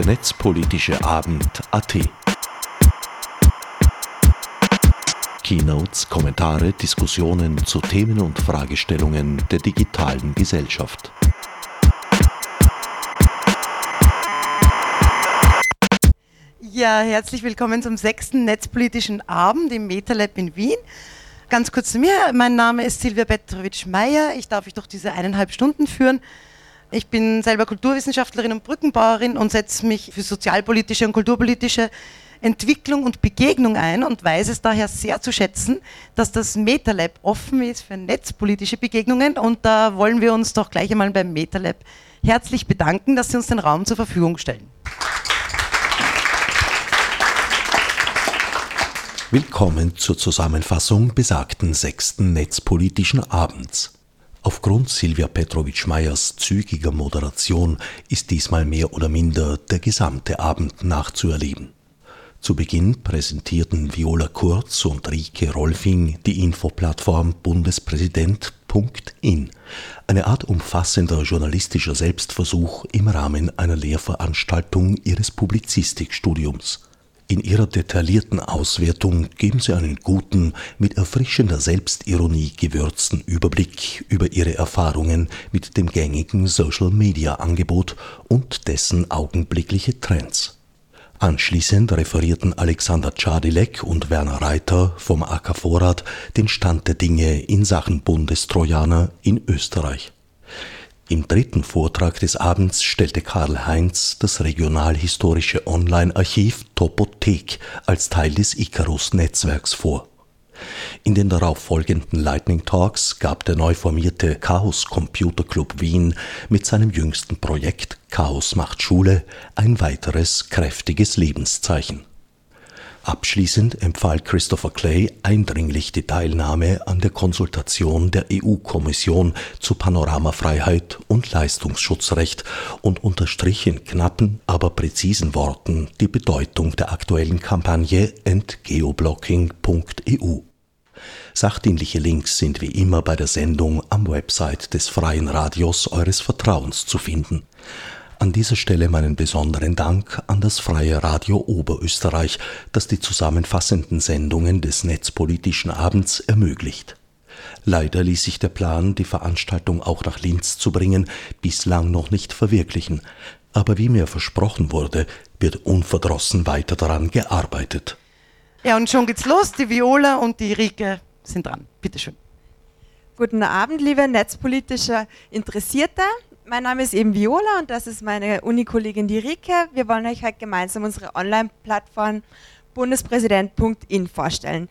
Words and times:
der 0.00 0.06
netzpolitische 0.14 1.04
Abend 1.04 1.60
AT. 1.72 1.98
Keynotes, 5.42 6.08
Kommentare, 6.08 6.72
Diskussionen 6.72 7.58
zu 7.66 7.82
Themen 7.82 8.18
und 8.18 8.38
Fragestellungen 8.38 9.42
der 9.50 9.58
digitalen 9.58 10.34
Gesellschaft. 10.34 11.12
Ja, 16.62 17.00
herzlich 17.00 17.42
willkommen 17.42 17.82
zum 17.82 17.98
sechsten 17.98 18.46
Netzpolitischen 18.46 19.20
Abend 19.28 19.70
im 19.70 19.86
MetaLab 19.86 20.38
in 20.38 20.56
Wien. 20.56 20.78
Ganz 21.50 21.72
kurz 21.72 21.92
zu 21.92 21.98
mir, 21.98 22.14
mein 22.32 22.56
Name 22.56 22.86
ist 22.86 23.02
Silvia 23.02 23.26
Petrovic-Meyer. 23.26 24.32
Ich 24.38 24.48
darf 24.48 24.66
euch 24.66 24.72
durch 24.72 24.86
diese 24.86 25.12
eineinhalb 25.12 25.52
Stunden 25.52 25.86
führen. 25.86 26.22
Ich 26.92 27.06
bin 27.06 27.42
selber 27.44 27.66
Kulturwissenschaftlerin 27.66 28.50
und 28.50 28.64
Brückenbauerin 28.64 29.36
und 29.36 29.52
setze 29.52 29.86
mich 29.86 30.10
für 30.12 30.22
sozialpolitische 30.22 31.06
und 31.06 31.12
kulturpolitische 31.12 31.88
Entwicklung 32.40 33.04
und 33.04 33.22
Begegnung 33.22 33.76
ein 33.76 34.02
und 34.02 34.24
weiß 34.24 34.48
es 34.48 34.60
daher 34.60 34.88
sehr 34.88 35.20
zu 35.20 35.32
schätzen, 35.32 35.80
dass 36.16 36.32
das 36.32 36.56
MetaLab 36.56 37.12
offen 37.22 37.62
ist 37.62 37.82
für 37.82 37.96
netzpolitische 37.96 38.76
Begegnungen 38.76 39.38
und 39.38 39.60
da 39.62 39.94
wollen 39.94 40.20
wir 40.20 40.34
uns 40.34 40.52
doch 40.52 40.68
gleich 40.68 40.90
einmal 40.90 41.12
beim 41.12 41.32
MetaLab 41.32 41.76
herzlich 42.24 42.66
bedanken, 42.66 43.14
dass 43.14 43.28
Sie 43.28 43.36
uns 43.36 43.46
den 43.46 43.60
Raum 43.60 43.84
zur 43.84 43.96
Verfügung 43.96 44.36
stellen. 44.36 44.66
Willkommen 49.30 49.96
zur 49.96 50.18
Zusammenfassung 50.18 51.14
besagten 51.14 51.72
sechsten 51.72 52.32
Netzpolitischen 52.32 53.22
Abends. 53.30 53.99
Aufgrund 54.42 54.88
Silvia 54.88 55.28
Petrovic-Meyers 55.28 56.36
zügiger 56.36 56.92
Moderation 56.92 57.76
ist 58.08 58.30
diesmal 58.30 58.64
mehr 58.64 58.94
oder 58.94 59.10
minder 59.10 59.58
der 59.58 59.80
gesamte 59.80 60.40
Abend 60.40 60.82
nachzuerleben. 60.82 61.74
Zu 62.40 62.56
Beginn 62.56 63.02
präsentierten 63.02 63.94
Viola 63.94 64.28
Kurz 64.28 64.86
und 64.86 65.10
Rike 65.10 65.52
Rolfing 65.52 66.20
die 66.24 66.42
Infoplattform 66.42 67.34
Bundespräsident.in, 67.42 69.50
eine 70.06 70.26
Art 70.26 70.44
umfassender 70.44 71.20
journalistischer 71.20 71.94
Selbstversuch 71.94 72.86
im 72.92 73.08
Rahmen 73.08 73.58
einer 73.58 73.76
Lehrveranstaltung 73.76 74.96
ihres 75.04 75.30
Publizistikstudiums. 75.30 76.88
In 77.30 77.38
ihrer 77.38 77.68
detaillierten 77.68 78.40
Auswertung 78.40 79.28
geben 79.38 79.60
sie 79.60 79.72
einen 79.72 79.94
guten, 80.02 80.52
mit 80.80 80.96
erfrischender 80.96 81.60
Selbstironie 81.60 82.50
gewürzten 82.56 83.20
Überblick 83.24 84.04
über 84.08 84.32
ihre 84.32 84.56
Erfahrungen 84.56 85.28
mit 85.52 85.76
dem 85.76 85.86
gängigen 85.86 86.48
Social-Media-Angebot 86.48 87.94
und 88.26 88.66
dessen 88.66 89.12
augenblickliche 89.12 90.00
Trends. 90.00 90.58
Anschließend 91.20 91.92
referierten 91.92 92.58
Alexander 92.58 93.14
Czadilek 93.14 93.84
und 93.84 94.10
Werner 94.10 94.42
Reiter 94.42 94.94
vom 94.96 95.22
AK 95.22 95.56
Vorrat 95.56 96.02
den 96.36 96.48
Stand 96.48 96.88
der 96.88 96.96
Dinge 96.96 97.42
in 97.42 97.64
Sachen 97.64 98.00
Bundestrojaner 98.00 99.12
in 99.22 99.40
Österreich. 99.46 100.10
Im 101.10 101.26
dritten 101.26 101.64
Vortrag 101.64 102.20
des 102.20 102.36
Abends 102.36 102.84
stellte 102.84 103.20
Karl 103.20 103.66
Heinz 103.66 104.16
das 104.20 104.44
regionalhistorische 104.44 105.66
Online-Archiv 105.66 106.64
Topothek 106.76 107.58
als 107.84 108.10
Teil 108.10 108.30
des 108.30 108.54
Icarus-Netzwerks 108.54 109.74
vor. 109.74 110.06
In 111.02 111.16
den 111.16 111.28
darauf 111.28 111.58
folgenden 111.58 112.20
Lightning 112.20 112.64
Talks 112.64 113.18
gab 113.18 113.44
der 113.44 113.56
neu 113.56 113.74
formierte 113.74 114.36
Chaos 114.36 114.84
Computer 114.84 115.42
Club 115.42 115.80
Wien 115.80 116.14
mit 116.48 116.64
seinem 116.64 116.90
jüngsten 116.90 117.38
Projekt 117.38 117.98
Chaos 118.10 118.54
macht 118.54 118.80
Schule 118.80 119.24
ein 119.56 119.80
weiteres 119.80 120.48
kräftiges 120.48 121.16
Lebenszeichen. 121.16 122.04
Abschließend 123.02 123.82
empfahl 123.82 124.20
Christopher 124.20 124.70
Clay 124.70 125.10
eindringlich 125.22 125.90
die 125.90 126.06
Teilnahme 126.06 126.86
an 126.86 127.00
der 127.00 127.10
Konsultation 127.10 128.10
der 128.10 128.26
EU-Kommission 128.30 129.32
zu 129.58 129.74
Panoramafreiheit 129.74 130.98
und 131.08 131.32
Leistungsschutzrecht 131.32 132.44
und 132.82 133.02
unterstrich 133.02 133.66
in 133.66 133.84
knappen, 133.84 134.40
aber 134.46 134.70
präzisen 134.70 135.34
Worten 135.34 135.88
die 136.00 136.08
Bedeutung 136.08 136.76
der 136.76 136.92
aktuellen 136.92 137.40
Kampagne 137.40 138.12
Entgeoblocking.eu. 138.24 140.40
Sachdienliche 141.32 141.98
Links 141.98 142.36
sind 142.36 142.60
wie 142.60 142.72
immer 142.72 143.00
bei 143.00 143.16
der 143.16 143.28
Sendung 143.28 143.82
am 143.88 144.06
Website 144.08 144.74
des 144.74 144.88
Freien 144.88 145.28
Radios 145.28 145.90
eures 145.90 146.20
Vertrauens 146.20 146.84
zu 146.84 146.98
finden. 146.98 147.44
An 148.20 148.32
dieser 148.32 148.54
Stelle 148.54 148.90
meinen 148.90 149.16
besonderen 149.16 149.76
Dank 149.76 150.22
an 150.26 150.42
das 150.42 150.58
Freie 150.58 151.02
Radio 151.02 151.38
Oberösterreich, 151.38 152.38
das 152.70 152.86
die 152.86 153.00
zusammenfassenden 153.00 154.00
Sendungen 154.00 154.60
des 154.60 154.84
Netzpolitischen 154.84 155.70
Abends 155.70 156.20
ermöglicht. 156.20 156.96
Leider 157.64 158.04
ließ 158.04 158.22
sich 158.22 158.38
der 158.38 158.50
Plan, 158.50 158.94
die 158.94 159.06
Veranstaltung 159.06 159.82
auch 159.82 160.04
nach 160.04 160.18
Linz 160.18 160.58
zu 160.58 160.70
bringen, 160.70 161.08
bislang 161.40 161.90
noch 161.90 162.10
nicht 162.10 162.34
verwirklichen, 162.34 163.00
aber 163.54 163.78
wie 163.78 163.88
mir 163.88 164.06
versprochen 164.06 164.70
wurde, 164.70 165.06
wird 165.40 165.56
unverdrossen 165.64 166.46
weiter 166.46 166.76
daran 166.76 167.10
gearbeitet. 167.10 167.96
Ja, 168.62 168.76
und 168.76 168.90
schon 168.90 169.06
geht's 169.06 169.24
los. 169.24 169.52
Die 169.52 169.70
Viola 169.70 170.16
und 170.16 170.40
die 170.40 170.52
Rike 170.52 171.00
sind 171.22 171.46
dran. 171.46 171.66
Bitteschön. 171.80 172.16
Guten 173.16 173.42
Abend, 173.42 173.80
liebe 173.80 174.06
netzpolitische 174.06 175.08
Interessierte. 175.30 176.02
Mein 176.50 176.64
Name 176.64 176.82
ist 176.82 176.94
eben 176.94 177.14
Viola 177.14 177.60
und 177.60 177.70
das 177.70 177.86
ist 177.86 178.02
meine 178.02 178.40
Unikollegin 178.40 179.06
die 179.06 179.20
Rike. 179.20 179.52
Wir 179.72 179.86
wollen 179.86 180.04
euch 180.04 180.24
heute 180.24 180.38
gemeinsam 180.40 180.82
unsere 180.82 181.14
Online-Plattform 181.14 182.24
bundespräsident.in 182.74 184.08
vorstellen. 184.08 184.68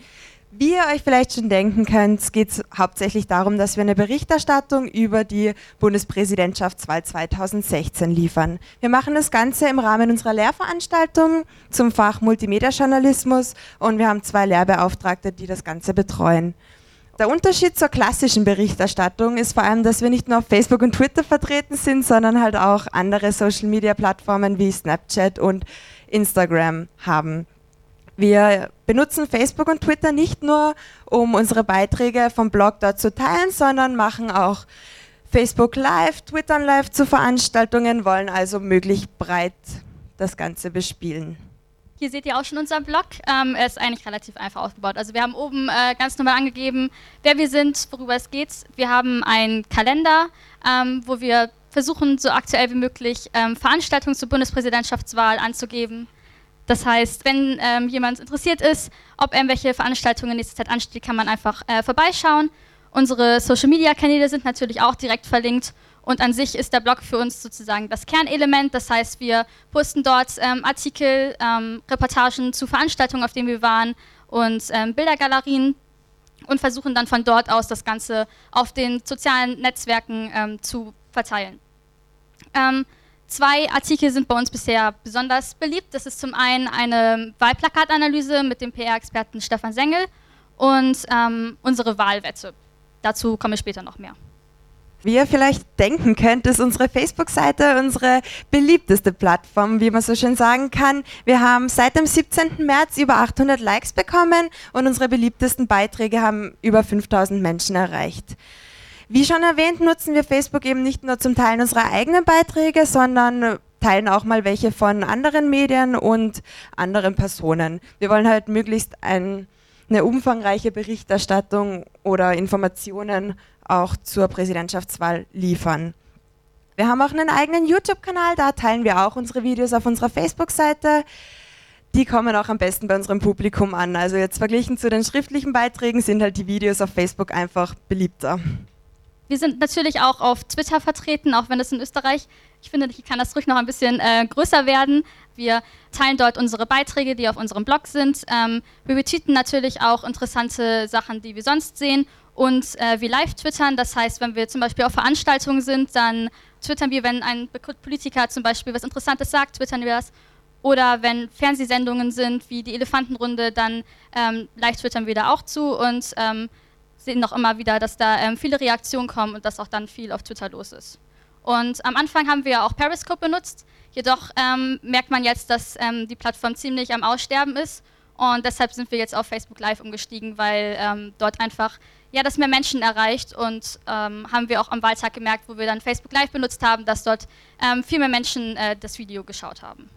Wie 0.52 0.74
ihr 0.74 0.84
euch 0.94 1.04
vielleicht 1.04 1.36
schon 1.36 1.48
denken 1.48 1.86
könnt, 1.86 2.34
geht 2.34 2.50
es 2.50 2.62
hauptsächlich 2.78 3.28
darum, 3.28 3.58
dass 3.58 3.78
wir 3.78 3.84
eine 3.84 3.96
Berichterstattung 3.96 4.90
über 4.90 5.24
die 5.24 5.54
Bundespräsidentschaftswahl 5.80 7.06
2016 7.06 8.12
liefern. 8.12 8.60
Wir 8.82 8.90
machen 8.90 9.16
das 9.16 9.32
Ganze 9.32 9.70
im 9.70 9.80
Rahmen 9.80 10.12
unserer 10.12 10.34
Lehrveranstaltung 10.34 11.46
zum 11.70 11.94
Fach 11.94 12.20
Multimedia-Journalismus 12.20 13.54
und 13.78 14.00
wir 14.00 14.10
haben 14.10 14.22
zwei 14.22 14.46
Lehrbeauftragte, 14.46 15.32
die 15.32 15.48
das 15.48 15.64
Ganze 15.64 15.94
betreuen. 15.94 16.56
Der 17.20 17.28
Unterschied 17.28 17.78
zur 17.78 17.90
klassischen 17.90 18.46
Berichterstattung 18.46 19.36
ist 19.38 19.52
vor 19.52 19.64
allem, 19.64 19.84
dass 19.84 20.02
wir 20.02 20.10
nicht 20.10 20.30
nur 20.30 20.38
auf 20.38 20.48
Facebook 20.48 20.82
und 20.82 20.96
Twitter 20.96 21.22
vertreten 21.22 21.76
sind, 21.76 22.06
sondern 22.06 22.42
halt 22.42 22.56
auch 22.56 22.88
andere 22.94 23.34
Social-Media-Plattformen 23.34 24.58
wie 24.58 24.72
Snapchat 24.72 25.38
und 25.38 25.66
Instagram 26.08 26.88
haben. 27.00 27.46
Wir 28.16 28.70
benutzen 28.86 29.28
Facebook 29.28 29.68
und 29.68 29.82
Twitter 29.82 30.14
nicht 30.14 30.44
nur, 30.44 30.76
um 31.08 31.36
unsere 31.36 31.66
Beiträge 31.66 32.30
vom 32.34 32.52
Blog 32.52 32.80
dort 32.80 33.02
zu 33.02 33.14
teilen, 33.14 33.52
sondern 33.52 33.98
machen 33.98 34.32
auch 34.32 34.66
Facebook 35.30 35.76
Live, 35.76 36.22
Twitter 36.22 36.58
Live 36.60 36.90
zu 36.90 37.06
Veranstaltungen, 37.06 38.06
wollen 38.06 38.30
also 38.30 38.62
möglichst 38.62 39.18
breit 39.18 39.52
das 40.16 40.38
Ganze 40.38 40.72
bespielen. 40.72 41.36
Hier 42.00 42.10
seht 42.10 42.26
ihr 42.26 42.38
auch 42.38 42.46
schon 42.46 42.58
unseren 42.58 42.86
Blog. 42.86 43.08
Ähm, 43.28 43.56
er 43.56 43.66
ist 43.66 43.78
eigentlich 43.78 44.06
relativ 44.06 44.38
einfach 44.38 44.62
aufgebaut. 44.62 44.96
Also 44.96 45.14
wir 45.14 45.22
haben 45.22 45.34
oben 45.36 45.68
äh, 45.68 45.96
ganz 45.96 46.18
normal 46.18 46.38
angegeben, 46.38 46.92
wer 47.24 47.38
wir 47.38 47.50
sind, 47.50 47.90
worüber 47.92 48.16
es 48.16 48.32
geht. 48.32 48.50
Wir 48.78 48.90
haben 48.90 49.22
einen 49.26 49.68
Kalender, 49.68 50.30
ähm, 50.66 51.04
wo 51.06 51.20
wir 51.20 51.50
versuchen, 51.70 52.18
so 52.18 52.30
aktuell 52.30 52.70
wie 52.70 52.76
möglich 52.76 53.30
ähm, 53.34 53.58
Veranstaltungen 53.58 54.16
zur 54.16 54.30
Bundespräsidentschaftswahl 54.30 55.40
anzugeben. 55.40 56.08
Das 56.68 56.86
heißt, 56.86 57.26
wenn 57.26 57.60
ähm, 57.62 57.90
jemand 57.90 58.22
interessiert 58.22 58.62
ist, 58.62 58.92
ob 59.18 59.34
irgendwelche 59.34 59.74
Veranstaltungen 59.74 60.32
in 60.32 60.38
nächster 60.38 60.56
Zeit 60.56 60.70
anstehen, 60.70 61.02
kann 61.02 61.18
man 61.18 61.28
einfach 61.28 61.64
äh, 61.68 61.84
vorbeischauen. 61.84 62.50
Unsere 62.92 63.42
Social-Media-Kanäle 63.42 64.30
sind 64.30 64.46
natürlich 64.46 64.82
auch 64.82 64.96
direkt 64.96 65.26
verlinkt 65.26 65.74
und 66.10 66.22
an 66.22 66.34
sich 66.34 66.58
ist 66.58 66.74
der 66.74 66.80
Blog 66.80 67.04
für 67.04 67.20
uns 67.20 67.40
sozusagen 67.40 67.88
das 67.88 68.04
Kernelement. 68.08 68.74
Das 68.74 68.90
heißt, 68.90 69.20
wir 69.20 69.46
posten 69.72 70.02
dort 70.02 70.32
ähm, 70.40 70.66
Artikel, 70.66 71.36
ähm, 71.40 71.84
Reportagen 71.88 72.52
zu 72.52 72.66
Veranstaltungen, 72.66 73.24
auf 73.24 73.32
denen 73.32 73.48
wir 73.48 73.62
waren 73.62 73.94
und 74.26 74.64
ähm, 74.72 74.96
Bildergalerien 74.96 75.76
und 76.48 76.60
versuchen 76.60 76.96
dann 76.96 77.06
von 77.06 77.24
dort 77.24 77.52
aus 77.52 77.68
das 77.68 77.86
Ganze 77.86 78.28
auf 78.50 78.74
den 78.74 79.04
sozialen 79.06 79.62
Netzwerken 79.62 80.32
ähm, 80.34 80.60
zu 80.64 80.96
verteilen. 81.12 81.60
Ähm, 82.56 82.88
zwei 83.28 83.70
Artikel 83.70 84.10
sind 84.10 84.28
bei 84.28 84.36
uns 84.36 84.50
bisher 84.50 84.96
besonders 85.04 85.54
beliebt. 85.54 85.94
Das 85.94 86.08
ist 86.08 86.20
zum 86.20 86.34
einen 86.34 86.68
eine 86.68 87.36
Wahlplakatanalyse 87.38 88.42
mit 88.42 88.62
dem 88.62 88.72
PR-Experten 88.72 89.42
Stefan 89.42 89.74
Sengel 89.74 90.08
und 90.58 90.98
ähm, 91.12 91.60
unsere 91.62 92.00
Wahlwette. 92.00 92.56
Dazu 93.04 93.38
komme 93.38 93.54
ich 93.54 93.60
später 93.60 93.84
noch 93.84 94.00
mehr. 94.00 94.16
Wie 95.02 95.16
ihr 95.16 95.28
vielleicht 95.28 95.64
denken 95.80 96.18
könnt, 96.18 96.46
ist 96.46 96.60
unsere 96.60 96.90
Facebook-Seite 96.90 97.80
unsere 97.80 98.22
beliebteste 98.52 99.14
Plattform, 99.14 99.80
wie 99.80 99.92
man 99.92 100.02
so 100.02 100.14
schön 100.14 100.36
sagen 100.36 100.72
kann. 100.72 101.04
Wir 101.24 101.40
haben 101.40 101.70
seit 101.70 101.96
dem 101.96 102.06
17. 102.06 102.66
März 102.66 102.98
über 102.98 103.16
800 103.16 103.62
Likes 103.62 103.94
bekommen 103.94 104.50
und 104.74 104.88
unsere 104.88 105.08
beliebtesten 105.08 105.68
Beiträge 105.68 106.22
haben 106.22 106.58
über 106.62 106.84
5000 106.84 107.42
Menschen 107.42 107.78
erreicht. 107.78 108.36
Wie 109.08 109.24
schon 109.24 109.42
erwähnt, 109.42 109.80
nutzen 109.80 110.16
wir 110.16 110.26
Facebook 110.26 110.66
eben 110.66 110.84
nicht 110.84 111.04
nur 111.04 111.18
zum 111.18 111.34
Teilen 111.34 111.62
unserer 111.62 111.92
eigenen 111.92 112.26
Beiträge, 112.26 112.86
sondern 112.86 113.58
teilen 113.80 114.10
auch 114.10 114.26
mal 114.26 114.44
welche 114.44 114.74
von 114.74 115.06
anderen 115.06 115.50
Medien 115.50 115.96
und 115.96 116.44
anderen 116.76 117.16
Personen. 117.16 117.80
Wir 118.00 118.10
wollen 118.10 118.28
halt 118.28 118.50
möglichst 118.50 119.02
ein, 119.02 119.48
eine 119.90 120.04
umfangreiche 120.04 120.72
Berichterstattung 120.72 121.86
oder 122.04 122.34
Informationen 122.34 123.36
auch 123.70 123.96
zur 123.98 124.28
Präsidentschaftswahl 124.28 125.26
liefern. 125.32 125.94
Wir 126.76 126.88
haben 126.88 127.02
auch 127.02 127.12
einen 127.12 127.30
eigenen 127.30 127.68
YouTube-Kanal, 127.68 128.36
da 128.36 128.54
teilen 128.54 128.84
wir 128.84 129.06
auch 129.06 129.16
unsere 129.16 129.44
Videos 129.44 129.74
auf 129.74 129.86
unserer 129.86 130.10
Facebook-Seite. 130.10 131.04
Die 131.96 132.06
kommen 132.06 132.36
auch 132.36 132.50
am 132.50 132.58
besten 132.58 132.88
bei 132.88 132.96
unserem 132.96 133.20
Publikum 133.20 133.74
an. 133.74 133.96
Also 133.96 134.16
jetzt 134.16 134.38
verglichen 134.38 134.78
zu 134.78 134.90
den 134.90 135.04
schriftlichen 135.04 135.52
Beiträgen 135.52 136.02
sind 136.02 136.22
halt 136.22 136.38
die 136.38 136.48
Videos 136.48 136.82
auf 136.82 136.92
Facebook 136.92 137.34
einfach 137.34 137.76
beliebter. 137.88 138.40
Wir 139.28 139.38
sind 139.38 139.60
natürlich 139.60 140.00
auch 140.02 140.22
auf 140.22 140.44
Twitter 140.44 140.82
vertreten, 140.82 141.34
auch 141.34 141.50
wenn 141.50 141.60
es 141.60 141.72
in 141.72 141.80
Österreich, 141.80 142.28
ich 142.62 142.70
finde, 142.70 142.88
hier 142.88 143.06
kann 143.06 143.20
das 143.20 143.36
ruhig 143.36 143.48
noch 143.48 143.58
ein 143.58 143.66
bisschen 143.66 144.00
äh, 144.00 144.26
größer 144.28 144.66
werden. 144.66 145.04
Wir 145.36 145.62
teilen 145.92 146.18
dort 146.18 146.38
unsere 146.38 146.66
Beiträge, 146.66 147.16
die 147.16 147.30
auf 147.30 147.38
unserem 147.38 147.64
Blog 147.64 147.88
sind. 147.88 148.24
Ähm, 148.28 148.62
wir 148.86 148.96
retweeten 148.96 149.34
natürlich 149.34 149.82
auch 149.82 150.04
interessante 150.04 150.88
Sachen, 150.88 151.22
die 151.22 151.36
wir 151.36 151.44
sonst 151.44 151.78
sehen. 151.78 152.08
Und 152.40 152.80
äh, 152.80 153.02
wir 153.02 153.10
live 153.10 153.34
twittern, 153.34 153.76
das 153.76 153.98
heißt, 153.98 154.22
wenn 154.22 154.34
wir 154.34 154.48
zum 154.48 154.62
Beispiel 154.62 154.86
auf 154.86 154.94
Veranstaltungen 154.94 155.60
sind, 155.60 155.94
dann 155.94 156.30
twittern 156.62 156.90
wir, 156.90 157.04
wenn 157.04 157.22
ein 157.22 157.50
Politiker 157.82 158.30
zum 158.30 158.44
Beispiel 158.44 158.74
was 158.74 158.86
Interessantes 158.86 159.30
sagt, 159.30 159.58
twittern 159.58 159.82
wir 159.82 159.98
das. 159.98 160.14
Oder 160.62 161.02
wenn 161.02 161.30
Fernsehsendungen 161.32 162.12
sind, 162.14 162.50
wie 162.50 162.64
die 162.64 162.76
Elefantenrunde, 162.76 163.52
dann 163.52 163.84
ähm, 164.16 164.48
live 164.56 164.78
twittern 164.78 165.06
wir 165.06 165.16
da 165.16 165.34
auch 165.34 165.42
zu 165.42 165.78
und 165.78 166.14
ähm, 166.16 166.50
sehen 166.96 167.20
noch 167.20 167.34
immer 167.34 167.58
wieder, 167.58 167.78
dass 167.78 167.98
da 167.98 168.18
ähm, 168.22 168.38
viele 168.38 168.58
Reaktionen 168.58 169.10
kommen 169.10 169.36
und 169.36 169.44
dass 169.44 169.60
auch 169.60 169.68
dann 169.68 169.90
viel 169.90 170.14
auf 170.14 170.24
Twitter 170.24 170.48
los 170.48 170.72
ist. 170.72 170.98
Und 171.44 171.84
am 171.86 171.98
Anfang 171.98 172.30
haben 172.30 172.46
wir 172.46 172.64
auch 172.64 172.74
Periscope 172.74 173.20
benutzt, 173.20 173.66
jedoch 173.92 174.30
ähm, 174.38 174.80
merkt 174.82 175.12
man 175.12 175.26
jetzt, 175.26 175.50
dass 175.50 175.76
ähm, 175.78 176.08
die 176.08 176.16
Plattform 176.16 176.56
ziemlich 176.56 176.94
am 176.94 177.04
Aussterben 177.04 177.58
ist 177.58 177.84
und 178.20 178.46
deshalb 178.46 178.74
sind 178.74 178.92
wir 178.92 178.98
jetzt 178.98 179.16
auf 179.16 179.28
Facebook 179.28 179.60
Live 179.60 179.80
umgestiegen, 179.80 180.38
weil 180.38 180.76
ähm, 180.78 181.14
dort 181.18 181.40
einfach 181.40 181.80
ja, 182.12 182.24
das 182.24 182.38
mehr 182.38 182.48
Menschen 182.48 182.82
erreicht 182.82 183.34
und 183.34 183.80
ähm, 183.88 184.28
haben 184.32 184.50
wir 184.50 184.60
auch 184.60 184.70
am 184.70 184.82
Wahltag 184.82 185.14
gemerkt, 185.14 185.44
wo 185.48 185.58
wir 185.58 185.66
dann 185.66 185.80
Facebook 185.80 186.12
Live 186.12 186.32
benutzt 186.32 186.64
haben, 186.64 186.84
dass 186.86 187.04
dort 187.04 187.28
ähm, 187.64 187.84
viel 187.84 188.00
mehr 188.00 188.10
Menschen 188.10 188.58
äh, 188.58 188.76
das 188.76 188.98
Video 188.98 189.24
geschaut 189.24 189.62
haben. 189.62 189.90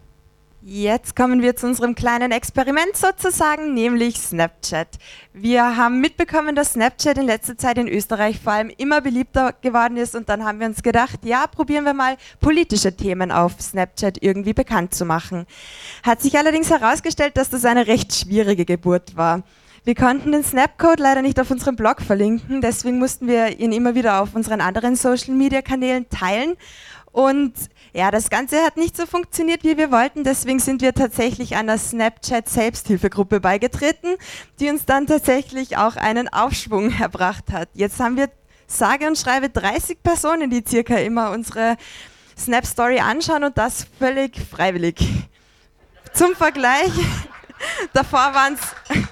Jetzt 0.65 1.17
kommen 1.17 1.41
wir 1.41 1.57
zu 1.57 1.67
unserem 1.67 1.93
kleinen 1.93 2.31
Experiment 2.31 2.95
sozusagen, 2.95 3.73
nämlich 3.73 4.17
Snapchat. 4.17 4.87
Wir 5.33 5.75
haben 5.75 5.99
mitbekommen, 5.99 6.55
dass 6.55 6.71
Snapchat 6.71 7.17
in 7.17 7.25
letzter 7.25 7.57
Zeit 7.57 7.77
in 7.77 7.89
Österreich 7.89 8.39
vor 8.39 8.53
allem 8.53 8.71
immer 8.77 9.01
beliebter 9.01 9.53
geworden 9.59 9.97
ist 9.97 10.15
und 10.15 10.29
dann 10.29 10.45
haben 10.45 10.61
wir 10.61 10.67
uns 10.67 10.81
gedacht, 10.81 11.19
ja, 11.25 11.47
probieren 11.47 11.83
wir 11.83 11.93
mal 11.93 12.15
politische 12.39 12.95
Themen 12.95 13.29
auf 13.29 13.59
Snapchat 13.59 14.23
irgendwie 14.23 14.53
bekannt 14.53 14.95
zu 14.95 15.03
machen. 15.03 15.47
Hat 16.01 16.21
sich 16.21 16.37
allerdings 16.37 16.69
herausgestellt, 16.69 17.35
dass 17.35 17.49
das 17.49 17.65
eine 17.65 17.87
recht 17.87 18.15
schwierige 18.15 18.63
Geburt 18.63 19.17
war. 19.17 19.43
Wir 19.83 19.95
konnten 19.95 20.31
den 20.31 20.45
Snapcode 20.45 21.01
leider 21.01 21.21
nicht 21.21 21.41
auf 21.41 21.51
unserem 21.51 21.75
Blog 21.75 22.01
verlinken, 22.01 22.61
deswegen 22.61 22.99
mussten 22.99 23.27
wir 23.27 23.59
ihn 23.59 23.73
immer 23.73 23.95
wieder 23.95 24.21
auf 24.21 24.33
unseren 24.33 24.61
anderen 24.61 24.95
Social-Media-Kanälen 24.95 26.07
teilen 26.09 26.55
und 27.13 27.53
ja, 27.93 28.09
das 28.09 28.31
Ganze 28.31 28.63
hat 28.63 28.75
nicht 28.75 28.97
so 28.97 29.05
funktioniert, 29.05 29.63
wie 29.63 29.77
wir 29.77 29.91
wollten. 29.91 30.23
Deswegen 30.23 30.59
sind 30.59 30.81
wir 30.81 30.95
tatsächlich 30.95 31.55
einer 31.55 31.77
Snapchat-Selbsthilfegruppe 31.77 33.39
beigetreten, 33.39 34.15
die 34.59 34.71
uns 34.71 34.85
dann 34.85 35.05
tatsächlich 35.05 35.77
auch 35.77 35.95
einen 35.95 36.27
Aufschwung 36.27 36.91
erbracht 36.99 37.51
hat. 37.51 37.69
Jetzt 37.75 37.99
haben 37.99 38.17
wir 38.17 38.29
sage 38.65 39.05
und 39.05 39.15
schreibe 39.15 39.49
30 39.49 40.01
Personen, 40.01 40.49
die 40.49 40.63
circa 40.67 40.95
immer 40.95 41.29
unsere 41.31 41.77
Snap-Story 42.35 42.99
anschauen 42.99 43.43
und 43.43 43.59
das 43.59 43.85
völlig 43.99 44.35
freiwillig. 44.39 44.95
Zum 46.13 46.35
Vergleich, 46.35 46.91
davor 47.93 48.33
waren 48.33 48.55
es 48.55 48.61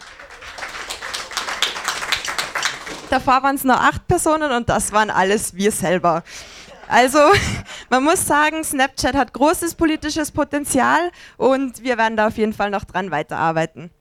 davor 3.11 3.43
waren 3.43 3.57
es 3.57 3.63
nur 3.63 3.79
acht 3.79 4.07
Personen 4.07 4.51
und 4.51 4.69
das 4.69 4.91
waren 4.91 5.11
alles 5.11 5.53
wir 5.53 5.71
selber. 5.71 6.23
Also 6.91 7.19
man 7.89 8.03
muss 8.03 8.27
sagen, 8.27 8.63
Snapchat 8.65 9.15
hat 9.15 9.33
großes 9.33 9.75
politisches 9.75 10.31
Potenzial 10.31 11.09
und 11.37 11.81
wir 11.83 11.97
werden 11.97 12.17
da 12.17 12.27
auf 12.27 12.37
jeden 12.37 12.51
Fall 12.51 12.69
noch 12.69 12.83
dran 12.83 13.11
weiterarbeiten. 13.11 13.91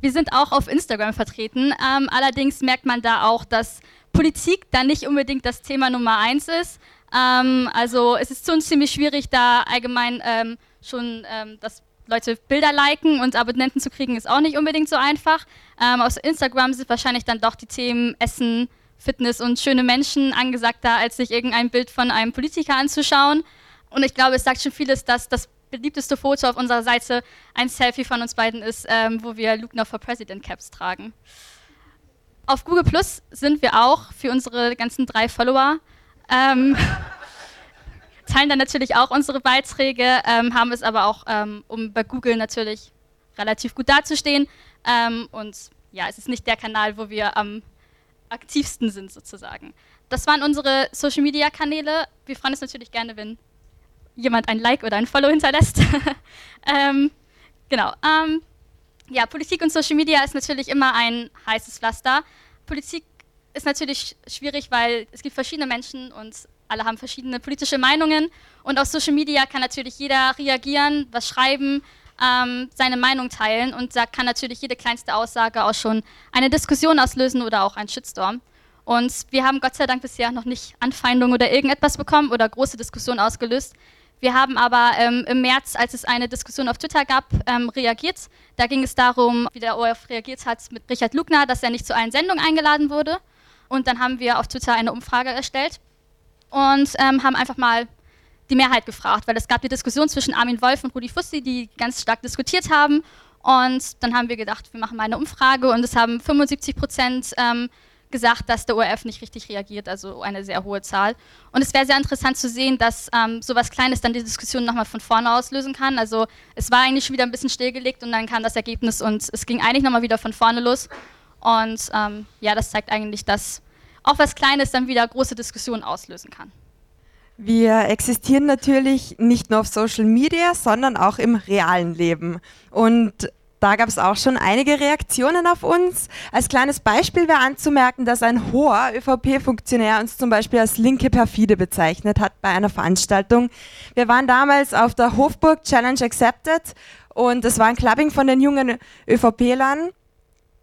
Wir 0.00 0.10
sind 0.10 0.32
auch 0.32 0.50
auf 0.50 0.66
Instagram 0.68 1.14
vertreten. 1.14 1.72
Ähm, 1.72 2.08
allerdings 2.10 2.60
merkt 2.60 2.86
man 2.86 3.00
da 3.02 3.22
auch, 3.28 3.44
dass 3.44 3.80
Politik 4.12 4.66
da 4.72 4.82
nicht 4.82 5.06
unbedingt 5.06 5.46
das 5.46 5.62
Thema 5.62 5.90
Nummer 5.90 6.18
eins 6.18 6.48
ist. 6.48 6.80
Ähm, 7.14 7.70
also 7.72 8.16
es 8.16 8.32
ist 8.32 8.44
schon 8.44 8.60
ziemlich 8.60 8.90
schwierig, 8.90 9.30
da 9.30 9.62
allgemein 9.62 10.20
ähm, 10.24 10.58
schon 10.82 11.24
ähm, 11.30 11.58
dass 11.60 11.82
Leute 12.06 12.36
Bilder 12.48 12.72
liken 12.72 13.20
und 13.20 13.36
Abonnenten 13.36 13.80
zu 13.80 13.88
kriegen, 13.90 14.16
ist 14.16 14.28
auch 14.28 14.40
nicht 14.40 14.58
unbedingt 14.58 14.88
so 14.88 14.96
einfach. 14.96 15.46
Ähm, 15.80 16.00
auf 16.00 16.16
Instagram 16.22 16.74
sind 16.74 16.88
wahrscheinlich 16.88 17.24
dann 17.24 17.40
doch 17.40 17.54
die 17.54 17.66
Themen 17.66 18.14
Essen, 18.18 18.68
Fitness 18.98 19.40
und 19.40 19.58
schöne 19.58 19.82
Menschen 19.82 20.32
angesagter, 20.32 20.96
als 20.96 21.16
sich 21.16 21.30
irgendein 21.30 21.70
Bild 21.70 21.90
von 21.90 22.10
einem 22.10 22.32
Politiker 22.32 22.76
anzuschauen. 22.76 23.44
Und 23.90 24.02
ich 24.02 24.14
glaube, 24.14 24.36
es 24.36 24.44
sagt 24.44 24.62
schon 24.62 24.72
vieles, 24.72 25.04
dass 25.04 25.28
das 25.28 25.48
beliebteste 25.70 26.16
Foto 26.16 26.48
auf 26.48 26.56
unserer 26.56 26.82
Seite 26.82 27.22
ein 27.54 27.68
Selfie 27.68 28.04
von 28.04 28.22
uns 28.22 28.34
beiden 28.34 28.62
ist, 28.62 28.86
ähm, 28.88 29.22
wo 29.22 29.36
wir 29.36 29.68
Now 29.72 29.84
for 29.84 29.98
President 29.98 30.42
Caps 30.42 30.70
tragen. 30.70 31.12
Auf 32.46 32.64
Google 32.64 32.84
Plus 32.84 33.22
sind 33.30 33.62
wir 33.62 33.74
auch 33.74 34.12
für 34.12 34.30
unsere 34.30 34.76
ganzen 34.76 35.06
drei 35.06 35.28
Follower. 35.28 35.78
Ähm, 36.30 36.76
teilen 38.26 38.48
dann 38.48 38.58
natürlich 38.58 38.96
auch 38.96 39.10
unsere 39.10 39.40
Beiträge, 39.40 40.20
ähm, 40.26 40.54
haben 40.54 40.72
es 40.72 40.82
aber 40.82 41.06
auch, 41.06 41.24
ähm, 41.26 41.64
um 41.68 41.92
bei 41.92 42.04
Google 42.04 42.36
natürlich 42.36 42.92
relativ 43.38 43.74
gut 43.74 43.88
dazustehen. 43.88 44.48
Ähm, 44.86 45.28
und 45.32 45.56
ja, 45.92 46.08
es 46.08 46.18
ist 46.18 46.28
nicht 46.28 46.46
der 46.46 46.56
Kanal, 46.56 46.96
wo 46.96 47.08
wir 47.08 47.36
am 47.36 47.62
aktivsten 48.28 48.90
sind 48.90 49.12
sozusagen. 49.12 49.74
Das 50.08 50.26
waren 50.26 50.42
unsere 50.42 50.88
Social 50.92 51.22
Media 51.22 51.50
Kanäle. 51.50 52.06
Wir 52.26 52.36
freuen 52.36 52.54
uns 52.54 52.60
natürlich 52.60 52.90
gerne, 52.90 53.16
wenn 53.16 53.38
jemand 54.16 54.48
ein 54.48 54.58
Like 54.58 54.82
oder 54.82 54.96
ein 54.96 55.06
Follow 55.06 55.28
hinterlässt. 55.28 55.80
ähm, 56.66 57.10
genau. 57.68 57.92
Ähm, 58.04 58.42
ja, 59.10 59.26
Politik 59.26 59.62
und 59.62 59.72
Social 59.72 59.96
Media 59.96 60.24
ist 60.24 60.34
natürlich 60.34 60.68
immer 60.68 60.94
ein 60.94 61.30
heißes 61.46 61.78
Pflaster. 61.78 62.24
Politik 62.66 63.04
ist 63.54 63.66
natürlich 63.66 64.16
schwierig, 64.26 64.70
weil 64.70 65.06
es 65.12 65.22
gibt 65.22 65.34
verschiedene 65.34 65.66
Menschen 65.66 66.12
und 66.12 66.34
alle 66.68 66.84
haben 66.84 66.98
verschiedene 66.98 67.40
politische 67.40 67.78
Meinungen. 67.78 68.30
Und 68.62 68.78
auf 68.78 68.88
Social 68.88 69.12
Media 69.12 69.46
kann 69.46 69.60
natürlich 69.60 69.98
jeder 69.98 70.36
reagieren, 70.38 71.06
was 71.10 71.28
schreiben, 71.28 71.82
ähm, 72.22 72.70
seine 72.74 72.96
Meinung 72.96 73.28
teilen 73.28 73.74
und 73.74 73.96
da 73.96 74.06
kann 74.06 74.26
natürlich 74.26 74.60
jede 74.60 74.76
kleinste 74.76 75.14
Aussage 75.14 75.64
auch 75.64 75.74
schon 75.74 76.02
eine 76.32 76.50
Diskussion 76.50 76.98
auslösen 76.98 77.42
oder 77.42 77.64
auch 77.64 77.76
einen 77.76 77.88
Shitstorm. 77.88 78.40
Und 78.84 79.12
wir 79.30 79.44
haben 79.44 79.60
Gott 79.60 79.74
sei 79.74 79.86
Dank 79.86 80.02
bisher 80.02 80.30
noch 80.30 80.44
nicht 80.44 80.74
Anfeindungen 80.78 81.34
oder 81.34 81.50
irgendetwas 81.50 81.96
bekommen 81.96 82.30
oder 82.30 82.48
große 82.48 82.76
Diskussionen 82.76 83.18
ausgelöst. 83.18 83.74
Wir 84.20 84.34
haben 84.34 84.56
aber 84.56 84.92
ähm, 84.98 85.24
im 85.28 85.40
März, 85.40 85.74
als 85.76 85.94
es 85.94 86.04
eine 86.04 86.28
Diskussion 86.28 86.68
auf 86.68 86.78
Twitter 86.78 87.04
gab, 87.04 87.26
ähm, 87.46 87.68
reagiert. 87.70 88.16
Da 88.56 88.66
ging 88.66 88.82
es 88.82 88.94
darum, 88.94 89.48
wie 89.52 89.60
der 89.60 89.76
ORF 89.76 90.08
reagiert 90.08 90.46
hat 90.46 90.60
mit 90.70 90.88
Richard 90.88 91.14
Lugner, 91.14 91.46
dass 91.46 91.62
er 91.62 91.70
nicht 91.70 91.86
zu 91.86 91.94
allen 91.94 92.10
Sendungen 92.10 92.44
eingeladen 92.44 92.90
wurde. 92.90 93.18
Und 93.68 93.86
dann 93.86 93.98
haben 93.98 94.20
wir 94.20 94.38
auf 94.38 94.48
Twitter 94.48 94.74
eine 94.74 94.92
Umfrage 94.92 95.30
erstellt 95.30 95.80
und 96.50 96.90
ähm, 96.98 97.22
haben 97.22 97.36
einfach 97.36 97.56
mal 97.56 97.88
die 98.50 98.56
Mehrheit 98.56 98.86
gefragt, 98.86 99.26
weil 99.26 99.36
es 99.36 99.48
gab 99.48 99.62
die 99.62 99.68
Diskussion 99.68 100.08
zwischen 100.08 100.34
Armin 100.34 100.60
Wolf 100.60 100.84
und 100.84 100.94
Rudi 100.94 101.08
Fussi, 101.08 101.40
die 101.40 101.68
ganz 101.78 102.02
stark 102.02 102.22
diskutiert 102.22 102.70
haben. 102.70 103.02
Und 103.42 104.02
dann 104.02 104.14
haben 104.14 104.28
wir 104.28 104.36
gedacht, 104.36 104.72
wir 104.72 104.80
machen 104.80 104.96
mal 104.96 105.04
eine 105.04 105.18
Umfrage 105.18 105.70
und 105.70 105.84
es 105.84 105.96
haben 105.96 106.20
75 106.20 106.76
Prozent 106.76 107.34
ähm, 107.36 107.68
gesagt, 108.10 108.48
dass 108.48 108.64
der 108.64 108.76
ORF 108.76 109.04
nicht 109.04 109.20
richtig 109.22 109.48
reagiert, 109.48 109.88
also 109.88 110.22
eine 110.22 110.44
sehr 110.44 110.62
hohe 110.62 110.80
Zahl. 110.80 111.16
Und 111.52 111.62
es 111.62 111.74
wäre 111.74 111.84
sehr 111.84 111.96
interessant 111.96 112.36
zu 112.36 112.48
sehen, 112.48 112.78
dass 112.78 113.10
ähm, 113.12 113.42
sowas 113.42 113.70
Kleines 113.70 114.00
dann 114.00 114.12
die 114.12 114.22
Diskussion 114.22 114.64
nochmal 114.64 114.84
von 114.84 115.00
vorne 115.00 115.34
auslösen 115.34 115.72
kann. 115.72 115.98
Also 115.98 116.26
es 116.54 116.70
war 116.70 116.80
eigentlich 116.80 117.04
schon 117.04 117.14
wieder 117.14 117.24
ein 117.24 117.32
bisschen 117.32 117.50
stillgelegt 117.50 118.02
und 118.02 118.12
dann 118.12 118.26
kam 118.26 118.42
das 118.42 118.56
Ergebnis 118.56 119.02
und 119.02 119.28
es 119.32 119.44
ging 119.46 119.60
eigentlich 119.60 119.82
nochmal 119.82 120.02
wieder 120.02 120.16
von 120.16 120.32
vorne 120.32 120.60
los. 120.60 120.88
Und 121.40 121.90
ähm, 121.92 122.26
ja, 122.40 122.54
das 122.54 122.70
zeigt 122.70 122.90
eigentlich, 122.90 123.24
dass 123.24 123.60
auch 124.04 124.18
was 124.18 124.34
Kleines 124.34 124.70
dann 124.70 124.86
wieder 124.86 125.06
große 125.06 125.34
Diskussionen 125.34 125.82
auslösen 125.82 126.30
kann. 126.30 126.52
Wir 127.36 127.88
existieren 127.88 128.46
natürlich 128.46 129.16
nicht 129.18 129.50
nur 129.50 129.60
auf 129.60 129.66
Social 129.66 130.04
Media, 130.04 130.54
sondern 130.54 130.96
auch 130.96 131.18
im 131.18 131.34
realen 131.34 131.94
Leben. 131.94 132.40
Und 132.70 133.32
da 133.64 133.76
gab 133.76 133.88
es 133.88 133.98
auch 133.98 134.16
schon 134.16 134.36
einige 134.36 134.78
Reaktionen 134.78 135.46
auf 135.46 135.62
uns. 135.62 136.08
Als 136.30 136.48
kleines 136.48 136.80
Beispiel 136.80 137.26
wäre 137.26 137.38
anzumerken, 137.38 138.04
dass 138.04 138.22
ein 138.22 138.52
hoher 138.52 138.92
ÖVP-Funktionär 138.94 140.00
uns 140.00 140.18
zum 140.18 140.28
Beispiel 140.28 140.58
als 140.58 140.76
linke 140.76 141.08
Perfide 141.08 141.56
bezeichnet 141.56 142.20
hat 142.20 142.40
bei 142.42 142.50
einer 142.50 142.68
Veranstaltung. 142.68 143.48
Wir 143.94 144.06
waren 144.06 144.26
damals 144.26 144.74
auf 144.74 144.94
der 144.94 145.16
Hofburg 145.16 145.64
Challenge 145.64 146.00
Accepted 146.02 146.74
und 147.14 147.44
es 147.46 147.58
war 147.58 147.66
ein 147.66 147.76
Clubbing 147.76 148.10
von 148.10 148.26
den 148.26 148.42
jungen 148.42 148.76
ÖVP-Lern. 149.08 149.90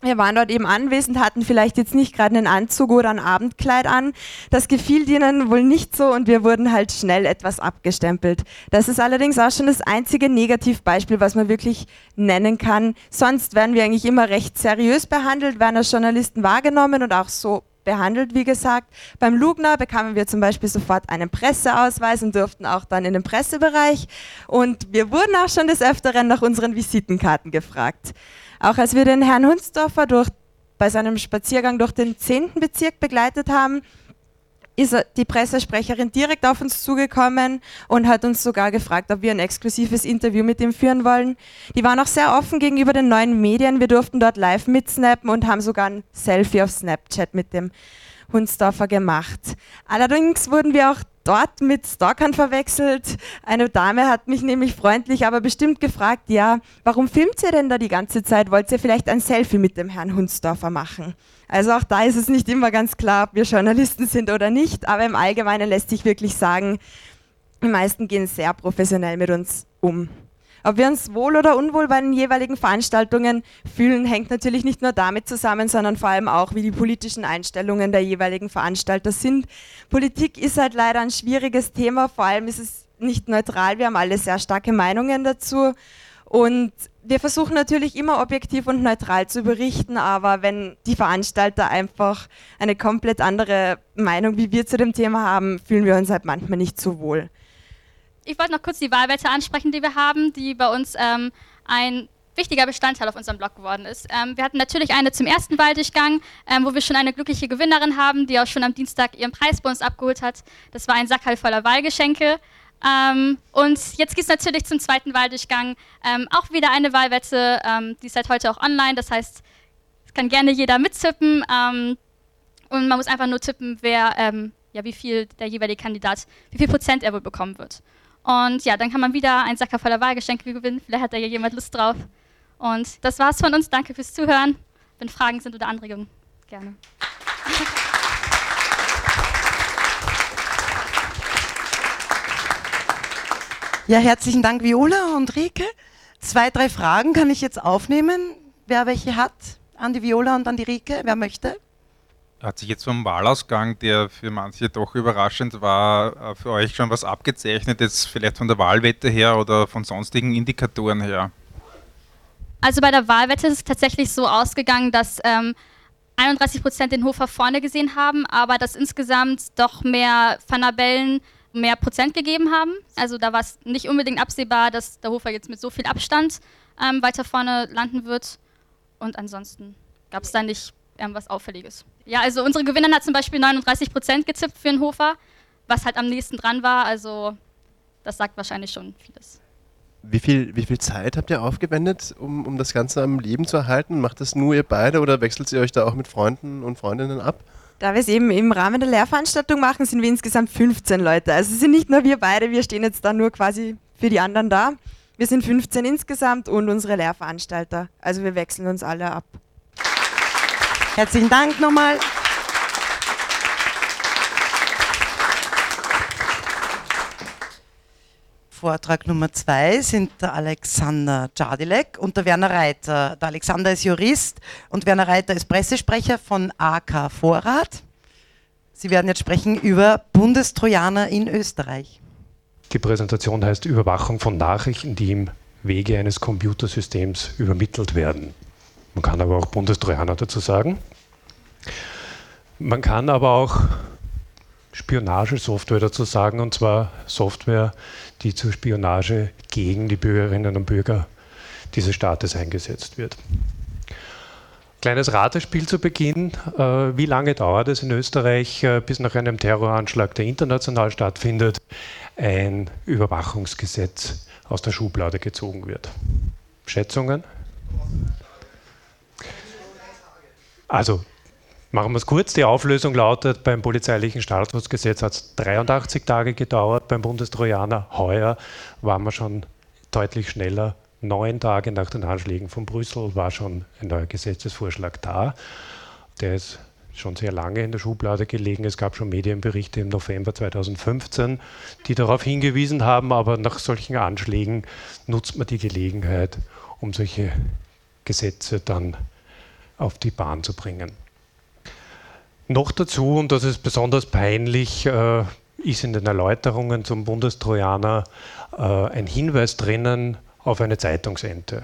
Wir 0.02 0.18
waren 0.18 0.36
dort 0.36 0.50
eben 0.50 0.66
anwesend, 0.66 1.20
hatten 1.20 1.44
vielleicht 1.44 1.78
jetzt 1.78 1.94
nicht 1.94 2.16
gerade 2.16 2.38
einen 2.38 2.48
Anzug 2.48 2.92
oder 2.92 3.10
ein 3.10 3.20
Abendkleid 3.20 3.88
an. 3.88 4.14
Das 4.50 4.68
gefiel 4.68 5.08
ihnen 5.10 5.50
wohl 5.50 5.64
nicht 5.64 5.96
so 5.96 6.14
und 6.14 6.28
wir 6.28 6.44
wurden 6.44 6.72
halt 6.72 6.92
schnell 6.92 7.26
etwas 7.26 7.60
abgestempelt. 7.60 8.44
Das 8.72 8.88
ist 8.88 9.00
allerdings 9.00 9.38
auch 9.38 9.52
schon 9.52 9.68
das 9.68 9.82
einzige 9.82 10.30
Negativbeispiel, 10.30 11.20
was 11.20 11.36
man 11.36 11.50
wirklich 11.50 11.88
nennen 12.16 12.58
kann. 12.58 12.96
Sonst 13.10 13.56
werden 13.56 13.76
wir 13.76 13.84
eigentlich 13.84 14.06
immer 14.06 14.30
recht 14.30 14.58
seriös 14.58 15.06
behandelt, 15.06 15.60
werden 15.60 15.78
als 15.78 15.92
Journalisten 15.92 16.44
wahrgenommen 16.44 17.04
und 17.04 17.14
auch 17.14 17.30
so 17.30 17.64
behandelt, 17.84 18.34
wie 18.34 18.44
gesagt. 18.44 18.94
Beim 19.20 19.36
Lugner 19.36 19.78
bekamen 19.78 20.16
wir 20.16 20.28
zum 20.28 20.40
Beispiel 20.40 20.70
sofort 20.70 21.10
einen 21.10 21.30
Presseausweis 21.30 22.24
und 22.24 22.36
durften 22.36 22.66
auch 22.66 22.86
dann 22.86 23.06
in 23.06 23.14
den 23.14 23.24
Pressebereich. 23.24 24.08
Und 24.48 24.88
wir 24.92 25.12
wurden 25.12 25.36
auch 25.44 25.50
schon 25.50 25.68
des 25.68 25.82
Öfteren 25.82 26.28
nach 26.28 26.42
unseren 26.42 26.76
Visitenkarten 26.76 27.52
gefragt. 27.52 28.14
Auch 28.62 28.78
als 28.78 28.94
wir 28.94 29.06
den 29.06 29.24
Herrn 29.24 29.48
Hunsdorfer 29.48 30.06
durch, 30.06 30.30
bei 30.78 30.90
seinem 30.92 31.18
Spaziergang 31.18 31.80
durch 31.80 31.92
den 31.94 32.16
10. 32.18 32.52
Bezirk 32.60 33.00
begleitet 33.00 33.50
haben, 33.50 33.82
ist 34.76 34.96
die 35.18 35.26
Pressesprecherin 35.26 36.12
direkt 36.12 36.46
auf 36.46 36.62
uns 36.62 36.84
zugekommen 36.84 37.62
und 37.88 38.08
hat 38.08 38.24
uns 38.24 38.44
sogar 38.44 38.70
gefragt, 38.70 39.12
ob 39.12 39.24
wir 39.24 39.32
ein 39.32 39.40
exklusives 39.40 40.06
Interview 40.06 40.44
mit 40.44 40.62
ihm 40.62 40.74
führen 40.74 41.04
wollen. 41.04 41.38
Die 41.76 41.84
waren 41.84 42.00
auch 42.00 42.08
sehr 42.08 42.38
offen 42.38 42.60
gegenüber 42.60 42.94
den 42.94 43.10
neuen 43.10 43.42
Medien. 43.42 43.80
Wir 43.80 43.88
durften 43.88 44.20
dort 44.20 44.38
live 44.38 44.68
mitsnappen 44.68 45.32
und 45.32 45.48
haben 45.48 45.62
sogar 45.62 45.88
ein 45.88 46.04
Selfie 46.12 46.62
auf 46.62 46.70
Snapchat 46.70 47.34
mit 47.34 47.54
dem 47.54 47.72
Hunsdorfer 48.32 48.88
gemacht. 48.88 49.56
Allerdings 49.88 50.52
wurden 50.52 50.76
wir 50.76 50.92
auch 50.92 51.00
dort 51.24 51.62
mit 51.62 51.86
Stalkern 51.88 52.34
verwechselt. 52.34 53.18
Eine 53.44 53.70
Dame 53.70 54.08
hat 54.08 54.28
mich 54.28 54.42
nämlich 54.42 54.76
freundlich, 54.76 55.26
aber 55.26 55.42
bestimmt 55.42 55.80
gefragt, 55.80 56.30
ja, 56.30 56.60
warum 56.84 57.08
filmt 57.08 57.42
ihr 57.44 57.52
denn 57.52 57.70
da 57.70 57.78
die 57.78 57.88
ganze 57.88 58.24
Zeit? 58.24 58.52
Wollt 58.52 58.72
ihr 58.72 58.80
vielleicht 58.80 59.10
ein 59.10 59.20
Selfie 59.20 59.58
mit 59.58 59.78
dem 59.78 59.90
Herrn 59.90 60.16
Hunsdorfer 60.16 60.70
machen? 60.70 61.16
Also 61.48 61.72
auch 61.72 61.84
da 61.84 62.04
ist 62.04 62.16
es 62.16 62.30
nicht 62.30 62.48
immer 62.50 62.72
ganz 62.72 62.98
klar, 62.98 63.28
ob 63.28 63.36
wir 63.36 63.44
Journalisten 63.44 64.08
sind 64.08 64.32
oder 64.32 64.50
nicht, 64.50 64.88
aber 64.88 65.06
im 65.06 65.16
Allgemeinen 65.16 65.68
lässt 65.68 65.90
sich 65.90 66.06
wirklich 66.06 66.36
sagen, 66.36 66.80
die 67.62 67.68
meisten 67.68 68.08
gehen 68.08 68.26
sehr 68.28 68.54
professionell 68.54 69.18
mit 69.18 69.30
uns 69.30 69.68
um. 69.82 70.10
Ob 70.64 70.78
wir 70.78 70.88
uns 70.88 71.14
wohl 71.14 71.36
oder 71.36 71.58
unwohl 71.58 71.88
bei 71.88 72.02
den 72.02 72.14
jeweiligen 72.14 72.58
Veranstaltungen 72.58 73.44
fühlen, 73.76 74.06
hängt 74.06 74.30
natürlich 74.30 74.64
nicht 74.64 74.82
nur 74.82 74.94
damit 74.94 75.28
zusammen, 75.28 75.68
sondern 75.68 75.98
vor 75.98 76.10
allem 76.10 76.28
auch, 76.28 76.54
wie 76.54 76.62
die 76.62 76.72
politischen 76.72 77.26
Einstellungen 77.26 77.92
der 77.92 78.04
jeweiligen 78.04 78.50
Veranstalter 78.50 79.12
sind. 79.12 79.48
Politik 79.90 80.38
ist 80.38 80.58
halt 80.58 80.74
leider 80.74 81.02
ein 81.02 81.12
schwieriges 81.12 81.72
Thema, 81.74 82.08
vor 82.10 82.26
allem 82.26 82.48
ist 82.48 82.60
es 82.60 82.86
nicht 83.00 83.28
neutral, 83.28 83.80
wir 83.80 83.88
haben 83.88 83.96
alle 83.96 84.18
sehr 84.18 84.38
starke 84.38 84.72
Meinungen 84.72 85.24
dazu. 85.24 85.74
Und 86.26 86.72
wir 87.04 87.20
versuchen 87.20 87.56
natürlich 87.56 87.96
immer 87.98 88.22
objektiv 88.22 88.68
und 88.68 88.84
neutral 88.84 89.28
zu 89.28 89.44
berichten, 89.44 89.98
aber 89.98 90.42
wenn 90.42 90.78
die 90.86 90.96
Veranstalter 90.96 91.70
einfach 91.70 92.28
eine 92.58 92.76
komplett 92.76 93.20
andere 93.20 93.80
Meinung 93.96 94.38
wie 94.38 94.52
wir 94.52 94.66
zu 94.66 94.78
dem 94.78 94.94
Thema 94.94 95.26
haben, 95.26 95.60
fühlen 95.60 95.84
wir 95.84 95.98
uns 95.98 96.10
halt 96.10 96.24
manchmal 96.24 96.58
nicht 96.58 96.80
so 96.80 97.00
wohl 97.00 97.30
ich 98.32 98.40
wollte 98.40 98.54
noch 98.54 98.62
kurz 98.62 98.80
die 98.80 98.92
Wahlwette 98.92 99.30
ansprechen, 99.30 99.72
die 99.72 99.82
wir 99.82 99.96
haben, 99.96 100.34
die 100.34 100.56
bei 100.56 100.74
uns 100.74 100.96
ähm, 100.98 101.32
ein 101.66 102.08
wichtiger 102.36 102.66
Bestandteil 102.66 103.08
auf 103.10 103.16
unserem 103.16 103.38
Blog 103.38 103.56
geworden 103.56 103.86
ist. 103.86 104.08
Ähm, 104.10 104.38
wir 104.38 104.44
hatten 104.44 104.58
natürlich 104.58 104.92
eine 104.92 105.12
zum 105.12 105.28
ersten 105.28 105.58
Wahldurchgang, 105.58 106.22
ähm, 106.48 106.66
wo 106.66 106.74
wir 106.74 106.82
schon 106.82 106.96
eine 106.96 107.14
glückliche 107.14 107.48
Gewinnerin 107.48 107.98
haben, 107.98 108.26
die 108.26 108.40
auch 108.40 108.48
schon 108.48 108.64
am 108.64 108.74
Dienstag 108.74 109.18
ihren 109.18 109.32
Preis 109.32 109.62
bei 109.62 109.70
uns 109.70 109.82
abgeholt 109.82 110.22
hat. 110.22 110.44
Das 110.72 110.88
war 110.88 110.96
ein 110.96 111.08
Sackhall 111.08 111.38
voller 111.38 111.64
Wahlgeschenke. 111.64 112.40
Ähm, 112.84 113.38
und 113.52 113.78
jetzt 113.98 114.16
geht 114.16 114.24
es 114.24 114.28
natürlich 114.28 114.66
zum 114.66 114.80
zweiten 114.80 115.14
Wahldurchgang. 115.14 115.76
Ähm, 116.04 116.28
auch 116.32 116.50
wieder 116.52 116.72
eine 116.72 116.94
Wahlwette, 116.94 117.62
ähm, 117.64 117.98
die 118.02 118.08
ist 118.08 118.14
seit 118.14 118.30
heute 118.30 118.50
auch 118.50 118.62
online. 118.62 118.96
Das 118.96 119.12
heißt, 119.12 119.44
es 120.06 120.14
kann 120.14 120.30
gerne 120.30 120.52
jeder 120.52 120.80
mittippen. 120.80 121.44
Ähm, 121.52 121.98
und 122.70 122.88
man 122.88 122.98
muss 122.98 123.08
einfach 123.08 123.28
nur 123.28 123.42
tippen, 123.42 123.78
wer, 123.82 124.16
ja, 124.72 124.86
wie 124.86 124.94
viel 124.94 125.26
der 125.26 125.48
jeweilige 125.48 125.84
Kandidat, 125.84 126.26
wie 126.52 126.58
viel 126.58 126.70
Prozent 126.70 127.04
er 127.04 127.12
wohl 127.12 127.20
bekommen 127.20 127.58
wird. 127.58 127.84
Und 128.24 128.64
ja, 128.66 128.78
dann 128.78 128.92
kann 128.92 129.02
man 129.02 129.14
wieder 129.14 129.44
ein 129.44 129.58
Sacker 129.58 129.80
voller 129.80 130.00
Wahlgeschenke 130.00 130.54
gewinnen. 130.54 130.82
Vielleicht 130.86 131.04
hat 131.04 131.14
da 131.14 131.18
ja 131.18 131.28
jemand 131.28 131.54
Lust 131.54 131.74
drauf. 131.74 131.96
Und 132.58 133.04
das 133.04 133.18
war's 133.20 133.40
von 133.40 133.54
uns. 133.54 133.70
Danke 133.70 133.94
fürs 133.94 134.14
Zuhören. 134.14 134.56
Wenn 135.00 135.10
Fragen 135.10 135.40
sind 135.40 135.56
oder 135.56 135.68
Anregungen, 135.68 136.08
gerne. 136.48 136.76
Ja, 143.88 143.98
herzlichen 143.98 144.44
Dank, 144.44 144.62
Viola 144.62 145.18
und 145.18 145.36
Rike. 145.36 145.66
Zwei, 146.20 146.52
drei 146.52 146.70
Fragen 146.70 147.14
kann 147.14 147.32
ich 147.32 147.42
jetzt 147.42 147.62
aufnehmen. 147.62 148.36
Wer 148.68 148.86
welche 148.86 149.16
hat? 149.16 149.34
An 149.76 149.94
die 149.94 150.04
Viola 150.04 150.36
und 150.36 150.48
an 150.48 150.56
die 150.56 150.64
Rike. 150.64 151.02
Wer 151.04 151.16
möchte? 151.16 151.60
Hat 152.42 152.58
sich 152.58 152.70
jetzt 152.70 152.84
vom 152.84 153.06
Wahlausgang, 153.06 153.78
der 153.78 154.10
für 154.10 154.32
manche 154.32 154.68
doch 154.68 154.96
überraschend 154.96 155.62
war, 155.62 156.32
äh, 156.32 156.36
für 156.36 156.50
euch 156.50 156.74
schon 156.74 156.90
was 156.90 157.04
abgezeichnet, 157.04 157.80
jetzt 157.80 158.08
vielleicht 158.08 158.38
von 158.40 158.48
der 158.48 158.58
Wahlwette 158.58 159.10
her 159.10 159.38
oder 159.38 159.68
von 159.68 159.84
sonstigen 159.84 160.34
Indikatoren 160.34 161.02
her? 161.02 161.32
Also 162.60 162.82
bei 162.82 162.90
der 162.90 163.08
Wahlwette 163.08 163.46
ist 163.46 163.54
es 163.54 163.64
tatsächlich 163.64 164.12
so 164.12 164.28
ausgegangen, 164.28 164.92
dass 164.92 165.20
ähm, 165.24 165.54
31 166.16 166.64
Prozent 166.64 166.92
den 166.92 167.04
Hofer 167.04 167.28
vorne 167.28 167.62
gesehen 167.62 167.96
haben, 167.96 168.26
aber 168.26 168.58
dass 168.58 168.76
insgesamt 168.76 169.60
doch 169.60 169.84
mehr 169.84 170.40
Fanabellen 170.48 171.22
mehr 171.54 171.76
Prozent 171.76 172.16
gegeben 172.16 172.52
haben. 172.52 172.72
Also 172.96 173.20
da 173.20 173.34
war 173.34 173.42
es 173.42 173.60
nicht 173.66 173.88
unbedingt 173.88 174.20
absehbar, 174.20 174.72
dass 174.72 175.00
der 175.00 175.12
Hofer 175.12 175.30
jetzt 175.30 175.50
mit 175.50 175.60
so 175.60 175.70
viel 175.70 175.86
Abstand 175.86 176.40
ähm, 176.82 177.04
weiter 177.04 177.24
vorne 177.24 177.68
landen 177.72 178.06
wird. 178.06 178.40
Und 179.00 179.18
ansonsten 179.18 179.76
gab 180.10 180.24
es 180.24 180.32
da 180.32 180.42
nicht 180.42 180.74
irgendwas 181.02 181.30
Auffälliges. 181.30 181.86
Ja, 182.06 182.22
also 182.22 182.44
unsere 182.44 182.64
Gewinnerin 182.64 182.96
hat 182.96 183.04
zum 183.04 183.14
Beispiel 183.14 183.40
39 183.40 183.92
Prozent 183.92 184.26
gezippt 184.26 184.58
für 184.58 184.70
den 184.70 184.80
Hofer, 184.80 185.16
was 185.68 185.86
halt 185.86 185.98
am 185.98 186.08
nächsten 186.08 186.38
dran 186.38 186.64
war. 186.64 186.86
Also 186.86 187.38
das 188.04 188.18
sagt 188.18 188.38
wahrscheinlich 188.38 188.72
schon 188.72 188.96
vieles. 188.98 189.42
Wie 190.04 190.20
viel, 190.20 190.56
wie 190.56 190.66
viel 190.66 190.80
Zeit 190.80 191.16
habt 191.16 191.30
ihr 191.30 191.42
aufgewendet, 191.42 192.16
um, 192.18 192.48
um 192.48 192.58
das 192.58 192.74
Ganze 192.74 193.04
am 193.04 193.20
Leben 193.20 193.46
zu 193.46 193.58
erhalten? 193.58 194.00
Macht 194.02 194.20
das 194.20 194.34
nur 194.34 194.56
ihr 194.56 194.64
beide 194.64 195.00
oder 195.00 195.22
wechselt 195.22 195.52
ihr 195.52 195.60
euch 195.60 195.72
da 195.72 195.86
auch 195.86 195.94
mit 195.94 196.08
Freunden 196.08 196.64
und 196.64 196.78
Freundinnen 196.78 197.22
ab? 197.22 197.44
Da 197.78 197.94
wir 197.94 198.02
es 198.02 198.08
eben 198.08 198.32
im 198.32 198.52
Rahmen 198.52 198.80
der 198.80 198.90
Lehrveranstaltung 198.90 199.60
machen, 199.60 199.86
sind 199.86 200.02
wir 200.02 200.10
insgesamt 200.10 200.50
15 200.50 201.00
Leute. 201.00 201.34
Also 201.34 201.54
es 201.54 201.60
sind 201.60 201.72
nicht 201.72 201.90
nur 201.90 202.04
wir 202.04 202.18
beide, 202.18 202.50
wir 202.50 202.64
stehen 202.64 202.84
jetzt 202.84 203.06
da 203.06 203.14
nur 203.14 203.32
quasi 203.32 203.76
für 203.96 204.10
die 204.10 204.20
anderen 204.20 204.50
da. 204.50 204.74
Wir 205.18 205.28
sind 205.28 205.44
15 205.44 205.86
insgesamt 205.86 206.50
und 206.50 206.70
unsere 206.70 206.96
Lehrveranstalter. 206.96 207.90
Also 208.00 208.24
wir 208.24 208.34
wechseln 208.34 208.68
uns 208.68 208.82
alle 208.82 209.12
ab. 209.12 209.26
Herzlichen 211.02 211.30
Dank 211.32 211.60
nochmal. 211.60 211.98
Vortrag 218.52 219.08
Nummer 219.08 219.32
zwei 219.34 219.82
sind 219.82 220.12
der 220.22 220.36
Alexander 220.36 221.32
Jadilek 221.36 221.98
und 221.98 222.18
der 222.18 222.26
Werner 222.26 222.52
Reiter. 222.52 223.16
Der 223.20 223.30
Alexander 223.30 223.72
ist 223.72 223.84
Jurist 223.84 224.42
und 224.70 224.86
Werner 224.86 225.08
Reiter 225.08 225.34
ist 225.34 225.46
Pressesprecher 225.46 226.20
von 226.20 226.54
AK 226.60 227.12
Vorrat. 227.12 227.82
Sie 228.74 228.92
werden 228.92 229.08
jetzt 229.08 229.22
sprechen 229.22 229.60
über 229.60 230.06
Bundestrojaner 230.14 231.08
in 231.08 231.28
Österreich. 231.28 232.00
Die 232.74 232.78
Präsentation 232.78 233.44
heißt 233.44 233.66
Überwachung 233.66 234.20
von 234.20 234.38
Nachrichten, 234.38 234.96
die 234.96 235.14
im 235.14 235.32
Wege 235.64 235.98
eines 235.98 236.20
Computersystems 236.20 237.32
übermittelt 237.40 237.96
werden. 237.96 238.36
Man 238.94 239.02
kann 239.02 239.20
aber 239.20 239.38
auch 239.38 239.48
Bundestrojaner 239.48 240.16
dazu 240.16 240.40
sagen. 240.40 240.78
Man 242.60 242.82
kann 242.82 243.10
aber 243.10 243.32
auch 243.32 243.62
Spionagesoftware 244.74 245.80
dazu 245.80 246.04
sagen, 246.06 246.40
und 246.40 246.54
zwar 246.54 246.92
Software, 247.08 247.74
die 248.22 248.36
zur 248.36 248.52
Spionage 248.52 249.32
gegen 249.50 249.88
die 249.88 249.96
Bürgerinnen 249.96 250.56
und 250.56 250.66
Bürger 250.66 251.08
dieses 251.76 251.96
Staates 251.96 252.36
eingesetzt 252.36 252.98
wird. 252.98 253.18
Kleines 254.82 255.14
Ratespiel 255.14 255.68
zu 255.68 255.78
Beginn. 255.78 256.32
Äh, 256.58 256.98
wie 256.98 257.06
lange 257.06 257.36
dauert 257.36 257.68
es 257.68 257.84
in 257.84 257.92
Österreich, 257.92 258.64
äh, 258.64 258.82
bis 258.84 259.00
nach 259.00 259.14
einem 259.16 259.38
Terroranschlag, 259.38 260.16
der 260.16 260.26
international 260.26 260.90
stattfindet, 260.90 261.60
ein 262.16 262.70
Überwachungsgesetz 262.88 264.26
aus 264.50 264.64
der 264.64 264.72
Schublade 264.72 265.20
gezogen 265.20 265.68
wird? 265.68 265.90
Schätzungen? 266.66 267.24
Also 270.68 271.04
machen 271.72 271.94
wir 271.94 271.98
es 271.98 272.06
kurz. 272.06 272.34
Die 272.34 272.44
Auflösung 272.44 272.94
lautet, 272.94 273.44
beim 273.44 273.62
polizeilichen 273.62 274.22
Staatsschutzgesetz 274.22 275.02
hat 275.02 275.14
es 275.14 275.36
83 275.36 276.04
Tage 276.04 276.34
gedauert, 276.34 276.88
beim 276.88 277.02
Bundestrojaner 277.02 277.88
heuer 277.92 278.38
waren 278.82 279.04
wir 279.04 279.12
schon 279.12 279.46
deutlich 279.92 280.30
schneller. 280.30 280.76
Neun 281.02 281.40
Tage 281.40 281.72
nach 281.72 281.90
den 281.90 282.04
Anschlägen 282.04 282.48
von 282.48 282.66
Brüssel 282.66 283.16
war 283.16 283.32
schon 283.32 283.66
ein 283.82 283.88
neuer 283.88 284.06
Gesetzesvorschlag 284.06 285.02
da. 285.02 285.34
Der 286.20 286.36
ist 286.36 286.60
schon 286.94 287.16
sehr 287.16 287.32
lange 287.32 287.64
in 287.64 287.72
der 287.72 287.80
Schublade 287.80 288.26
gelegen. 288.26 288.66
Es 288.66 288.78
gab 288.78 288.96
schon 288.96 289.10
Medienberichte 289.10 289.80
im 289.80 289.90
November 289.90 290.36
2015, 290.36 291.40
die 291.88 291.96
darauf 291.96 292.22
hingewiesen 292.22 292.84
haben, 292.84 293.12
aber 293.12 293.38
nach 293.38 293.58
solchen 293.58 293.96
Anschlägen 293.96 294.64
nutzt 295.08 295.38
man 295.38 295.48
die 295.48 295.58
Gelegenheit, 295.58 296.38
um 296.80 296.94
solche 296.94 297.32
Gesetze 298.06 298.60
dann 298.60 298.96
auf 299.78 299.98
die 299.98 300.12
Bahn 300.12 300.44
zu 300.44 300.54
bringen. 300.54 300.92
Noch 302.52 302.74
dazu, 302.74 303.18
und 303.18 303.32
das 303.32 303.46
ist 303.46 303.64
besonders 303.64 304.06
peinlich, 304.06 304.86
äh, 304.86 305.24
ist 305.64 305.86
in 305.86 305.94
den 305.94 306.06
Erläuterungen 306.06 306.84
zum 306.84 307.06
Bundestrojaner 307.06 308.04
äh, 308.58 308.62
ein 308.62 309.08
Hinweis 309.08 309.56
drinnen 309.56 310.18
auf 310.40 310.60
eine 310.60 310.78
Zeitungsente. 310.78 311.64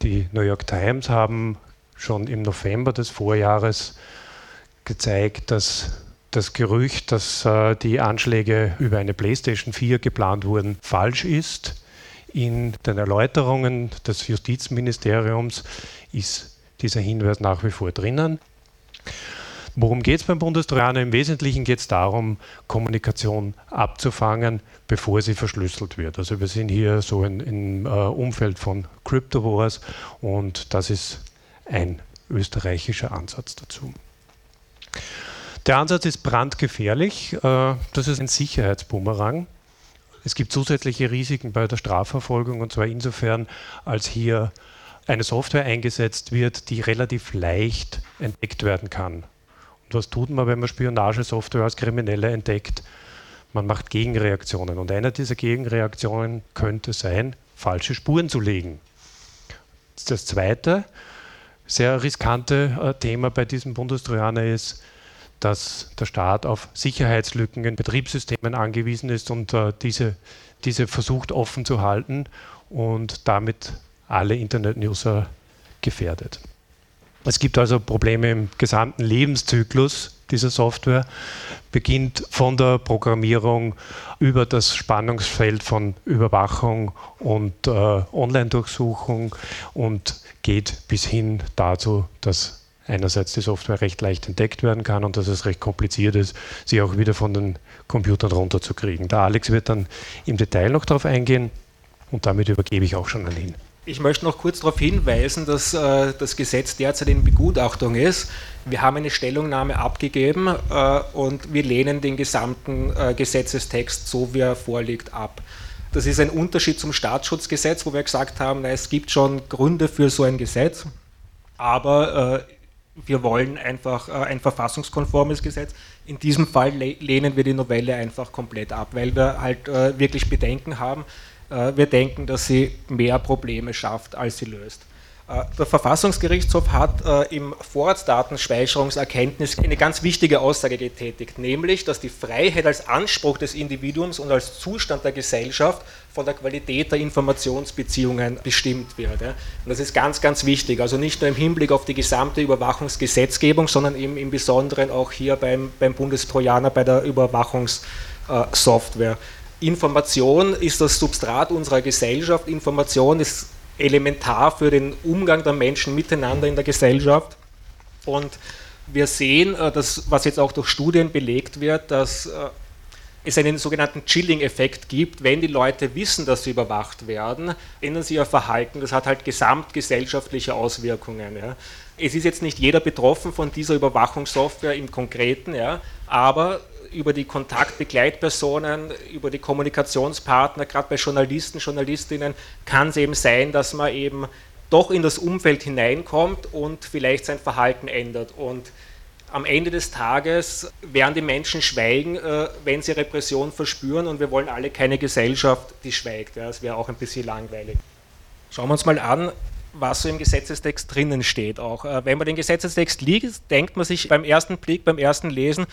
Die 0.00 0.26
New 0.32 0.40
York 0.40 0.66
Times 0.66 1.10
haben 1.10 1.58
schon 1.96 2.28
im 2.28 2.40
November 2.40 2.94
des 2.94 3.10
Vorjahres 3.10 3.98
gezeigt, 4.86 5.50
dass 5.50 6.02
das 6.30 6.54
Gerücht, 6.54 7.12
dass 7.12 7.44
äh, 7.44 7.76
die 7.76 8.00
Anschläge 8.00 8.76
über 8.78 8.96
eine 8.96 9.12
PlayStation 9.12 9.74
4 9.74 9.98
geplant 9.98 10.46
wurden, 10.46 10.78
falsch 10.80 11.26
ist. 11.26 11.82
In 12.32 12.72
den 12.86 12.96
Erläuterungen 12.96 13.90
des 14.06 14.28
Justizministeriums 14.28 15.62
ist 16.10 16.56
dieser 16.80 17.00
Hinweis 17.00 17.40
nach 17.40 17.64
wie 17.64 17.70
vor 17.70 17.92
drinnen. 17.92 18.38
Worum 19.76 20.02
geht 20.02 20.20
es 20.20 20.26
beim 20.26 20.38
Bundestrojaner? 20.38 21.00
Im 21.00 21.12
Wesentlichen 21.12 21.64
geht 21.64 21.78
es 21.78 21.88
darum, 21.88 22.38
Kommunikation 22.66 23.54
abzufangen, 23.70 24.60
bevor 24.88 25.22
sie 25.22 25.34
verschlüsselt 25.34 25.96
wird. 25.96 26.18
Also 26.18 26.40
wir 26.40 26.48
sind 26.48 26.68
hier 26.68 27.02
so 27.02 27.24
im 27.24 27.86
äh, 27.86 27.88
Umfeld 27.88 28.58
von 28.58 28.86
Crypto 29.04 29.44
Wars 29.44 29.80
und 30.20 30.74
das 30.74 30.90
ist 30.90 31.20
ein 31.66 32.02
österreichischer 32.28 33.12
Ansatz 33.12 33.54
dazu. 33.54 33.94
Der 35.66 35.78
Ansatz 35.78 36.04
ist 36.04 36.18
brandgefährlich. 36.18 37.34
Äh, 37.34 37.74
das 37.92 38.08
ist 38.08 38.20
ein 38.20 38.28
Sicherheitsbumerang. 38.28 39.46
Es 40.24 40.34
gibt 40.34 40.52
zusätzliche 40.52 41.10
Risiken 41.10 41.52
bei 41.52 41.66
der 41.66 41.76
Strafverfolgung 41.76 42.60
und 42.60 42.72
zwar 42.72 42.86
insofern, 42.86 43.46
als 43.84 44.06
hier 44.06 44.52
eine 45.06 45.22
Software 45.22 45.64
eingesetzt 45.64 46.32
wird, 46.32 46.70
die 46.70 46.80
relativ 46.80 47.34
leicht 47.34 48.00
entdeckt 48.18 48.62
werden 48.62 48.90
kann. 48.90 49.24
Was 49.94 50.10
tut 50.10 50.30
man, 50.30 50.46
wenn 50.46 50.58
man 50.58 50.68
Spionagesoftware 50.68 51.64
als 51.64 51.76
Kriminelle 51.76 52.30
entdeckt? 52.30 52.82
Man 53.52 53.66
macht 53.66 53.90
Gegenreaktionen. 53.90 54.78
Und 54.78 54.92
eine 54.92 55.12
dieser 55.12 55.34
Gegenreaktionen 55.34 56.42
könnte 56.54 56.92
sein, 56.92 57.34
falsche 57.56 57.94
Spuren 57.94 58.28
zu 58.28 58.40
legen. 58.40 58.80
Das 60.06 60.24
zweite 60.26 60.84
sehr 61.66 62.02
riskante 62.02 62.76
äh, 62.82 62.94
Thema 62.94 63.30
bei 63.30 63.44
diesem 63.44 63.74
Bundestrojaner 63.74 64.44
ist, 64.44 64.82
dass 65.38 65.90
der 65.98 66.06
Staat 66.06 66.44
auf 66.44 66.68
Sicherheitslücken 66.74 67.64
in 67.64 67.76
Betriebssystemen 67.76 68.54
angewiesen 68.54 69.08
ist 69.08 69.30
und 69.30 69.54
äh, 69.54 69.72
diese, 69.80 70.16
diese 70.64 70.86
versucht 70.86 71.32
offen 71.32 71.64
zu 71.64 71.80
halten 71.80 72.26
und 72.68 73.28
damit 73.28 73.72
alle 74.08 74.34
Internet-User 74.34 75.28
gefährdet. 75.80 76.40
Es 77.24 77.38
gibt 77.38 77.58
also 77.58 77.78
Probleme 77.78 78.30
im 78.30 78.48
gesamten 78.56 79.02
Lebenszyklus 79.02 80.16
dieser 80.30 80.50
Software, 80.50 81.06
beginnt 81.72 82.24
von 82.30 82.56
der 82.56 82.78
Programmierung 82.78 83.74
über 84.18 84.46
das 84.46 84.74
Spannungsfeld 84.74 85.62
von 85.62 85.94
Überwachung 86.04 86.92
und 87.18 87.66
äh, 87.66 87.70
Online-Durchsuchung 87.70 89.34
und 89.74 90.20
geht 90.42 90.82
bis 90.88 91.04
hin 91.04 91.42
dazu, 91.56 92.06
dass 92.20 92.60
einerseits 92.86 93.34
die 93.34 93.40
Software 93.40 93.80
recht 93.80 94.00
leicht 94.00 94.28
entdeckt 94.28 94.62
werden 94.62 94.82
kann 94.82 95.04
und 95.04 95.16
dass 95.16 95.28
es 95.28 95.46
recht 95.46 95.60
kompliziert 95.60 96.16
ist, 96.16 96.34
sie 96.64 96.82
auch 96.82 96.96
wieder 96.96 97.14
von 97.14 97.34
den 97.34 97.58
Computern 97.86 98.32
runterzukriegen. 98.32 99.08
Der 99.08 99.20
Alex 99.20 99.50
wird 99.50 99.68
dann 99.68 99.86
im 100.26 100.36
Detail 100.36 100.70
noch 100.70 100.84
darauf 100.84 101.04
eingehen 101.04 101.50
und 102.10 102.26
damit 102.26 102.48
übergebe 102.48 102.84
ich 102.84 102.96
auch 102.96 103.08
schon 103.08 103.26
an 103.26 103.36
ihn. 103.36 103.54
Ich 103.90 103.98
möchte 103.98 104.24
noch 104.24 104.38
kurz 104.38 104.60
darauf 104.60 104.78
hinweisen, 104.78 105.46
dass 105.46 105.74
äh, 105.74 106.12
das 106.16 106.36
Gesetz 106.36 106.76
derzeit 106.76 107.08
in 107.08 107.24
Begutachtung 107.24 107.96
ist. 107.96 108.30
Wir 108.64 108.82
haben 108.82 108.98
eine 108.98 109.10
Stellungnahme 109.10 109.76
abgegeben 109.76 110.46
äh, 110.46 111.00
und 111.12 111.52
wir 111.52 111.64
lehnen 111.64 112.00
den 112.00 112.16
gesamten 112.16 112.94
äh, 112.96 113.14
Gesetzestext, 113.14 114.06
so 114.06 114.32
wie 114.32 114.38
er 114.38 114.54
vorliegt, 114.54 115.12
ab. 115.12 115.42
Das 115.90 116.06
ist 116.06 116.20
ein 116.20 116.30
Unterschied 116.30 116.78
zum 116.78 116.92
Staatsschutzgesetz, 116.92 117.84
wo 117.84 117.92
wir 117.92 118.04
gesagt 118.04 118.38
haben, 118.38 118.62
na, 118.62 118.68
es 118.68 118.90
gibt 118.90 119.10
schon 119.10 119.42
Gründe 119.48 119.88
für 119.88 120.08
so 120.08 120.22
ein 120.22 120.38
Gesetz, 120.38 120.86
aber 121.58 122.46
äh, 122.46 122.52
wir 123.06 123.24
wollen 123.24 123.58
einfach 123.58 124.08
äh, 124.08 124.12
ein 124.12 124.38
verfassungskonformes 124.38 125.42
Gesetz. 125.42 125.74
In 126.06 126.16
diesem 126.20 126.46
Fall 126.46 126.70
lehnen 126.70 127.34
wir 127.34 127.42
die 127.42 127.54
Novelle 127.54 127.96
einfach 127.96 128.30
komplett 128.30 128.72
ab, 128.72 128.90
weil 128.92 129.16
wir 129.16 129.40
halt 129.40 129.66
äh, 129.66 129.98
wirklich 129.98 130.30
Bedenken 130.30 130.78
haben. 130.78 131.04
Äh, 131.50 131.76
wir 131.76 131.86
denken, 131.86 132.26
dass 132.26 132.46
sie 132.46 132.72
mehr 132.88 133.18
Probleme 133.18 133.74
schafft, 133.74 134.14
als 134.14 134.38
sie 134.38 134.46
löst. 134.46 134.82
Äh, 135.28 135.42
der 135.58 135.66
Verfassungsgerichtshof 135.66 136.72
hat 136.72 137.04
äh, 137.04 137.34
im 137.34 137.54
Vorratsdatenspeicherungserkenntnis 137.60 139.58
eine 139.58 139.76
ganz 139.76 140.02
wichtige 140.02 140.40
Aussage 140.40 140.76
getätigt, 140.76 141.38
nämlich, 141.38 141.84
dass 141.84 142.00
die 142.00 142.08
Freiheit 142.08 142.66
als 142.66 142.88
Anspruch 142.88 143.38
des 143.38 143.54
Individuums 143.54 144.18
und 144.18 144.32
als 144.32 144.58
Zustand 144.58 145.04
der 145.04 145.12
Gesellschaft 145.12 145.82
von 146.12 146.24
der 146.24 146.34
Qualität 146.34 146.90
der 146.90 146.98
Informationsbeziehungen 146.98 148.40
bestimmt 148.42 148.98
wird. 148.98 149.22
Und 149.22 149.36
das 149.66 149.78
ist 149.78 149.94
ganz, 149.94 150.20
ganz 150.20 150.44
wichtig. 150.44 150.80
Also 150.80 150.96
nicht 150.96 151.20
nur 151.20 151.28
im 151.28 151.36
Hinblick 151.36 151.70
auf 151.70 151.84
die 151.84 151.94
gesamte 151.94 152.40
Überwachungsgesetzgebung, 152.40 153.68
sondern 153.68 153.94
eben 153.94 154.16
im 154.16 154.32
Besonderen 154.32 154.90
auch 154.90 155.12
hier 155.12 155.36
beim, 155.36 155.70
beim 155.78 155.94
Bundestrojaner 155.94 156.70
bei 156.70 156.82
der 156.82 157.02
Überwachungssoftware. 157.02 159.16
Information 159.60 160.54
ist 160.54 160.80
das 160.80 160.98
Substrat 160.98 161.50
unserer 161.50 161.82
Gesellschaft. 161.82 162.48
Information 162.48 163.20
ist 163.20 163.46
elementar 163.78 164.56
für 164.56 164.70
den 164.70 164.94
Umgang 165.02 165.42
der 165.42 165.52
Menschen 165.52 165.94
miteinander 165.94 166.46
in 166.46 166.54
der 166.54 166.64
Gesellschaft. 166.64 167.36
Und 168.06 168.30
wir 168.86 169.06
sehen, 169.06 169.54
äh, 169.54 169.70
dass, 169.70 170.10
was 170.10 170.24
jetzt 170.24 170.38
auch 170.38 170.52
durch 170.52 170.68
Studien 170.68 171.12
belegt 171.12 171.60
wird, 171.60 171.90
dass 171.90 172.26
äh, 172.26 172.48
es 173.22 173.36
einen 173.36 173.58
sogenannten 173.58 174.04
Chilling-Effekt 174.04 174.88
gibt. 174.88 175.22
Wenn 175.22 175.40
die 175.40 175.46
Leute 175.46 175.94
wissen, 175.94 176.24
dass 176.24 176.44
sie 176.44 176.50
überwacht 176.50 177.06
werden, 177.06 177.54
ändern 177.80 178.02
sie 178.02 178.14
ihr 178.14 178.24
Verhalten. 178.24 178.80
Das 178.80 178.92
hat 178.92 179.06
halt 179.06 179.24
gesamtgesellschaftliche 179.24 180.54
Auswirkungen. 180.54 181.36
Ja. 181.36 181.56
Es 181.98 182.14
ist 182.14 182.24
jetzt 182.24 182.42
nicht 182.42 182.58
jeder 182.58 182.80
betroffen 182.80 183.32
von 183.32 183.52
dieser 183.52 183.74
Überwachungssoftware 183.74 184.74
im 184.74 184.90
Konkreten, 184.90 185.54
ja, 185.54 185.82
aber 186.06 186.60
über 186.92 187.12
die 187.12 187.24
Kontaktbegleitpersonen, 187.24 188.92
über 189.12 189.30
die 189.30 189.38
Kommunikationspartner, 189.38 190.66
gerade 190.66 190.88
bei 190.90 190.96
Journalisten, 190.96 191.58
Journalistinnen, 191.58 192.34
kann 192.64 192.88
es 192.88 192.96
eben 192.96 193.14
sein, 193.14 193.52
dass 193.52 193.72
man 193.74 193.92
eben 193.92 194.26
doch 194.70 194.90
in 194.90 195.02
das 195.02 195.18
Umfeld 195.18 195.62
hineinkommt 195.62 196.52
und 196.52 196.84
vielleicht 196.84 197.26
sein 197.26 197.38
Verhalten 197.38 197.88
ändert. 197.88 198.32
Und 198.36 198.70
am 199.32 199.44
Ende 199.44 199.70
des 199.70 199.90
Tages 199.90 200.72
werden 200.82 201.14
die 201.14 201.20
Menschen 201.20 201.62
schweigen, 201.62 202.16
äh, 202.16 202.48
wenn 202.64 202.82
sie 202.82 202.92
Repression 202.92 203.52
verspüren 203.52 204.06
und 204.06 204.20
wir 204.20 204.30
wollen 204.30 204.48
alle 204.48 204.70
keine 204.70 204.98
Gesellschaft, 204.98 205.74
die 205.84 205.92
schweigt. 205.92 206.36
Das 206.36 206.62
wäre 206.62 206.76
auch 206.76 206.88
ein 206.88 206.96
bisschen 206.96 207.26
langweilig. 207.26 207.76
Schauen 208.50 208.68
wir 208.68 208.72
uns 208.72 208.86
mal 208.86 208.98
an, 208.98 209.30
was 209.80 210.02
so 210.02 210.08
im 210.08 210.18
Gesetzestext 210.18 210.94
drinnen 210.94 211.22
steht. 211.22 211.58
Auch 211.58 211.84
äh, 211.84 212.04
wenn 212.04 212.18
man 212.18 212.26
den 212.26 212.36
Gesetzestext 212.36 213.02
liest, 213.02 213.44
denkt 213.50 213.76
man 213.76 213.84
sich 213.84 214.08
beim 214.08 214.24
ersten 214.24 214.58
Blick, 214.58 214.84
beim 214.84 214.98
ersten 214.98 215.30
Lesen, 215.30 215.66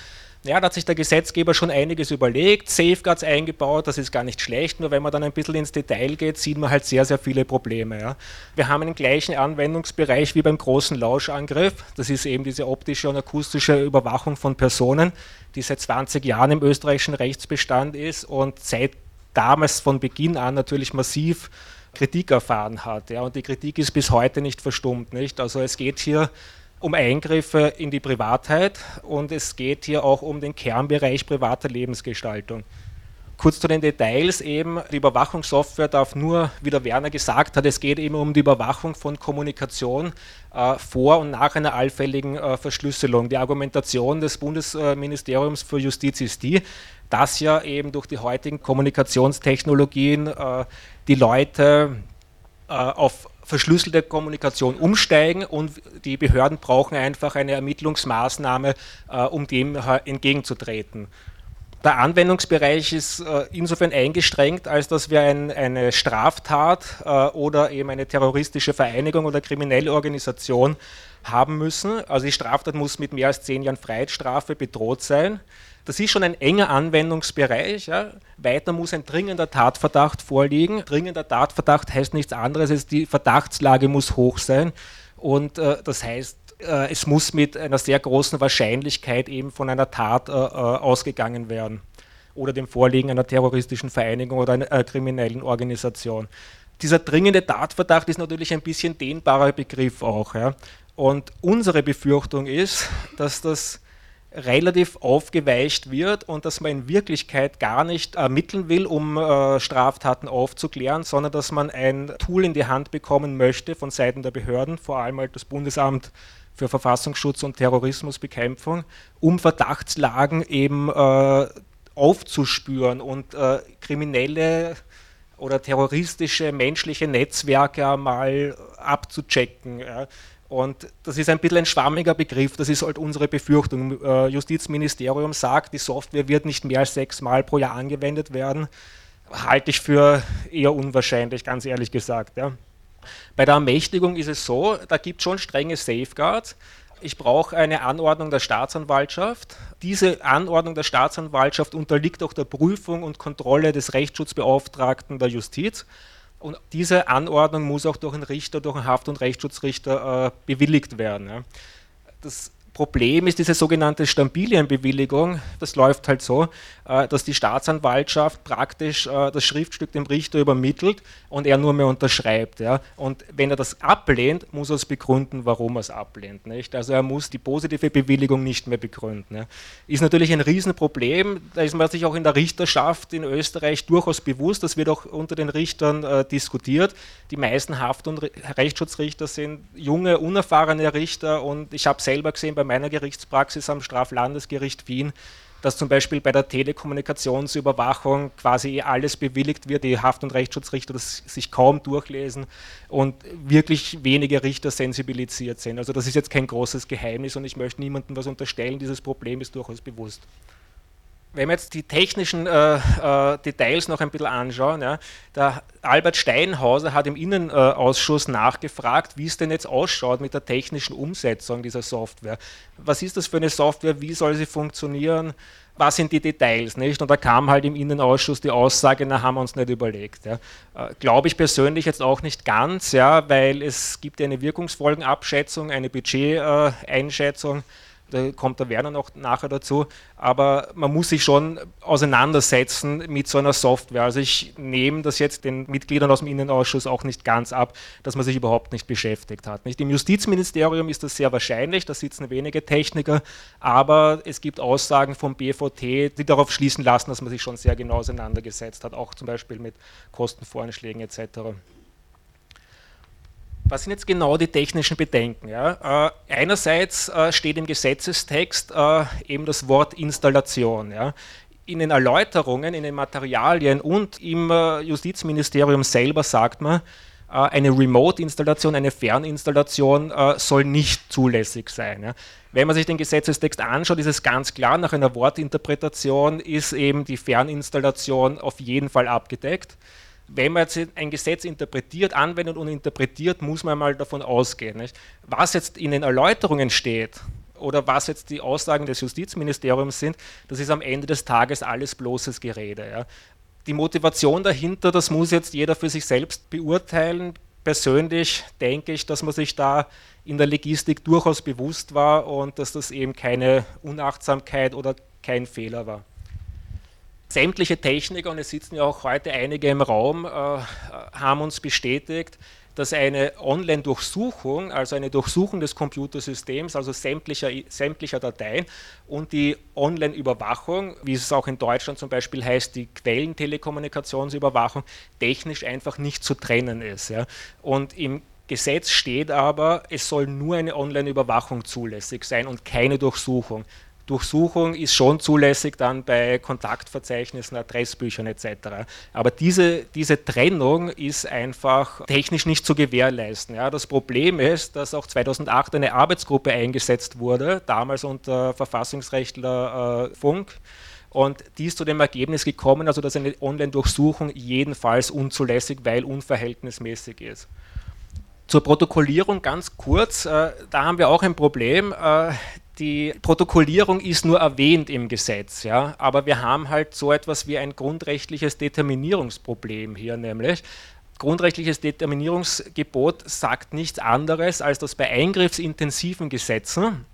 ja, 0.44 0.60
da 0.60 0.68
hat 0.68 0.74
sich 0.74 0.86
der 0.86 0.96
Gesetzgeber 0.96 1.54
schon 1.54 1.72
einiges 1.72 2.12
überlegt, 2.12 2.70
Safeguards 2.70 3.24
eingebaut, 3.24 3.88
das 3.88 3.98
ist 3.98 4.12
gar 4.12 4.24
nicht 4.24 4.40
schlecht, 4.40 4.80
nur 4.80 4.92
wenn 4.92 5.04
man 5.04 5.12
dann 5.12 5.24
ein 5.24 5.32
bisschen 5.32 5.56
ins 5.56 5.72
Detail 5.72 6.16
geht, 6.16 6.38
sieht 6.38 6.58
man 6.58 6.70
halt 6.70 6.86
sehr, 6.86 7.06
sehr 7.06 7.18
viele 7.18 7.44
Probleme. 7.44 8.00
Ja. 8.00 8.16
Wir 8.56 8.68
haben 8.68 8.86
den 8.86 8.96
gleichen 8.96 9.36
Anwendungsbereich 9.36 10.36
wie 10.36 10.42
beim 10.42 10.58
großen 10.58 10.98
Lauschangriff, 10.98 11.74
das 11.96 12.10
ist 12.10 12.26
eben 12.26 12.44
diese 12.44 12.68
optische 12.68 13.10
und 13.10 13.18
akustische 13.18 13.84
Überwachung 13.84 14.38
von 14.38 14.56
Personen, 14.56 15.12
die 15.56 15.62
seit 15.62 15.82
20 15.82 16.24
Jahren 16.24 16.52
im 16.52 16.64
österreichischen 16.64 17.16
Rechtsbestand 17.16 17.96
ist 17.96 18.24
und 18.24 18.60
seit 18.60 18.92
damals 19.34 19.80
von 19.80 20.00
Beginn 20.00 20.38
an 20.38 20.56
natürlich 20.56 20.94
massiv 20.94 21.50
Kritik 21.98 22.32
erfahren 22.32 22.86
hat. 22.86 23.10
Ja, 23.10 23.22
und 23.22 23.36
die 23.36 23.42
Kritik 23.42 23.80
ist 23.80 23.92
bis 23.92 24.12
heute 24.12 24.42
nicht 24.42 24.62
verstummt. 24.62 25.14
Nicht? 25.14 25.40
Also 25.40 25.60
es 25.60 25.78
geht 25.78 26.00
hier 26.00 26.30
um 26.80 26.94
Eingriffe 26.94 27.74
in 27.78 27.90
die 27.90 28.00
Privatheit 28.00 28.80
und 29.02 29.32
es 29.32 29.56
geht 29.56 29.86
hier 29.86 30.04
auch 30.04 30.22
um 30.22 30.40
den 30.40 30.56
Kernbereich 30.56 31.26
privater 31.26 31.70
Lebensgestaltung. 31.70 32.64
Kurz 33.38 33.60
zu 33.60 33.68
den 33.68 33.82
Details 33.82 34.42
eben, 34.42 34.80
die 34.92 34.98
Überwachungssoftware 34.98 35.88
darf 35.88 36.16
nur, 36.16 36.50
wie 36.62 36.72
der 36.72 36.84
Werner 36.84 37.12
gesagt 37.12 37.56
hat, 37.56 37.66
es 37.68 37.80
geht 37.80 38.00
eben 38.00 38.16
um 38.16 38.34
die 38.34 38.40
Überwachung 38.40 38.96
von 38.96 39.20
Kommunikation 39.20 40.12
äh, 40.54 40.74
vor 40.80 41.20
und 41.20 41.32
nach 41.32 41.56
einer 41.56 41.76
allfälligen 41.76 42.36
äh, 42.36 42.58
Verschlüsselung. 42.58 43.30
Die 43.30 43.38
Argumentation 43.38 44.22
des 44.22 44.40
Bundesministeriums 44.40 45.62
für 45.62 45.78
Justiz 45.78 46.20
ist 46.20 46.42
die, 46.42 46.64
dass 47.12 47.40
ja 47.40 47.62
eben 47.62 47.92
durch 47.92 48.08
die 48.08 48.18
heutigen 48.18 48.60
Kommunikationstechnologien 48.60 50.28
äh, 50.28 50.66
die 51.08 51.16
Leute 51.16 51.98
äh, 52.68 52.74
auf 52.74 53.30
verschlüsselte 53.44 54.02
Kommunikation 54.02 54.76
umsteigen 54.76 55.46
und 55.46 55.72
die 56.04 56.18
Behörden 56.18 56.58
brauchen 56.58 56.96
einfach 56.96 57.36
eine 57.36 57.54
Ermittlungsmaßnahme, 57.54 58.74
äh, 59.10 59.22
um 59.24 59.48
dem 59.48 59.78
entgegenzutreten. 60.06 61.08
Der 61.84 62.00
Anwendungsbereich 62.00 62.92
ist 62.92 63.22
äh, 63.22 63.46
insofern 63.52 63.94
eingeschränkt, 63.94 64.68
als 64.68 64.88
dass 64.88 65.10
wir 65.10 65.22
ein, 65.22 65.52
eine 65.52 65.92
Straftat 65.92 67.04
äh, 67.06 67.10
oder 67.28 67.72
eben 67.72 67.90
eine 67.90 68.08
terroristische 68.08 68.74
Vereinigung 68.74 69.26
oder 69.26 69.40
kriminelle 69.40 69.94
Organisation 69.94 70.76
haben 71.24 71.58
müssen. 71.58 72.04
Also 72.10 72.26
die 72.26 72.32
Straftat 72.32 72.76
muss 72.76 73.00
mit 73.00 73.14
mehr 73.14 73.28
als 73.28 73.44
zehn 73.44 73.62
Jahren 73.62 73.78
Freiheitsstrafe 73.78 74.56
bedroht 74.56 75.02
sein. 75.02 75.40
Das 75.88 76.02
ist 76.02 76.12
schon 76.12 76.24
ein 76.24 76.40
enger 76.42 76.70
Anwendungsbereich. 76.70 77.88
Ja. 77.88 78.12
Weiter 78.36 78.74
muss 78.74 78.94
ein 78.94 79.06
dringender 79.06 79.50
Tatverdacht 79.50 80.22
vorliegen. 80.22 80.84
Dringender 80.84 81.26
Tatverdacht 81.26 81.94
heißt 81.94 82.14
nichts 82.14 82.34
anderes, 82.34 82.70
als 82.72 82.88
die 82.88 83.06
Verdachtslage 83.06 83.88
muss 83.88 84.18
hoch 84.18 84.38
sein. 84.38 84.74
Und 85.16 85.58
äh, 85.58 85.78
das 85.82 86.04
heißt, 86.04 86.38
äh, 86.60 86.92
es 86.92 87.08
muss 87.08 87.34
mit 87.34 87.56
einer 87.56 87.78
sehr 87.78 88.00
großen 88.00 88.42
Wahrscheinlichkeit 88.42 89.30
eben 89.30 89.50
von 89.50 89.70
einer 89.70 89.90
Tat 89.90 90.28
äh, 90.28 90.34
äh, 90.34 90.36
ausgegangen 90.36 91.50
werden 91.50 91.80
oder 92.36 92.52
dem 92.52 92.68
Vorliegen 92.68 93.10
einer 93.10 93.26
terroristischen 93.26 93.90
Vereinigung 93.90 94.40
oder 94.40 94.54
einer 94.54 94.70
äh, 94.70 94.84
kriminellen 94.84 95.42
Organisation. 95.42 96.28
Dieser 96.82 97.00
dringende 97.00 97.46
Tatverdacht 97.46 98.10
ist 98.10 98.20
natürlich 98.20 98.54
ein 98.54 98.62
bisschen 98.62 98.98
dehnbarer 98.98 99.54
Begriff 99.54 100.04
auch. 100.04 100.36
Ja. 100.36 100.54
Und 100.98 101.32
unsere 101.40 101.82
Befürchtung 101.82 102.46
ist, 102.46 102.90
dass 103.16 103.40
das 103.40 103.80
relativ 104.38 104.98
aufgeweicht 104.98 105.90
wird 105.90 106.24
und 106.30 106.46
dass 106.46 106.62
man 106.62 106.72
in 106.72 106.88
Wirklichkeit 106.88 107.60
gar 107.60 107.84
nicht 107.84 108.16
ermitteln 108.16 108.70
will, 108.70 108.86
um 108.86 109.18
äh, 109.18 109.60
Straftaten 109.60 110.28
aufzuklären, 110.28 111.04
sondern 111.04 111.32
dass 111.32 111.52
man 111.52 111.72
ein 111.72 112.14
Tool 112.20 112.46
in 112.46 112.54
die 112.54 112.66
Hand 112.66 112.92
bekommen 112.92 113.36
möchte 113.36 113.74
von 113.74 113.90
Seiten 113.90 114.22
der 114.22 114.32
Behörden, 114.32 114.78
vor 114.78 115.00
allem 115.00 115.20
halt 115.20 115.36
das 115.36 115.44
Bundesamt 115.44 116.12
für 116.54 116.70
Verfassungsschutz 116.70 117.44
und 117.44 117.58
Terrorismusbekämpfung, 117.58 118.84
um 119.20 119.40
Verdachtslagen 119.40 120.44
eben 120.44 120.90
äh, 120.90 121.48
aufzuspüren 121.96 123.02
und 123.02 123.34
äh, 123.34 123.60
kriminelle 123.82 124.76
oder 125.38 125.62
terroristische 125.62 126.52
menschliche 126.52 127.08
Netzwerke 127.08 127.98
mal 127.98 128.56
abzuchecken. 128.78 129.80
Ja. 129.80 130.08
Und 130.50 130.88
das 131.04 131.18
ist 131.18 131.30
ein 131.30 131.40
bisschen 131.40 131.58
ein 131.58 131.66
schwammiger 131.66 132.14
Begriff, 132.14 132.56
das 132.56 132.70
ist 132.70 132.82
halt 132.82 132.98
unsere 132.98 133.28
Befürchtung. 133.28 134.02
Äh, 134.02 134.28
Justizministerium 134.28 135.34
sagt, 135.34 135.74
die 135.74 135.78
Software 135.78 136.28
wird 136.28 136.46
nicht 136.46 136.64
mehr 136.64 136.80
als 136.80 136.94
sechs 136.94 137.22
Mal 137.22 137.44
pro 137.44 137.58
Jahr 137.58 137.76
angewendet 137.76 138.34
werden. 138.34 138.68
Halte 139.30 139.72
ich 139.72 139.82
für 139.82 140.24
eher 140.50 140.74
unwahrscheinlich, 140.74 141.44
ganz 141.44 141.66
ehrlich 141.66 141.92
gesagt. 141.92 142.38
Ja. 142.38 142.54
Bei 143.36 143.44
der 143.44 143.56
Ermächtigung 143.56 144.16
ist 144.16 144.28
es 144.28 144.46
so, 144.46 144.78
da 144.88 144.98
gibt 144.98 145.20
es 145.20 145.24
schon 145.24 145.38
strenge 145.38 145.76
Safeguards. 145.76 146.56
Ich 147.02 147.18
brauche 147.18 147.56
eine 147.56 147.82
Anordnung 147.82 148.32
der 148.32 148.40
Staatsanwaltschaft. 148.40 149.58
Diese 149.84 150.24
Anordnung 150.24 150.74
der 150.76 150.84
Staatsanwaltschaft 150.84 151.76
unterliegt 151.76 152.24
auch 152.24 152.34
der 152.34 152.46
Prüfung 152.46 153.04
und 153.04 153.20
Kontrolle 153.20 153.72
des 153.72 153.94
Rechtsschutzbeauftragten 153.94 155.20
der 155.20 155.28
Justiz. 155.28 155.86
Und 156.40 156.60
diese 156.72 157.08
Anordnung 157.08 157.64
muss 157.64 157.86
auch 157.86 157.98
durch 157.98 158.14
einen 158.14 158.24
Richter, 158.24 158.62
durch 158.62 158.76
einen 158.76 158.86
Haft- 158.86 159.10
und 159.10 159.22
Rechtsschutzrichter 159.22 160.28
äh, 160.28 160.32
bewilligt 160.46 160.98
werden. 160.98 161.28
Ja. 161.28 161.44
Das 162.22 162.52
Problem 162.78 163.26
ist 163.26 163.40
diese 163.40 163.56
sogenannte 163.56 164.06
Stambilienbewilligung. 164.06 165.42
Das 165.60 165.76
läuft 165.76 166.08
halt 166.08 166.22
so, 166.22 166.48
äh, 166.86 167.08
dass 167.08 167.24
die 167.24 167.34
Staatsanwaltschaft 167.34 168.44
praktisch 168.44 169.08
äh, 169.08 169.32
das 169.32 169.44
Schriftstück 169.44 169.92
dem 169.94 170.04
Richter 170.04 170.38
übermittelt 170.38 171.02
und 171.28 171.48
er 171.48 171.58
nur 171.58 171.74
mehr 171.74 171.88
unterschreibt. 171.88 172.62
Und 172.96 173.26
wenn 173.34 173.50
er 173.50 173.56
das 173.56 173.82
ablehnt, 173.82 174.54
muss 174.54 174.70
er 174.70 174.76
es 174.76 174.86
begründen, 174.86 175.44
warum 175.44 175.76
er 175.78 175.80
es 175.80 175.90
ablehnt. 175.90 176.42
Also 176.76 176.94
er 176.94 177.02
muss 177.02 177.32
die 177.32 177.40
positive 177.40 177.90
Bewilligung 177.90 178.44
nicht 178.44 178.68
mehr 178.68 178.78
begründen. 178.78 179.48
Ist 179.88 180.02
natürlich 180.02 180.32
ein 180.32 180.42
Riesenproblem. 180.42 181.50
Da 181.56 181.64
ist 181.64 181.74
man 181.74 181.90
sich 181.90 182.06
auch 182.06 182.14
in 182.14 182.24
der 182.24 182.36
Richterschaft 182.36 183.12
in 183.12 183.24
Österreich 183.24 183.88
durchaus 183.88 184.22
bewusst. 184.22 184.62
Das 184.62 184.78
wird 184.78 184.90
auch 184.90 185.06
unter 185.06 185.34
den 185.34 185.50
Richtern 185.50 186.04
äh, 186.04 186.24
diskutiert. 186.26 186.94
Die 187.32 187.38
meisten 187.38 187.80
Haft- 187.80 188.08
und 188.08 188.20
Rechtsschutzrichter 188.56 189.26
sind 189.26 189.62
junge, 189.74 190.20
unerfahrene 190.20 190.94
Richter 190.94 191.42
und 191.42 191.74
ich 191.74 191.88
habe 191.88 192.00
selber 192.04 192.32
gesehen 192.32 192.54
bei 192.54 192.67
meiner 192.68 192.90
Gerichtspraxis 192.90 193.70
am 193.70 193.82
Straflandesgericht 193.82 194.88
Wien, 194.88 195.14
dass 195.62 195.78
zum 195.78 195.90
Beispiel 195.90 196.22
bei 196.22 196.32
der 196.32 196.48
Telekommunikationsüberwachung 196.48 198.32
quasi 198.38 198.82
alles 198.82 199.18
bewilligt 199.18 199.68
wird, 199.68 199.84
die 199.84 200.00
Haft- 200.00 200.24
und 200.24 200.34
Rechtsschutzrichter 200.34 200.94
das 200.94 201.24
sich 201.26 201.50
kaum 201.50 201.82
durchlesen 201.82 202.46
und 202.90 203.16
wirklich 203.34 204.04
wenige 204.04 204.44
Richter 204.44 204.70
sensibilisiert 204.70 205.60
sind. 205.60 205.80
Also 205.80 205.94
das 205.94 206.06
ist 206.06 206.14
jetzt 206.14 206.30
kein 206.30 206.46
großes 206.46 206.88
Geheimnis 206.88 207.36
und 207.36 207.46
ich 207.46 207.58
möchte 207.58 207.82
niemandem 207.82 208.16
was 208.16 208.28
unterstellen, 208.28 208.78
dieses 208.78 209.02
Problem 209.02 209.42
ist 209.42 209.56
durchaus 209.56 209.82
bewusst 209.82 210.22
wenn 211.38 211.48
wir 211.48 211.54
jetzt 211.54 211.74
die 211.74 211.84
technischen 211.84 212.48
äh, 212.48 212.76
äh, 212.76 213.38
Details 213.38 213.88
noch 213.88 214.02
ein 214.02 214.10
bisschen 214.10 214.28
anschauen, 214.28 214.82
ja, 214.82 215.00
der 215.36 215.64
Albert 215.82 216.18
Steinhauser 216.18 216.94
hat 216.94 217.08
im 217.08 217.16
Innenausschuss 217.16 218.28
nachgefragt, 218.28 219.14
wie 219.16 219.28
es 219.28 219.38
denn 219.38 219.52
jetzt 219.52 219.68
ausschaut 219.68 220.20
mit 220.20 220.34
der 220.34 220.44
technischen 220.44 220.94
Umsetzung 220.94 221.64
dieser 221.64 221.82
Software. 221.84 222.38
Was 222.78 223.02
ist 223.02 223.18
das 223.18 223.28
für 223.28 223.38
eine 223.38 223.50
Software? 223.50 224.02
Wie 224.02 224.14
soll 224.14 224.36
sie 224.36 224.46
funktionieren? 224.46 225.34
Was 225.78 225.96
sind 225.96 226.12
die 226.12 226.20
Details? 226.20 226.76
Nicht? 226.76 227.00
Und 227.02 227.12
da 227.12 227.18
kam 227.18 227.52
halt 227.52 227.64
im 227.64 227.76
Innenausschuss 227.76 228.42
die 228.42 228.50
Aussage, 228.50 229.06
na, 229.06 229.22
haben 229.22 229.36
wir 229.36 229.42
uns 229.42 229.56
nicht 229.56 229.70
überlegt. 229.70 230.26
Ja. 230.26 230.40
Äh, 230.74 230.96
Glaube 231.00 231.28
ich 231.28 231.38
persönlich 231.38 231.86
jetzt 231.86 232.02
auch 232.02 232.24
nicht 232.24 232.46
ganz, 232.46 232.92
ja, 232.94 233.30
weil 233.30 233.62
es 233.62 234.02
gibt 234.02 234.20
ja 234.20 234.26
eine 234.26 234.42
Wirkungsfolgenabschätzung, 234.42 235.70
eine 235.70 235.90
Budgeteinschätzung. 235.90 237.60
Äh, 237.60 237.64
da 238.10 238.32
kommt 238.32 238.60
der 238.60 238.70
Werner 238.70 238.92
noch 238.92 239.16
nachher 239.16 239.50
dazu, 239.50 239.86
aber 240.16 240.70
man 240.76 240.94
muss 240.94 241.10
sich 241.10 241.24
schon 241.24 241.60
auseinandersetzen 241.82 243.04
mit 243.08 243.28
so 243.28 243.38
einer 243.38 243.54
Software. 243.54 244.04
Also 244.04 244.20
ich 244.20 244.54
nehme 244.58 245.02
das 245.02 245.20
jetzt 245.20 245.44
den 245.44 245.70
Mitgliedern 245.70 246.10
aus 246.10 246.20
dem 246.20 246.28
Innenausschuss 246.28 246.88
auch 246.88 247.04
nicht 247.04 247.26
ganz 247.26 247.52
ab, 247.54 247.74
dass 248.04 248.16
man 248.16 248.24
sich 248.24 248.36
überhaupt 248.36 248.72
nicht 248.72 248.88
beschäftigt 248.88 249.48
hat. 249.48 249.66
Nicht? 249.66 249.82
Im 249.82 249.90
Justizministerium 249.90 250.90
ist 250.90 251.04
das 251.04 251.16
sehr 251.18 251.32
wahrscheinlich, 251.32 251.86
da 251.86 251.94
sitzen 251.94 252.30
wenige 252.30 252.66
Techniker, 252.66 253.22
aber 253.60 254.22
es 254.26 254.42
gibt 254.42 254.60
Aussagen 254.60 255.16
vom 255.16 255.36
BVT, 255.36 255.82
die 255.82 256.26
darauf 256.26 256.52
schließen 256.52 256.84
lassen, 256.84 257.10
dass 257.10 257.22
man 257.22 257.30
sich 257.30 257.42
schon 257.42 257.58
sehr 257.58 257.76
genau 257.76 257.96
auseinandergesetzt 257.96 258.84
hat, 258.84 258.94
auch 258.94 259.14
zum 259.14 259.28
Beispiel 259.28 259.60
mit 259.60 259.76
Kostenvoranschlägen 260.12 261.02
etc. 261.02 261.40
Was 263.70 263.84
sind 263.84 263.92
jetzt 263.92 264.08
genau 264.08 264.38
die 264.38 264.48
technischen 264.48 264.96
Bedenken? 264.96 265.50
Ja? 265.50 266.08
Äh, 266.30 266.34
einerseits 266.34 267.10
äh, 267.10 267.34
steht 267.34 267.58
im 267.58 267.66
Gesetzestext 267.66 268.72
äh, 268.72 269.04
eben 269.28 269.46
das 269.46 269.68
Wort 269.68 269.94
Installation. 269.94 270.92
Ja? 270.92 271.14
In 271.66 271.80
den 271.80 271.92
Erläuterungen, 271.92 272.74
in 272.74 272.84
den 272.84 272.96
Materialien 272.96 273.82
und 273.82 274.22
im 274.22 274.50
äh, 274.52 274.80
Justizministerium 274.80 275.84
selber 275.84 276.24
sagt 276.24 276.62
man, 276.62 276.82
äh, 277.30 277.34
eine 277.34 277.78
Remote-Installation, 277.78 278.74
eine 278.74 278.92
Ferninstallation 278.92 280.12
äh, 280.12 280.40
soll 280.40 280.64
nicht 280.64 281.12
zulässig 281.12 281.70
sein. 281.70 282.04
Ja? 282.04 282.14
Wenn 282.54 282.68
man 282.68 282.76
sich 282.76 282.86
den 282.86 282.98
Gesetzestext 282.98 283.60
anschaut, 283.60 284.00
ist 284.00 284.06
es 284.06 284.24
ganz 284.24 284.54
klar, 284.54 284.78
nach 284.78 284.94
einer 284.94 285.14
Wortinterpretation 285.14 286.40
ist 286.40 286.72
eben 286.72 287.04
die 287.04 287.18
Ferninstallation 287.18 288.40
auf 288.40 288.62
jeden 288.62 288.88
Fall 288.88 289.10
abgedeckt 289.10 289.78
wenn 290.28 290.52
man 290.52 290.64
jetzt 290.68 290.90
ein 290.96 291.10
Gesetz 291.10 291.46
interpretiert, 291.46 292.14
anwendet 292.14 292.58
und 292.58 292.68
interpretiert, 292.68 293.42
muss 293.42 293.64
man 293.64 293.78
mal 293.78 293.96
davon 293.96 294.22
ausgehen. 294.22 294.78
Nicht? 294.78 294.98
Was 295.26 295.54
jetzt 295.54 295.78
in 295.78 295.92
den 295.92 296.04
Erläuterungen 296.04 296.70
steht 296.70 297.20
oder 297.58 297.88
was 297.88 298.08
jetzt 298.08 298.30
die 298.30 298.42
Aussagen 298.42 298.86
des 298.86 299.02
Justizministeriums 299.02 300.00
sind, 300.00 300.18
das 300.48 300.60
ist 300.60 300.70
am 300.70 300.82
Ende 300.82 301.08
des 301.08 301.26
Tages 301.26 301.64
alles 301.64 301.96
bloßes 301.96 302.42
Gerede. 302.42 302.90
Ja? 302.90 303.06
Die 303.66 303.74
Motivation 303.74 304.44
dahinter, 304.44 304.92
das 304.92 305.10
muss 305.10 305.32
jetzt 305.32 305.54
jeder 305.54 305.76
für 305.76 305.90
sich 305.90 306.06
selbst 306.06 306.50
beurteilen. 306.50 307.34
Persönlich 307.64 308.44
denke 308.62 308.94
ich, 308.94 309.06
dass 309.06 309.24
man 309.24 309.34
sich 309.34 309.56
da 309.56 309.88
in 310.24 310.38
der 310.38 310.48
Logistik 310.48 311.04
durchaus 311.06 311.42
bewusst 311.42 311.94
war 311.94 312.28
und 312.28 312.60
dass 312.60 312.74
das 312.74 312.92
eben 312.92 313.14
keine 313.14 313.66
Unachtsamkeit 313.82 314.74
oder 314.74 314.96
kein 315.22 315.46
Fehler 315.46 315.88
war 315.88 316.04
sämtliche 317.30 317.78
Techniker, 317.78 318.32
und 318.32 318.40
es 318.40 318.50
sitzen 318.50 318.76
ja 318.76 318.84
auch 318.84 319.04
heute 319.04 319.32
einige 319.32 319.70
im 319.70 319.82
Raum, 319.82 320.26
äh, 320.26 320.30
haben 320.30 321.42
uns 321.42 321.60
bestätigt, 321.60 322.38
dass 322.78 322.94
eine 322.94 323.34
Online-Durchsuchung, 323.40 324.72
also 324.72 324.96
eine 324.96 325.10
Durchsuchung 325.10 325.60
des 325.60 325.74
Computersystems, 325.74 326.76
also 326.76 326.92
sämtlicher, 326.92 327.50
sämtlicher 327.70 328.20
Dateien 328.20 328.68
und 329.08 329.32
die 329.32 329.58
Online-Überwachung, 329.76 330.96
wie 331.02 331.14
es 331.14 331.34
auch 331.34 331.48
in 331.48 331.58
Deutschland 331.58 331.98
zum 331.98 332.10
Beispiel 332.10 332.46
heißt, 332.46 332.76
die 332.76 332.86
Quellentelekommunikationsüberwachung, 332.86 334.84
technisch 335.20 335.64
einfach 335.64 335.98
nicht 335.98 336.24
zu 336.24 336.36
trennen 336.36 336.84
ist. 336.84 337.10
Ja. 337.10 337.26
Und 337.64 337.98
im 337.98 338.22
Gesetz 338.46 338.92
steht 338.92 339.32
aber, 339.32 339.82
es 339.90 340.08
soll 340.08 340.28
nur 340.28 340.56
eine 340.58 340.76
Online-Überwachung 340.76 341.66
zulässig 341.66 342.26
sein 342.26 342.46
und 342.46 342.64
keine 342.64 343.00
Durchsuchung. 343.00 343.66
Durchsuchung 344.08 344.74
ist 344.74 344.96
schon 344.96 345.20
zulässig 345.20 345.78
dann 345.78 346.04
bei 346.04 346.40
Kontaktverzeichnissen, 346.40 347.58
Adressbüchern 347.58 348.26
etc. 348.26 348.88
Aber 349.12 349.32
diese, 349.32 349.84
diese 349.84 350.24
Trennung 350.24 350.90
ist 350.90 351.28
einfach 351.28 352.06
technisch 352.06 352.46
nicht 352.46 352.66
zu 352.66 352.74
gewährleisten. 352.74 353.56
Ja. 353.56 353.70
Das 353.70 353.86
Problem 353.86 354.40
ist, 354.40 354.78
dass 354.78 354.94
auch 354.94 355.06
2008 355.06 355.76
eine 355.76 355.94
Arbeitsgruppe 355.94 356.52
eingesetzt 356.52 357.20
wurde, 357.20 357.62
damals 357.66 358.06
unter 358.06 358.54
Verfassungsrechtler 358.54 360.10
äh, 360.12 360.16
Funk, 360.16 360.58
Und 361.10 361.44
die 361.58 361.66
ist 361.66 361.78
zu 361.78 361.84
dem 361.84 362.00
Ergebnis 362.00 362.46
gekommen, 362.46 362.88
also 362.88 363.02
dass 363.02 363.18
eine 363.18 363.36
Online-Durchsuchung 363.42 364.32
jedenfalls 364.34 365.12
unzulässig, 365.12 365.80
weil 365.84 366.06
unverhältnismäßig 366.06 367.20
ist. 367.20 367.50
Zur 368.48 368.64
Protokollierung 368.64 369.42
ganz 369.42 369.76
kurz, 369.76 370.26
äh, 370.26 370.52
da 370.70 370.86
haben 370.86 370.98
wir 370.98 371.10
auch 371.10 371.24
ein 371.24 371.36
Problem. 371.36 371.92
Äh, 371.92 372.32
die 372.80 373.14
Protokollierung 373.22 374.00
ist 374.00 374.26
nur 374.26 374.40
erwähnt 374.40 374.90
im 374.90 375.08
Gesetz, 375.08 375.64
ja, 375.64 375.96
aber 375.98 376.26
wir 376.26 376.42
haben 376.42 376.70
halt 376.70 376.94
so 376.94 377.12
etwas 377.12 377.48
wie 377.48 377.58
ein 377.58 377.76
grundrechtliches 377.76 378.58
Determinierungsproblem 378.58 379.96
hier, 379.96 380.18
nämlich 380.18 380.64
grundrechtliches 381.18 381.80
Determinierungsgebot 381.80 383.28
sagt 383.30 383.74
nichts 383.74 384.00
anderes, 384.00 384.62
als 384.62 384.80
dass 384.80 384.96
bei 384.96 385.10
eingriffsintensiven 385.10 386.30
Gesetzen, 386.30 387.06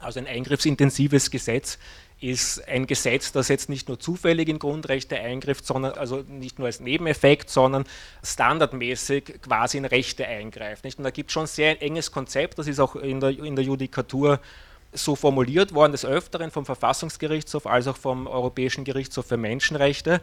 also 0.00 0.20
ein 0.20 0.26
eingriffsintensives 0.26 1.30
Gesetz 1.30 1.78
ist 2.18 2.66
ein 2.66 2.86
Gesetz, 2.86 3.32
das 3.32 3.48
jetzt 3.48 3.68
nicht 3.68 3.88
nur 3.88 4.00
zufällig 4.00 4.48
in 4.48 4.58
Grundrechte 4.58 5.18
eingreift, 5.18 5.66
sondern 5.66 5.92
also 5.92 6.24
nicht 6.28 6.58
nur 6.58 6.66
als 6.66 6.80
Nebeneffekt, 6.80 7.50
sondern 7.50 7.84
standardmäßig 8.24 9.42
quasi 9.42 9.76
in 9.76 9.84
Rechte 9.84 10.26
eingreift. 10.26 10.84
Nicht? 10.84 10.96
Und 10.96 11.04
da 11.04 11.10
gibt 11.10 11.28
es 11.28 11.34
schon 11.34 11.44
ein 11.44 11.48
sehr 11.48 11.82
enges 11.82 12.12
Konzept, 12.12 12.58
das 12.58 12.68
ist 12.68 12.80
auch 12.80 12.96
in 12.96 13.20
der, 13.20 13.30
in 13.30 13.54
der 13.54 13.64
Judikatur 13.64 14.40
so 14.92 15.16
formuliert 15.16 15.74
worden, 15.74 15.92
des 15.92 16.04
Öfteren 16.04 16.50
vom 16.50 16.64
Verfassungsgerichtshof 16.64 17.66
als 17.66 17.86
auch 17.86 17.96
vom 17.96 18.26
Europäischen 18.26 18.84
Gerichtshof 18.84 19.26
für 19.26 19.36
Menschenrechte. 19.36 20.20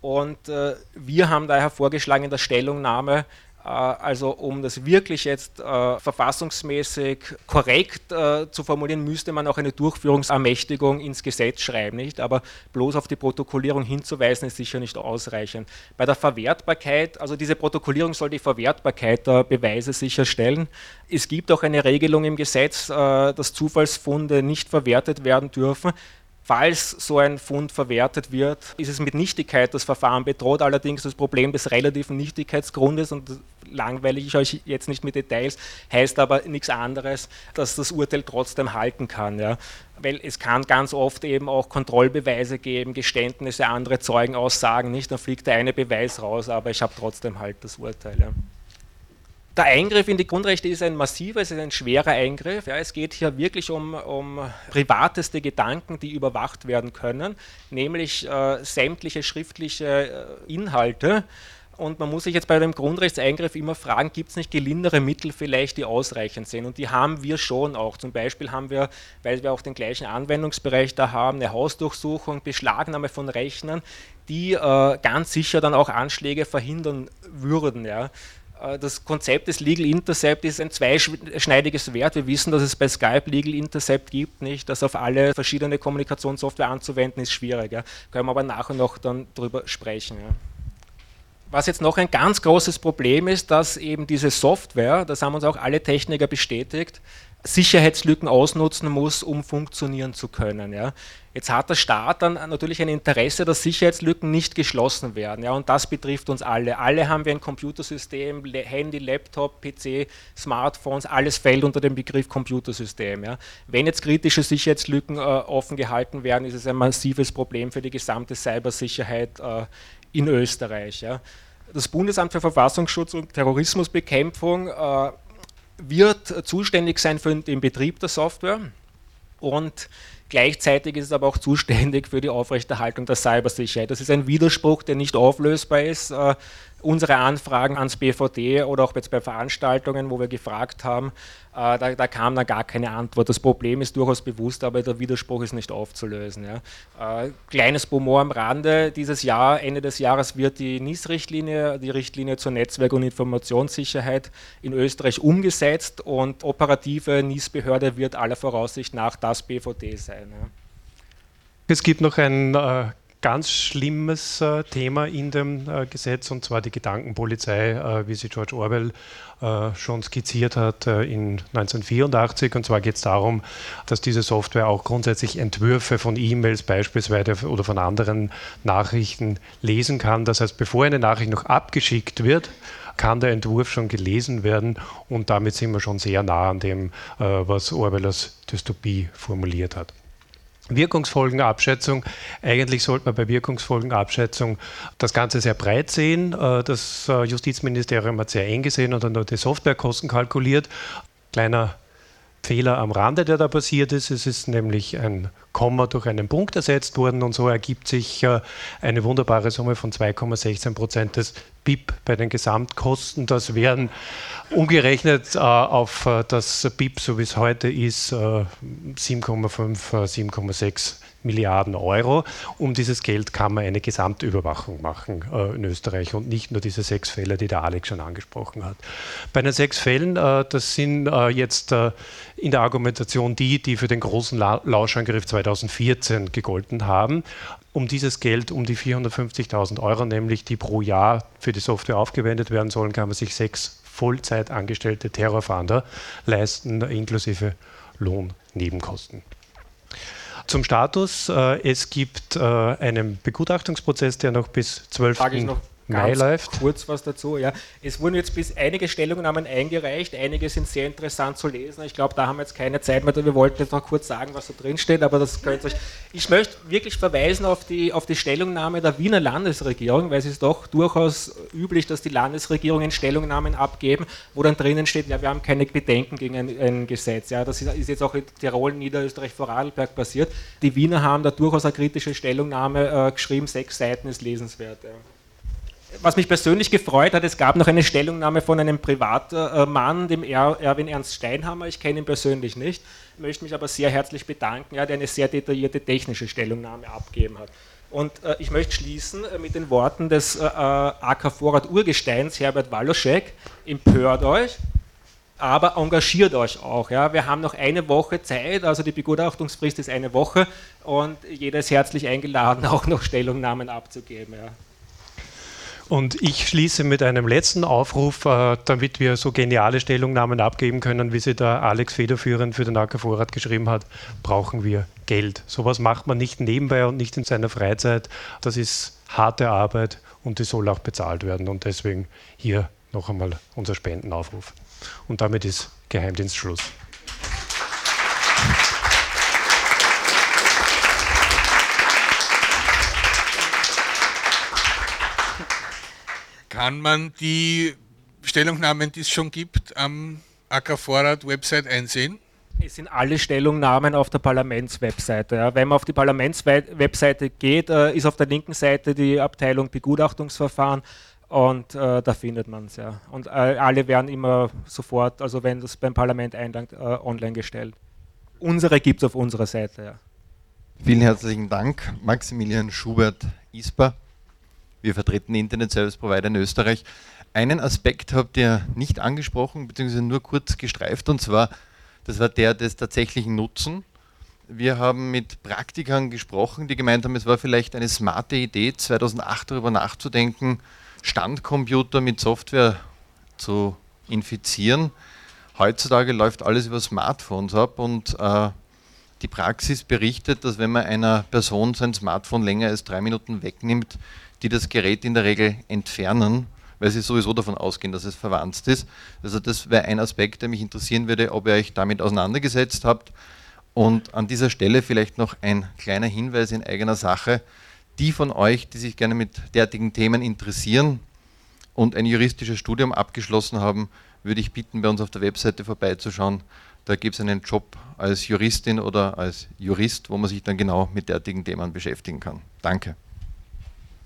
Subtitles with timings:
[0.00, 3.24] Und äh, wir haben daher vorgeschlagen in der Stellungnahme,
[3.66, 9.72] also um das wirklich jetzt äh, verfassungsmäßig korrekt äh, zu formulieren, müsste man auch eine
[9.72, 12.20] Durchführungsermächtigung ins Gesetz schreiben, nicht?
[12.20, 15.68] Aber bloß auf die Protokollierung hinzuweisen ist sicher nicht ausreichend.
[15.96, 20.68] Bei der Verwertbarkeit, also diese Protokollierung soll die Verwertbarkeit der Beweise sicherstellen.
[21.08, 22.94] Es gibt auch eine Regelung im Gesetz, äh,
[23.32, 25.92] dass Zufallsfunde nicht verwertet werden dürfen.
[26.46, 30.62] Falls so ein Fund verwertet wird, ist es mit Nichtigkeit das Verfahren bedroht.
[30.62, 35.56] Allerdings das Problem des relativen Nichtigkeitsgrundes und langweile ich euch jetzt nicht mit Details,
[35.92, 39.38] heißt aber nichts anderes, dass das Urteil trotzdem halten kann.
[39.38, 39.58] Ja.
[39.98, 45.46] Weil es kann ganz oft eben auch Kontrollbeweise geben, Geständnisse, andere Zeugenaussagen nicht, dann fliegt
[45.46, 48.18] der eine Beweis raus, aber ich habe trotzdem halt das Urteil.
[48.20, 48.28] Ja.
[49.56, 52.66] Der Eingriff in die Grundrechte ist ein massiver, es ist ein schwerer Eingriff.
[52.66, 57.36] Ja, es geht hier wirklich um, um privateste Gedanken, die überwacht werden können,
[57.70, 61.24] nämlich äh, sämtliche schriftliche äh, Inhalte.
[61.76, 65.32] Und man muss sich jetzt bei dem Grundrechtseingriff immer fragen, gibt es nicht gelindere Mittel
[65.32, 66.64] vielleicht, die ausreichend sind?
[66.64, 67.98] Und die haben wir schon auch.
[67.98, 68.88] Zum Beispiel haben wir,
[69.22, 73.82] weil wir auch den gleichen Anwendungsbereich da haben, eine Hausdurchsuchung, Beschlagnahme von Rechnern,
[74.28, 77.84] die äh, ganz sicher dann auch Anschläge verhindern würden.
[77.84, 78.10] Ja.
[78.60, 82.14] Äh, das Konzept des Legal Intercept ist ein zweischneidiges Wert.
[82.14, 84.68] Wir wissen, dass es bei Skype Legal Intercept gibt, nicht?
[84.68, 87.72] Das auf alle verschiedene Kommunikationssoftware anzuwenden ist schwierig.
[87.72, 87.84] Ja.
[88.10, 90.16] Können wir aber nachher noch dann drüber sprechen.
[90.18, 90.55] Ja.
[91.50, 95.44] Was jetzt noch ein ganz großes Problem ist, dass eben diese Software, das haben uns
[95.44, 97.00] auch alle Techniker bestätigt,
[97.46, 100.72] Sicherheitslücken ausnutzen muss, um funktionieren zu können.
[100.72, 100.92] Ja.
[101.32, 105.44] Jetzt hat der Staat dann natürlich ein Interesse, dass Sicherheitslücken nicht geschlossen werden.
[105.44, 106.78] Ja, und das betrifft uns alle.
[106.78, 113.22] Alle haben wir ein Computersystem, Handy, Laptop, PC, Smartphones, alles fällt unter den Begriff Computersystem.
[113.22, 113.38] Ja.
[113.66, 117.90] Wenn jetzt kritische Sicherheitslücken äh, offen gehalten werden, ist es ein massives Problem für die
[117.90, 119.66] gesamte Cybersicherheit äh,
[120.16, 121.00] in Österreich.
[121.00, 121.20] Ja.
[121.72, 125.10] Das Bundesamt für Verfassungsschutz und Terrorismusbekämpfung äh,
[125.78, 128.60] wird zuständig sein für den Betrieb der Software
[129.40, 129.88] und
[130.28, 133.92] Gleichzeitig ist es aber auch zuständig für die Aufrechterhaltung der Cybersicherheit.
[133.92, 136.10] Das ist ein Widerspruch, der nicht auflösbar ist.
[136.10, 136.34] Äh,
[136.82, 141.12] unsere Anfragen ans BVD oder auch jetzt bei Veranstaltungen, wo wir gefragt haben,
[141.52, 143.28] äh, da, da, kam dann gar keine Antwort.
[143.28, 146.44] Das Problem ist durchaus bewusst, aber der Widerspruch ist nicht aufzulösen.
[146.44, 147.24] Ja.
[147.24, 152.36] Äh, kleines Humor am Rande, dieses Jahr, Ende des Jahres wird die NIS-Richtlinie, die Richtlinie
[152.36, 159.42] zur Netzwerk- und Informationssicherheit in Österreich umgesetzt und operative NIS-Behörde wird aller Voraussicht nach das
[159.42, 160.28] BVD sein.
[160.30, 160.48] Ja.
[161.68, 162.84] Es gibt noch ein äh,
[163.20, 168.28] ganz schlimmes äh, Thema in dem äh, Gesetz, und zwar die Gedankenpolizei, äh, wie sie
[168.28, 168.92] George Orwell
[169.40, 172.54] äh, schon skizziert hat äh, in 1984.
[172.54, 173.42] Und zwar geht es darum,
[173.86, 178.32] dass diese Software auch grundsätzlich Entwürfe von E-Mails beispielsweise oder von anderen
[178.64, 180.24] Nachrichten lesen kann.
[180.24, 182.50] Das heißt, bevor eine Nachricht noch abgeschickt wird,
[182.96, 186.92] kann der Entwurf schon gelesen werden und damit sind wir schon sehr nah an dem,
[187.18, 189.92] äh, was Orwell als Dystopie formuliert hat.
[190.68, 192.04] Wirkungsfolgenabschätzung.
[192.42, 194.58] Eigentlich sollte man bei Wirkungsfolgenabschätzung
[194.98, 196.32] das Ganze sehr breit sehen.
[196.32, 200.68] Äh, das äh, Justizministerium hat sehr eng gesehen und dann nur die Softwarekosten kalkuliert.
[201.32, 201.74] Kleiner
[202.42, 204.10] Fehler am Rande, der da passiert ist.
[204.10, 208.40] Es ist nämlich ein Komma durch einen Punkt ersetzt worden und so ergibt sich äh,
[208.80, 211.34] eine wunderbare Summe von 2,16 Prozent des
[211.66, 213.26] BIP bei den Gesamtkosten.
[213.26, 213.90] Das wären
[214.48, 220.94] umgerechnet äh, auf äh, das BIP, so wie es heute ist, 7,5, 7,6
[221.26, 222.24] Milliarden Euro.
[222.56, 226.82] Um dieses Geld kann man eine Gesamtüberwachung machen äh, in Österreich und nicht nur diese
[226.82, 228.76] sechs Fälle, die der Alex schon angesprochen hat.
[229.32, 231.90] Bei den sechs Fällen, äh, das sind äh, jetzt äh,
[232.36, 237.24] in der Argumentation die, die für den großen La Lauschangriff 2014 gegolten haben.
[237.76, 242.50] Um dieses Geld, um die 450.000 Euro, nämlich die pro Jahr für die Software aufgewendet
[242.50, 245.84] werden sollen, kann man sich sechs Vollzeit angestellte Terrorfahnder
[246.24, 247.54] leisten, inklusive
[247.98, 249.20] Lohnnebenkosten.
[250.46, 251.28] Zum Status.
[251.28, 255.20] Äh, es gibt äh, einen Begutachtungsprozess, der noch bis 12.
[255.88, 256.58] Mai läuft.
[256.58, 257.52] Kurz was dazu, ja.
[257.80, 261.84] Es wurden jetzt bis einige Stellungnahmen eingereicht, einige sind sehr interessant zu lesen.
[261.84, 263.14] Ich glaube, da haben wir jetzt keine Zeit mehr.
[263.14, 265.76] Wir wollten jetzt noch kurz sagen, was da drin steht, aber das könnt ihr euch.
[266.12, 270.42] Ich möchte wirklich verweisen auf die, auf die Stellungnahme der Wiener Landesregierung, weil es ist
[270.42, 275.42] doch durchaus üblich, dass die Landesregierungen Stellungnahmen abgeben, wo dann drinnen steht, ja, wir haben
[275.42, 277.30] keine Bedenken gegen ein, ein Gesetz.
[277.30, 280.32] Ja, das ist, ist, jetzt auch in Tirol, Niederösterreich, Vorarlberg passiert.
[280.62, 284.82] Die Wiener haben da durchaus eine kritische Stellungnahme äh, geschrieben, sechs Seiten ist lesenswert.
[284.82, 284.90] Ja
[286.02, 290.88] was mich persönlich gefreut hat, es gab noch eine Stellungnahme von einem Privatmann, dem Erwin
[290.88, 291.66] Ernst Steinhammer.
[291.66, 292.82] Ich kenne ihn persönlich nicht,
[293.18, 297.48] möchte mich aber sehr herzlich bedanken, ja, der eine sehr detaillierte technische Stellungnahme abgegeben hat.
[297.90, 302.40] Und äh, ich möchte schließen äh, mit den Worten des äh, äh AK Vorrat Urgesteins,
[302.40, 303.32] Herbert Waloschek,
[303.64, 304.56] empört euch,
[305.38, 306.90] aber engagiert euch auch.
[306.90, 307.12] Ja.
[307.12, 310.46] Wir haben noch eine Woche Zeit, also die Begutachtungsfrist ist eine Woche
[310.82, 314.34] und jeder ist herzlich eingeladen, auch noch Stellungnahmen abzugeben.
[314.34, 314.48] Ja.
[315.88, 321.12] Und ich schließe mit einem letzten Aufruf, äh, damit wir so geniale Stellungnahmen abgeben können,
[321.12, 323.86] wie sie der Alex federführend für den AK Vorrat geschrieben hat,
[324.24, 325.44] brauchen wir Geld.
[325.46, 328.08] Sowas macht man nicht nebenbei und nicht in seiner Freizeit.
[328.40, 331.48] Das ist harte Arbeit und die soll auch bezahlt werden.
[331.48, 334.54] Und deswegen hier noch einmal unser Spendenaufruf.
[335.06, 336.60] Und damit ist Geheimdienst Schluss.
[346.56, 347.74] Kann man die
[348.22, 352.18] Stellungnahmen, die es schon gibt, am AK Vorrat Website einsehen?
[352.64, 355.36] Es sind alle Stellungnahmen auf der Parlamentswebseite.
[355.36, 355.54] Ja.
[355.54, 360.80] Wenn man auf die Parlamentswebseite geht, äh, ist auf der linken Seite die Abteilung Begutachtungsverfahren
[361.28, 362.76] und äh, da findet man es.
[362.76, 363.02] Ja.
[363.10, 367.74] Und äh, alle werden immer sofort, also wenn das beim Parlament einlangt, online gestellt.
[368.38, 369.82] Unsere gibt es auf unserer Seite.
[369.84, 369.94] Ja.
[370.82, 373.94] Vielen herzlichen Dank, Maximilian Schubert Isper.
[374.86, 376.84] Wir vertreten Internet Service Provider in Österreich.
[377.32, 381.50] Einen Aspekt habt ihr nicht angesprochen, beziehungsweise nur kurz gestreift, und zwar,
[382.04, 383.82] das war der des tatsächlichen Nutzen.
[384.46, 389.50] Wir haben mit Praktikern gesprochen, die gemeint haben, es war vielleicht eine smarte Idee, 2008
[389.50, 390.60] darüber nachzudenken,
[391.02, 392.76] Standcomputer mit Software
[393.38, 393.76] zu
[394.08, 394.92] infizieren.
[395.58, 398.50] Heutzutage läuft alles über Smartphones ab und äh,
[399.22, 403.98] die Praxis berichtet, dass wenn man einer Person sein Smartphone länger als drei Minuten wegnimmt,
[404.42, 406.46] die das Gerät in der Regel entfernen,
[406.78, 408.86] weil sie sowieso davon ausgehen, dass es verwandt ist.
[409.22, 413.12] Also das wäre ein Aspekt, der mich interessieren würde, ob ihr euch damit auseinandergesetzt habt.
[413.74, 417.42] Und an dieser Stelle vielleicht noch ein kleiner Hinweis in eigener Sache.
[417.98, 421.00] Die von euch, die sich gerne mit derartigen Themen interessieren
[421.74, 423.88] und ein juristisches Studium abgeschlossen haben,
[424.22, 426.42] würde ich bitten, bei uns auf der Webseite vorbeizuschauen.
[426.84, 430.90] Da gibt es einen Job als Juristin oder als Jurist, wo man sich dann genau
[430.92, 432.42] mit derartigen Themen beschäftigen kann.
[432.62, 432.96] Danke.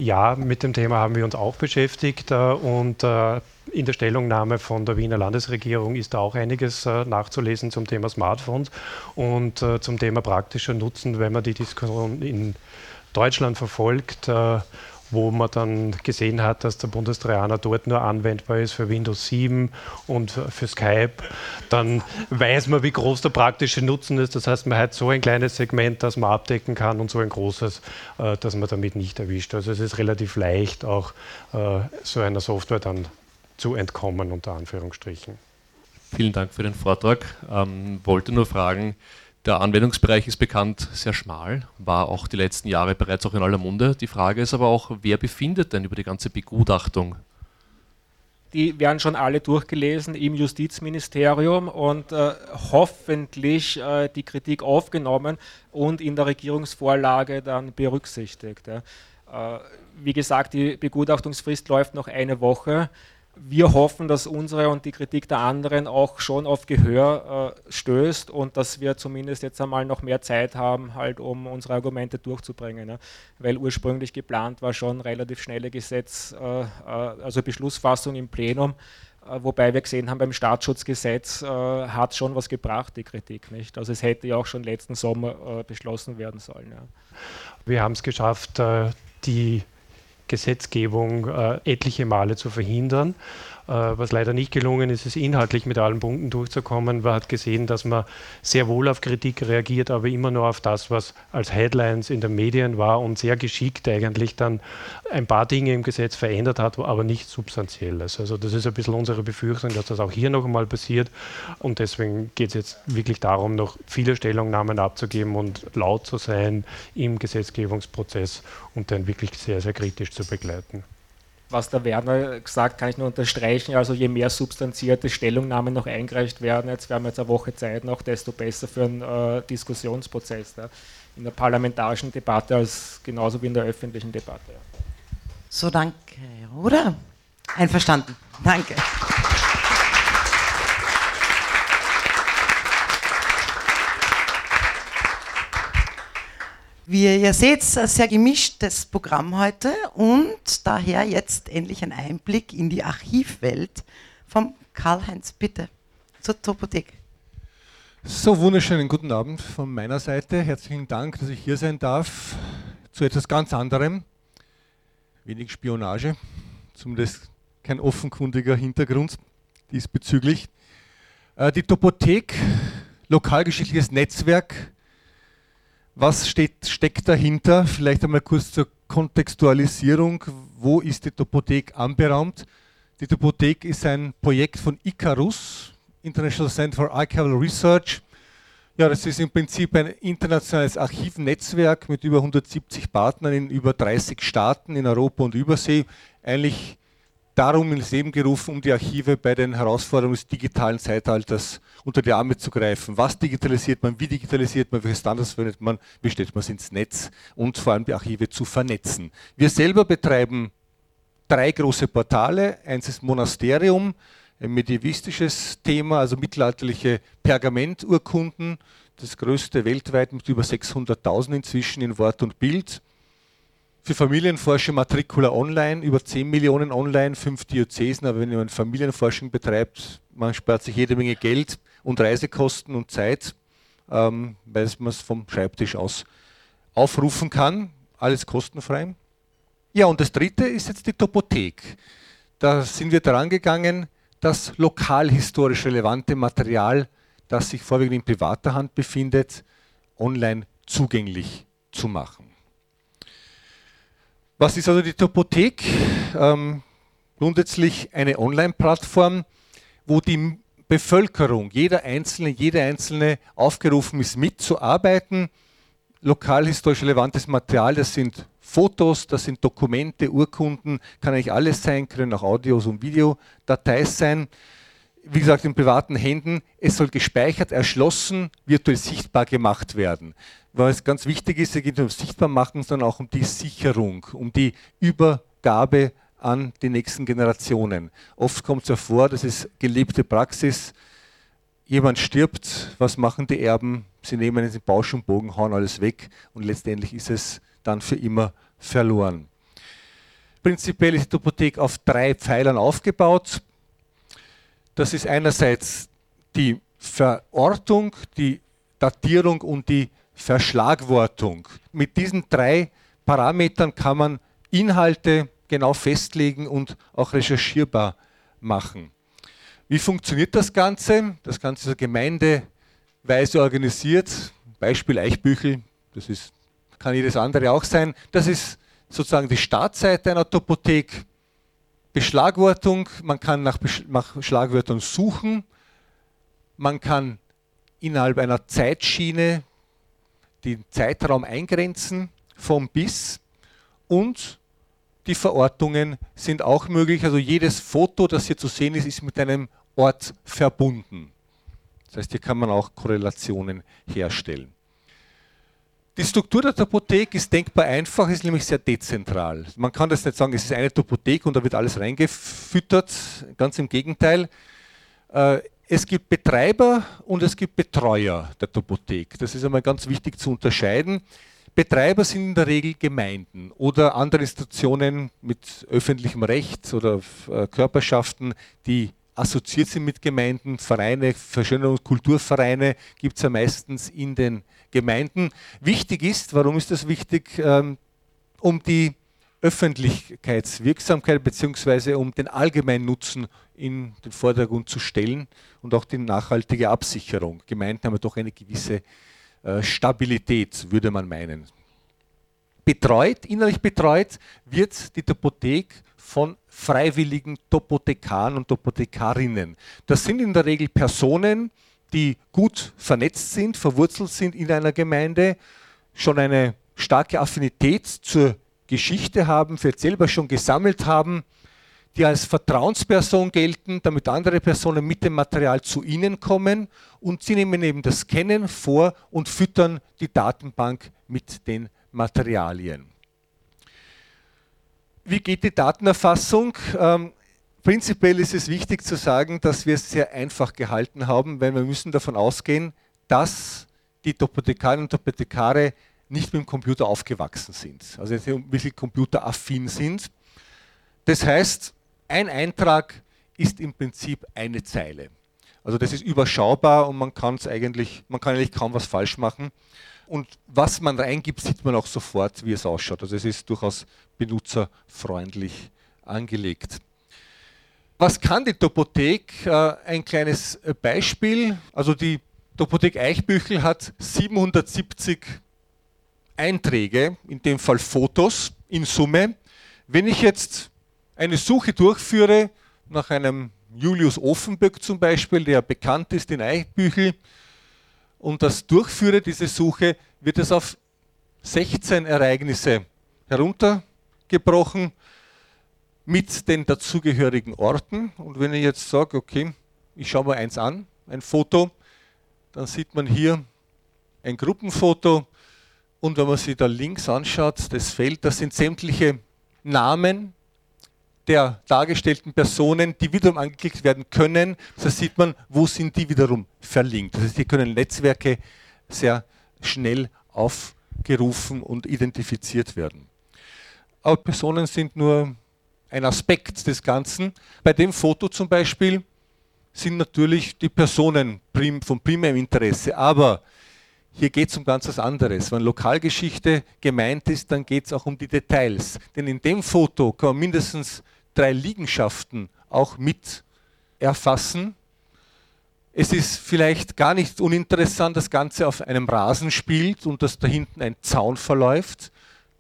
[0.01, 4.59] Ja, mit dem Thema haben wir uns auch beschäftigt äh, und äh, in der Stellungnahme
[4.59, 8.71] von der Wiener Landesregierung ist da auch einiges äh, nachzulesen zum Thema Smartphones
[9.15, 12.55] und zum Thema praktischer Nutzen, wenn man die Diskussion in
[13.13, 14.31] Deutschland verfolgt
[15.11, 19.71] wo man dann gesehen hat, dass der Bundestrojaner dort nur anwendbar ist für Windows 7
[20.07, 21.13] und für Skype,
[21.69, 24.37] dann weiß man, wie groß der praktische Nutzen ist.
[24.37, 27.29] Das heißt, man hat so ein kleines Segment, das man abdecken kann und so ein
[27.29, 27.83] großes,
[28.19, 29.55] äh, das man damit nicht erwischt.
[29.55, 31.13] Also es ist relativ leicht, auch
[31.53, 33.07] äh, so einer Software dann
[33.57, 35.39] zu entkommen, unter Anführungsstrichen.
[36.15, 37.25] Vielen Dank für den Vortrag.
[37.51, 38.97] Ähm, wollte nur fragen,
[39.47, 43.59] der Anwendungsbereich ist bekannt sehr schmal, war auch die letzten Jahre bereits auch in aller
[43.59, 43.97] Munde.
[43.97, 47.17] Die Frage ist aber auch, wer befindet denn über die ganze Begutachtung?
[48.53, 52.33] Die werden schon alle durchgelesen im Justizministerium und äh,
[52.73, 55.39] hoffentlich äh, die Kritik aufgenommen
[55.71, 58.67] und in der Regierungsvorlage dann berücksichtigt.
[58.67, 59.57] Ja.
[59.57, 59.61] Äh,
[60.03, 62.91] wie gesagt, die Begutachtungsfrist läuft noch eine Woche
[63.49, 68.31] wir hoffen, dass unsere und die Kritik der anderen auch schon auf Gehör äh, stößt
[68.31, 72.87] und dass wir zumindest jetzt einmal noch mehr Zeit haben, halt um unsere Argumente durchzubringen.
[72.87, 72.99] Ne?
[73.39, 78.75] Weil ursprünglich geplant war schon relativ schnelle Gesetz, äh, äh, also Beschlussfassung im Plenum,
[79.27, 83.51] äh, wobei wir gesehen haben, beim Staatsschutzgesetz äh, hat schon was gebracht, die Kritik.
[83.51, 83.79] nicht.
[83.79, 86.71] Also es hätte ja auch schon letzten Sommer äh, beschlossen werden sollen.
[86.71, 86.83] Ja.
[87.65, 88.61] Wir haben es geschafft,
[89.25, 89.63] die
[90.31, 93.17] Gesetzgebung äh, etliche Male zu verhindern.
[93.71, 97.03] Äh, was leider nicht gelungen ist, ist inhaltlich mit allen Punkten durchzukommen.
[97.03, 98.05] Man hat gesehen, dass man
[98.43, 102.35] sehr wohl auf Kritik reagiert, aber immer nur auf das, was als Headlines in den
[102.35, 104.59] Medien war und sehr geschickt eigentlich dann
[105.13, 108.19] ein paar Dinge im Gesetz verändert hat, aber nicht substanzielles.
[108.19, 111.09] Also das ist ein bisschen unsere Befürchtung, dass das auch hier noch einmal passiert
[111.61, 116.65] und deswegen geht es jetzt wirklich darum, noch viele Stellungnahmen abzugeben und laut zu sein
[116.97, 118.43] im Gesetzgebungsprozess
[118.75, 120.83] und den wirklich sehr, sehr kritisch zu begleiten
[121.51, 123.75] was der Werner gesagt, kann ich nur unterstreichen.
[123.75, 128.03] Also je mehr substanzierte Stellungnahmen noch eingereicht werden, jetzt wir jetzt eine Woche Zeit noch,
[128.03, 130.69] desto besser für einen äh, Diskussionsprozess ja.
[131.17, 134.53] in der parlamentarischen Debatte als genauso wie in der öffentlichen Debatte.
[135.49, 135.95] So, danke,
[136.57, 136.95] oder?
[137.57, 138.15] Einverstanden.
[138.45, 138.77] Danke.
[146.93, 152.69] Wie ihr seht, ein sehr gemischtes Programm heute und daher jetzt endlich ein Einblick in
[152.69, 153.85] die Archivwelt
[154.27, 155.31] vom Karl-Heinz.
[155.31, 155.69] Bitte
[156.21, 156.95] zur Topothek.
[158.03, 160.43] So, wunderschönen guten Abend von meiner Seite.
[160.43, 162.35] Herzlichen Dank, dass ich hier sein darf.
[162.91, 164.03] Zu etwas ganz anderem.
[165.25, 166.17] Wenig Spionage,
[166.75, 167.31] zumindest
[167.63, 169.17] kein offenkundiger Hintergrund
[169.71, 170.49] diesbezüglich.
[171.37, 172.35] Äh, die Topothek,
[173.07, 174.73] lokalgeschichtliches Netzwerk,
[176.01, 177.67] was steht, steckt dahinter?
[177.67, 180.25] Vielleicht einmal kurz zur Kontextualisierung.
[180.59, 182.47] Wo ist die Topothek anberaumt?
[183.01, 188.01] Die Topothek ist ein Projekt von ICARUS, International Center for Archival Research.
[188.79, 194.23] Ja, das ist im Prinzip ein internationales Archivnetzwerk mit über 170 Partnern in über 30
[194.23, 195.85] Staaten in Europa und Übersee.
[196.23, 196.79] Eigentlich
[197.41, 202.13] darum ins Leben gerufen, um die Archive bei den Herausforderungen des digitalen Zeitalters unter die
[202.13, 202.99] Arme zu greifen.
[202.99, 206.71] Was digitalisiert man, wie digitalisiert man, welche Standards verwendet man, wie stellt man es ins
[206.71, 209.11] Netz und vor allem die Archive zu vernetzen.
[209.39, 210.51] Wir selber betreiben
[211.29, 212.59] drei große Portale.
[212.67, 213.95] Eins ist Monasterium,
[214.39, 218.59] ein medievistisches Thema, also mittelalterliche Pergamenturkunden,
[218.97, 222.83] das größte weltweit mit über 600.000 inzwischen in Wort und Bild.
[223.83, 230.03] Für Familienforschung Matricula Online, über 10 Millionen online, fünf Diözesen, aber wenn jemand Familienforschung betreibt,
[230.15, 233.35] man spart sich jede Menge Geld und Reisekosten und Zeit,
[233.91, 236.05] ähm, weil man es vom Schreibtisch aus
[236.75, 238.95] aufrufen kann, alles kostenfrei.
[239.73, 241.63] Ja, und das dritte ist jetzt die Topothek.
[242.39, 243.87] Da sind wir daran gegangen,
[244.21, 246.87] das lokalhistorisch relevante Material,
[247.29, 249.43] das sich vorwiegend in privater Hand befindet,
[249.99, 252.30] online zugänglich zu machen.
[254.43, 255.63] Was ist also die Topothek?
[256.19, 256.63] Ähm,
[257.19, 259.27] grundsätzlich eine Online-Plattform,
[259.85, 265.29] wo die Bevölkerung, jeder Einzelne, jede Einzelne aufgerufen ist, mitzuarbeiten.
[266.01, 272.15] Lokalhistorisch relevantes Material, das sind Fotos, das sind Dokumente, Urkunden, kann eigentlich alles sein, können
[272.15, 274.27] auch Audios und Videodateis sein.
[275.03, 276.43] Wie gesagt, in privaten Händen.
[276.59, 280.15] Es soll gespeichert, erschlossen, virtuell sichtbar gemacht werden
[280.53, 284.33] es ganz wichtig ist, es geht nicht um Sichtbarmachen, sondern auch um die Sicherung, um
[284.33, 287.91] die Übergabe an die nächsten Generationen.
[288.17, 290.73] Oft kommt es ja vor, das ist gelebte Praxis,
[291.67, 293.87] jemand stirbt, was machen die Erben?
[294.03, 297.97] Sie nehmen den Bausch und Bogen, hauen alles weg und letztendlich ist es dann für
[297.97, 299.29] immer verloren.
[300.43, 303.43] Prinzipiell ist die Topothek auf drei Pfeilern aufgebaut.
[304.81, 305.91] Das ist einerseits
[306.35, 308.41] die Verortung, die
[308.79, 311.47] Datierung und die Verschlagwortung.
[311.71, 312.71] Mit diesen drei
[313.05, 314.21] Parametern kann man
[314.51, 317.95] Inhalte genau festlegen und auch recherchierbar
[318.41, 318.91] machen.
[319.69, 321.15] Wie funktioniert das Ganze?
[321.25, 324.09] Das Ganze ist gemeindeweise organisiert.
[324.59, 325.61] Beispiel Eichbüchel,
[325.95, 326.33] das ist,
[326.79, 327.95] kann jedes andere auch sein.
[328.13, 328.59] Das ist
[328.89, 331.05] sozusagen die Startseite einer Topothek.
[331.93, 333.59] Beschlagwortung, man kann nach,
[334.21, 335.45] Schlagwörtern suchen,
[336.57, 337.19] man kann
[337.81, 339.43] innerhalb einer Zeitschiene
[340.45, 343.21] den Zeitraum eingrenzen vom bis
[343.89, 344.39] und
[345.07, 347.03] die Verortungen sind auch möglich.
[347.05, 351.11] Also jedes Foto, das hier zu sehen ist, ist mit einem Ort verbunden.
[351.87, 354.53] Das heißt, hier kann man auch Korrelationen herstellen.
[356.01, 359.45] Die Struktur der Topothek ist denkbar einfach, ist nämlich sehr dezentral.
[359.55, 362.91] Man kann das nicht sagen, es ist eine Topothek und da wird alles reingefüttert.
[363.37, 364.31] Ganz im Gegenteil.
[365.13, 369.19] Äh, es gibt Betreiber und es gibt Betreuer der Topothek.
[369.19, 371.03] Das ist einmal ganz wichtig zu unterscheiden.
[371.55, 378.33] Betreiber sind in der Regel Gemeinden oder andere Institutionen mit öffentlichem Recht oder äh, Körperschaften,
[378.67, 384.43] die assoziiert sind mit Gemeinden, Vereine, Verschönerungs- und Kulturvereine gibt es ja meistens in den
[384.71, 385.31] Gemeinden.
[385.61, 387.39] Wichtig ist, warum ist das wichtig?
[387.39, 387.79] Ähm,
[388.41, 388.95] um die
[389.43, 391.95] Öffentlichkeitswirksamkeit bzw.
[391.95, 395.29] um den allgemeinen Nutzen in den Vordergrund zu stellen
[395.63, 397.43] und auch die nachhaltige Absicherung.
[397.47, 398.83] Gemeinden haben doch eine gewisse
[399.43, 401.47] äh, Stabilität, würde man meinen.
[402.65, 409.57] Betreut, innerlich betreut wird die Topothek von freiwilligen Topothekaren und Topothekarinnen.
[409.87, 411.51] Das sind in der Regel Personen,
[411.93, 415.37] die gut vernetzt sind, verwurzelt sind in einer Gemeinde,
[415.93, 418.37] schon eine starke Affinität zur
[418.67, 421.25] Geschichte haben, vielleicht selber schon gesammelt haben,
[421.97, 426.69] die als Vertrauensperson gelten, damit andere Personen mit dem Material zu ihnen kommen
[427.01, 432.87] und sie nehmen eben das Scannen vor und füttern die Datenbank mit den Materialien.
[435.05, 436.57] Wie geht die Datenerfassung?
[436.79, 437.13] Ähm,
[437.63, 441.63] prinzipiell ist es wichtig zu sagen, dass wir es sehr einfach gehalten haben, weil wir
[441.63, 442.73] müssen davon ausgehen,
[443.09, 443.67] dass
[444.05, 445.75] die Topothekarinnen und Topothekare
[446.09, 450.11] nicht mit dem Computer aufgewachsen sind, also wirklich computeraffin sind.
[451.05, 451.73] Das heißt,
[452.09, 453.03] ein Eintrag
[453.37, 455.11] ist im Prinzip eine Zeile.
[455.63, 459.19] Also das ist überschaubar und man kann es eigentlich, man kann eigentlich kaum was falsch
[459.19, 459.51] machen.
[460.07, 463.03] Und was man reingibt, sieht man auch sofort, wie es ausschaut.
[463.03, 463.87] Also es ist durchaus
[464.19, 465.71] benutzerfreundlich
[466.03, 466.79] angelegt.
[468.01, 469.45] Was kann die Topothek?
[469.45, 471.59] Äh, ein kleines Beispiel.
[471.71, 472.19] Also die
[472.57, 475.27] Topothek Eichbüchel hat 770
[476.35, 479.35] Einträge, in dem Fall Fotos in Summe.
[479.87, 480.71] Wenn ich jetzt
[481.15, 482.49] eine Suche durchführe
[482.89, 487.13] nach einem Julius Offenböck zum Beispiel, der bekannt ist in Eichbüchel,
[488.19, 490.75] und das durchführe, diese Suche, wird es auf
[491.43, 492.87] 16 Ereignisse
[493.29, 494.91] heruntergebrochen
[496.11, 498.13] mit den dazugehörigen Orten.
[498.17, 499.53] Und wenn ich jetzt sage, okay,
[499.95, 501.71] ich schaue mal eins an, ein Foto,
[502.51, 503.45] dann sieht man hier
[504.25, 505.29] ein Gruppenfoto
[506.01, 509.21] und wenn man sich da links anschaut, das Feld, das sind sämtliche
[509.63, 510.35] Namen
[511.29, 514.57] der dargestellten Personen, die wiederum angeklickt werden können.
[514.77, 517.15] So sieht man, wo sind die wiederum verlinkt.
[517.15, 518.39] Das heißt, hier können Netzwerke
[518.89, 519.25] sehr
[519.61, 523.09] schnell aufgerufen und identifiziert werden.
[524.03, 525.37] Aber Personen sind nur
[525.91, 527.33] ein Aspekt des Ganzen.
[527.63, 529.03] Bei dem Foto zum Beispiel
[529.73, 531.41] sind natürlich die Personen
[531.85, 533.43] von primärem Interesse, aber
[534.13, 535.53] hier geht es um ganz was anderes.
[535.53, 538.99] Wenn Lokalgeschichte gemeint ist, dann geht es auch um die Details.
[539.15, 541.03] Denn in dem Foto kann man mindestens
[541.35, 543.45] drei Liegenschaften auch mit
[543.99, 544.75] erfassen.
[545.93, 550.47] Es ist vielleicht gar nicht uninteressant, das Ganze auf einem Rasen spielt und dass da
[550.47, 552.13] hinten ein Zaun verläuft.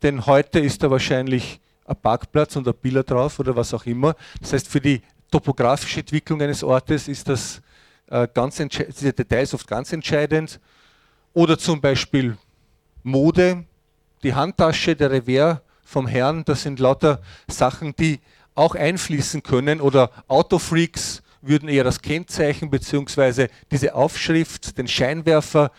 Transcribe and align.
Denn 0.02 0.26
heute 0.26 0.60
ist 0.60 0.82
da 0.82 0.90
wahrscheinlich 0.90 1.60
ein 1.90 1.96
Parkplatz 2.00 2.56
und 2.56 2.66
ein 2.66 2.74
Biller 2.80 3.02
drauf 3.02 3.38
oder 3.38 3.54
was 3.54 3.74
auch 3.74 3.84
immer. 3.84 4.14
Das 4.40 4.52
heißt, 4.52 4.68
für 4.68 4.80
die 4.80 5.02
topografische 5.30 6.00
Entwicklung 6.00 6.40
eines 6.40 6.62
Ortes 6.62 7.08
ist 7.08 7.28
das 7.28 7.60
äh, 8.08 8.28
ganz 8.32 8.56
diese 8.56 9.12
Details 9.12 9.54
oft 9.54 9.66
ganz 9.66 9.92
entscheidend. 9.92 10.60
Oder 11.32 11.58
zum 11.58 11.80
Beispiel 11.80 12.36
Mode, 13.02 13.64
die 14.22 14.34
Handtasche, 14.34 14.96
der 14.96 15.10
Revers 15.10 15.58
vom 15.84 16.06
Herrn, 16.06 16.44
das 16.44 16.62
sind 16.62 16.78
lauter 16.78 17.20
Sachen, 17.48 17.94
die 17.96 18.20
auch 18.54 18.74
einfließen 18.74 19.42
können. 19.42 19.80
Oder 19.80 20.10
Autofreaks 20.28 21.22
würden 21.40 21.68
eher 21.68 21.84
das 21.84 22.00
Kennzeichen 22.00 22.70
bzw. 22.70 23.48
diese 23.70 23.94
Aufschrift, 23.94 24.76
den 24.78 24.86
Scheinwerfer 24.86 25.72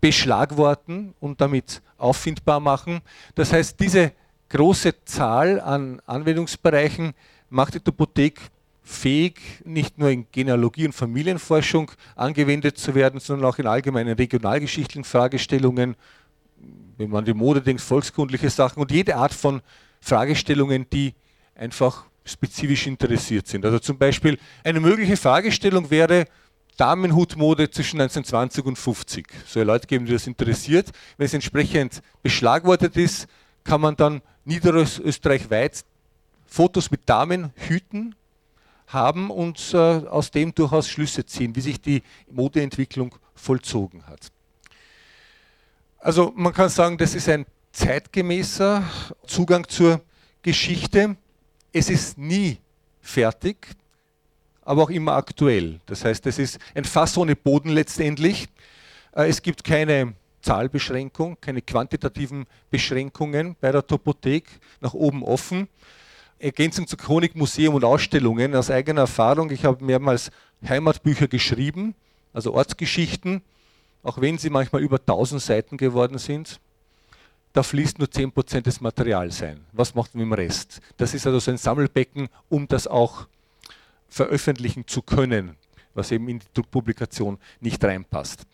beschlagworten 0.00 1.14
und 1.20 1.40
damit 1.40 1.82
auffindbar 1.96 2.60
machen. 2.60 3.00
Das 3.34 3.52
heißt, 3.52 3.80
diese 3.80 4.12
große 4.48 5.04
Zahl 5.04 5.60
an 5.60 6.00
Anwendungsbereichen 6.06 7.14
macht 7.48 7.74
die 7.74 7.80
Topothek 7.80 8.40
fähig, 8.82 9.40
nicht 9.64 9.98
nur 9.98 10.10
in 10.10 10.26
Genealogie 10.30 10.86
und 10.86 10.92
Familienforschung 10.92 11.90
angewendet 12.14 12.78
zu 12.78 12.94
werden, 12.94 13.18
sondern 13.18 13.50
auch 13.50 13.58
in 13.58 13.66
allgemeinen 13.66 14.14
regionalgeschichtlichen 14.14 15.04
Fragestellungen, 15.04 15.96
wenn 16.96 17.10
man 17.10 17.24
die 17.24 17.34
Mode 17.34 17.60
denkt, 17.60 17.82
volkskundliche 17.82 18.48
Sachen 18.48 18.80
und 18.80 18.92
jede 18.92 19.16
Art 19.16 19.34
von 19.34 19.60
Fragestellungen, 20.00 20.86
die 20.88 21.14
einfach 21.56 22.04
spezifisch 22.24 22.86
interessiert 22.86 23.46
sind. 23.48 23.64
Also 23.64 23.80
zum 23.80 23.98
Beispiel 23.98 24.38
eine 24.62 24.80
mögliche 24.80 25.16
Fragestellung 25.16 25.90
wäre 25.90 26.26
Damenhutmode 26.76 27.70
zwischen 27.70 28.00
1920 28.00 28.64
und 28.64 28.76
50. 28.76 29.26
Soll 29.46 29.64
Leute 29.64 29.86
geben, 29.86 30.06
die 30.06 30.12
das 30.12 30.26
interessiert. 30.26 30.90
Wenn 31.16 31.26
es 31.26 31.34
entsprechend 31.34 32.02
beschlagwortet 32.22 32.96
ist, 32.96 33.26
kann 33.66 33.80
man 33.80 33.96
dann 33.96 34.22
niederösterreichweit 34.44 35.84
Fotos 36.46 36.90
mit 36.90 37.08
Damenhüten 37.08 38.14
haben 38.86 39.30
und 39.30 39.74
äh, 39.74 39.76
aus 39.76 40.30
dem 40.30 40.54
durchaus 40.54 40.88
Schlüsse 40.88 41.26
ziehen, 41.26 41.54
wie 41.56 41.60
sich 41.60 41.80
die 41.80 42.02
Modeentwicklung 42.30 43.14
vollzogen 43.34 44.06
hat. 44.06 44.30
Also 45.98 46.32
man 46.36 46.52
kann 46.52 46.68
sagen, 46.68 46.96
das 46.96 47.14
ist 47.14 47.28
ein 47.28 47.46
zeitgemäßer 47.72 48.84
Zugang 49.26 49.68
zur 49.68 50.00
Geschichte. 50.40 51.16
Es 51.72 51.90
ist 51.90 52.16
nie 52.16 52.58
fertig, 53.00 53.66
aber 54.62 54.84
auch 54.84 54.90
immer 54.90 55.14
aktuell. 55.14 55.80
Das 55.86 56.04
heißt, 56.04 56.24
es 56.26 56.38
ist 56.38 56.58
ein 56.74 56.84
Fass 56.84 57.18
ohne 57.18 57.34
Boden 57.34 57.70
letztendlich. 57.70 58.46
Äh, 59.12 59.28
es 59.28 59.42
gibt 59.42 59.64
keine 59.64 60.14
Zahlbeschränkung, 60.46 61.36
keine 61.40 61.60
quantitativen 61.60 62.46
Beschränkungen 62.70 63.56
bei 63.60 63.72
der 63.72 63.84
Topothek, 63.84 64.44
nach 64.80 64.94
oben 64.94 65.24
offen. 65.24 65.66
Ergänzung 66.38 66.86
zu 66.86 66.96
Chronik, 66.96 67.34
Museum 67.34 67.74
und 67.74 67.84
Ausstellungen 67.84 68.54
aus 68.54 68.70
eigener 68.70 69.02
Erfahrung. 69.02 69.50
Ich 69.50 69.64
habe 69.64 69.84
mehrmals 69.84 70.30
Heimatbücher 70.66 71.26
geschrieben, 71.26 71.96
also 72.32 72.54
Ortsgeschichten, 72.54 73.42
auch 74.04 74.20
wenn 74.20 74.38
sie 74.38 74.50
manchmal 74.50 74.82
über 74.82 75.00
1000 75.00 75.42
Seiten 75.42 75.76
geworden 75.78 76.18
sind. 76.18 76.60
Da 77.52 77.64
fließt 77.64 77.98
nur 77.98 78.06
10% 78.06 78.60
des 78.60 78.80
Materials 78.80 79.42
ein. 79.42 79.64
Was 79.72 79.96
macht 79.96 80.14
man 80.14 80.28
mit 80.28 80.38
dem 80.38 80.44
Rest? 80.44 80.80
Das 80.96 81.12
ist 81.12 81.26
also 81.26 81.40
so 81.40 81.50
ein 81.50 81.56
Sammelbecken, 81.56 82.28
um 82.48 82.68
das 82.68 82.86
auch 82.86 83.26
veröffentlichen 84.08 84.86
zu 84.86 85.02
können, 85.02 85.56
was 85.94 86.12
eben 86.12 86.28
in 86.28 86.38
die 86.38 86.46
Druckpublikation 86.54 87.38
nicht 87.60 87.82
reinpasst. 87.82 88.46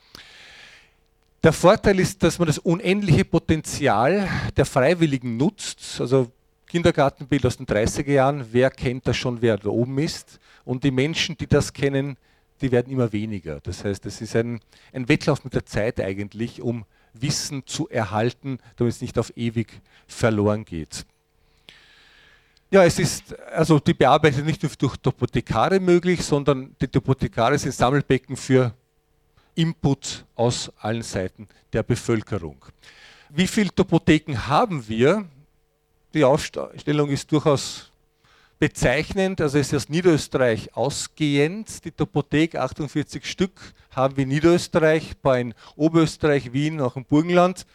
Der 1.42 1.52
Vorteil 1.52 1.98
ist, 1.98 2.22
dass 2.22 2.38
man 2.38 2.46
das 2.46 2.58
unendliche 2.58 3.24
Potenzial 3.24 4.28
der 4.56 4.64
Freiwilligen 4.64 5.36
nutzt. 5.36 6.00
Also 6.00 6.30
Kindergartenbild 6.66 7.44
aus 7.44 7.56
den 7.56 7.66
30er 7.66 8.12
Jahren, 8.12 8.46
wer 8.52 8.70
kennt 8.70 9.08
das 9.08 9.16
schon, 9.16 9.42
wer 9.42 9.58
da 9.58 9.68
oben 9.68 9.98
ist? 9.98 10.38
Und 10.64 10.84
die 10.84 10.92
Menschen, 10.92 11.36
die 11.36 11.48
das 11.48 11.72
kennen, 11.72 12.16
die 12.60 12.70
werden 12.70 12.92
immer 12.92 13.12
weniger. 13.12 13.58
Das 13.60 13.84
heißt, 13.84 14.06
es 14.06 14.20
ist 14.20 14.36
ein, 14.36 14.60
ein 14.92 15.08
Wettlauf 15.08 15.42
mit 15.42 15.54
der 15.54 15.66
Zeit 15.66 16.00
eigentlich, 16.00 16.62
um 16.62 16.84
Wissen 17.12 17.66
zu 17.66 17.88
erhalten, 17.88 18.58
damit 18.76 18.94
es 18.94 19.00
nicht 19.00 19.18
auf 19.18 19.36
ewig 19.36 19.80
verloren 20.06 20.64
geht. 20.64 21.04
Ja, 22.70 22.84
es 22.84 23.00
ist 23.00 23.38
also 23.50 23.80
die 23.80 23.94
Bearbeitung 23.94 24.44
nicht 24.44 24.62
nur 24.62 24.70
durch 24.78 24.96
Topothekare 24.96 25.80
möglich, 25.80 26.22
sondern 26.22 26.74
die 26.80 26.86
Topothekare 26.86 27.58
sind 27.58 27.74
Sammelbecken 27.74 28.36
für 28.36 28.72
Input 29.54 30.24
aus 30.34 30.72
allen 30.78 31.02
Seiten 31.02 31.48
der 31.72 31.82
Bevölkerung. 31.82 32.64
Wie 33.28 33.46
viele 33.46 33.74
Topotheken 33.74 34.46
haben 34.46 34.86
wir? 34.88 35.26
Die 36.14 36.24
Aufstellung 36.24 37.08
ist 37.10 37.32
durchaus 37.32 37.90
bezeichnend, 38.58 39.40
also 39.40 39.58
es 39.58 39.72
ist 39.72 39.74
aus 39.74 39.88
Niederösterreich 39.88 40.76
ausgehend. 40.76 41.84
Die 41.84 41.90
Topothek, 41.90 42.54
48 42.54 43.24
Stück, 43.28 43.74
haben 43.90 44.16
wir 44.16 44.22
in 44.22 44.28
Niederösterreich, 44.28 45.20
paar 45.20 45.38
in 45.38 45.54
Oberösterreich, 45.74 46.52
Wien, 46.52 46.80
auch 46.80 46.96
im 46.96 47.04
Burgenland. 47.04 47.66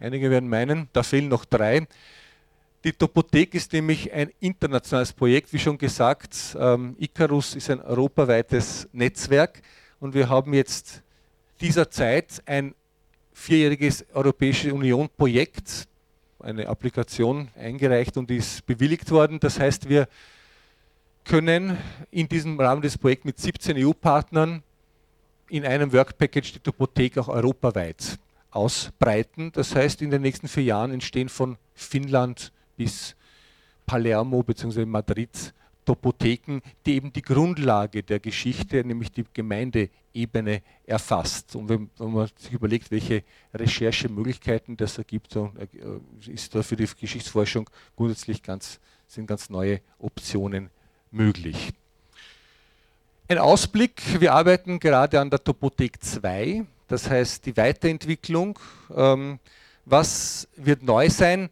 Einige 0.00 0.30
werden 0.30 0.48
meinen, 0.48 0.88
da 0.92 1.02
fehlen 1.02 1.28
noch 1.28 1.44
drei. 1.44 1.86
Die 2.84 2.92
Topothek 2.92 3.54
ist 3.54 3.72
nämlich 3.72 4.12
ein 4.12 4.30
internationales 4.38 5.12
Projekt, 5.12 5.52
wie 5.52 5.58
schon 5.58 5.76
gesagt. 5.76 6.56
Ähm, 6.58 6.94
Icarus 6.98 7.56
ist 7.56 7.68
ein 7.68 7.80
europaweites 7.80 8.88
Netzwerk 8.92 9.60
und 10.00 10.14
wir 10.14 10.28
haben 10.28 10.54
jetzt 10.54 11.02
dieser 11.60 11.90
Zeit 11.90 12.42
ein 12.46 12.74
vierjähriges 13.32 14.04
Europäische 14.12 14.72
Union 14.72 15.08
Projekt, 15.16 15.88
eine 16.40 16.68
Applikation 16.68 17.48
eingereicht 17.56 18.16
und 18.16 18.30
ist 18.30 18.64
bewilligt 18.66 19.10
worden. 19.10 19.40
Das 19.40 19.58
heißt, 19.58 19.88
wir 19.88 20.08
können 21.24 21.76
in 22.10 22.28
diesem 22.28 22.58
Rahmen 22.58 22.80
des 22.80 22.96
Projekts 22.96 23.24
mit 23.24 23.38
17 23.38 23.76
EU-Partnern 23.84 24.62
in 25.48 25.64
einem 25.64 25.92
Work 25.92 26.16
Package 26.16 26.52
die 26.52 26.60
Topothek 26.60 27.18
auch 27.18 27.28
europaweit 27.28 28.18
ausbreiten. 28.50 29.50
Das 29.52 29.74
heißt, 29.74 30.02
in 30.02 30.10
den 30.10 30.22
nächsten 30.22 30.48
vier 30.48 30.64
Jahren 30.64 30.92
entstehen 30.92 31.28
von 31.28 31.56
Finnland 31.74 32.52
bis 32.76 33.16
Palermo 33.86 34.42
bzw. 34.42 34.84
Madrid 34.84 35.52
Topotheken, 35.88 36.60
die 36.84 36.96
eben 36.96 37.14
die 37.14 37.22
Grundlage 37.22 38.02
der 38.02 38.20
Geschichte, 38.20 38.84
nämlich 38.84 39.10
die 39.10 39.24
Gemeindeebene 39.32 40.60
erfasst. 40.84 41.56
Und 41.56 41.70
wenn, 41.70 41.90
wenn 41.96 42.12
man 42.12 42.28
sich 42.36 42.52
überlegt, 42.52 42.90
welche 42.90 43.24
Recherchemöglichkeiten 43.54 44.76
das 44.76 44.98
ergibt, 44.98 45.32
so 45.32 45.50
äh, 45.56 46.30
ist 46.30 46.54
da 46.54 46.62
für 46.62 46.76
die 46.76 46.86
Geschichtsforschung 47.00 47.70
grundsätzlich 47.96 48.42
ganz, 48.42 48.80
sind 49.06 49.26
ganz 49.26 49.48
neue 49.48 49.80
Optionen 49.98 50.68
möglich. 51.10 51.70
Ein 53.26 53.38
Ausblick, 53.38 54.20
wir 54.20 54.34
arbeiten 54.34 54.80
gerade 54.80 55.18
an 55.18 55.30
der 55.30 55.42
Topothek 55.42 56.02
2, 56.04 56.66
das 56.86 57.08
heißt 57.08 57.46
die 57.46 57.56
Weiterentwicklung. 57.56 58.58
Ähm, 58.94 59.38
was 59.86 60.48
wird 60.54 60.82
neu 60.82 61.08
sein? 61.08 61.48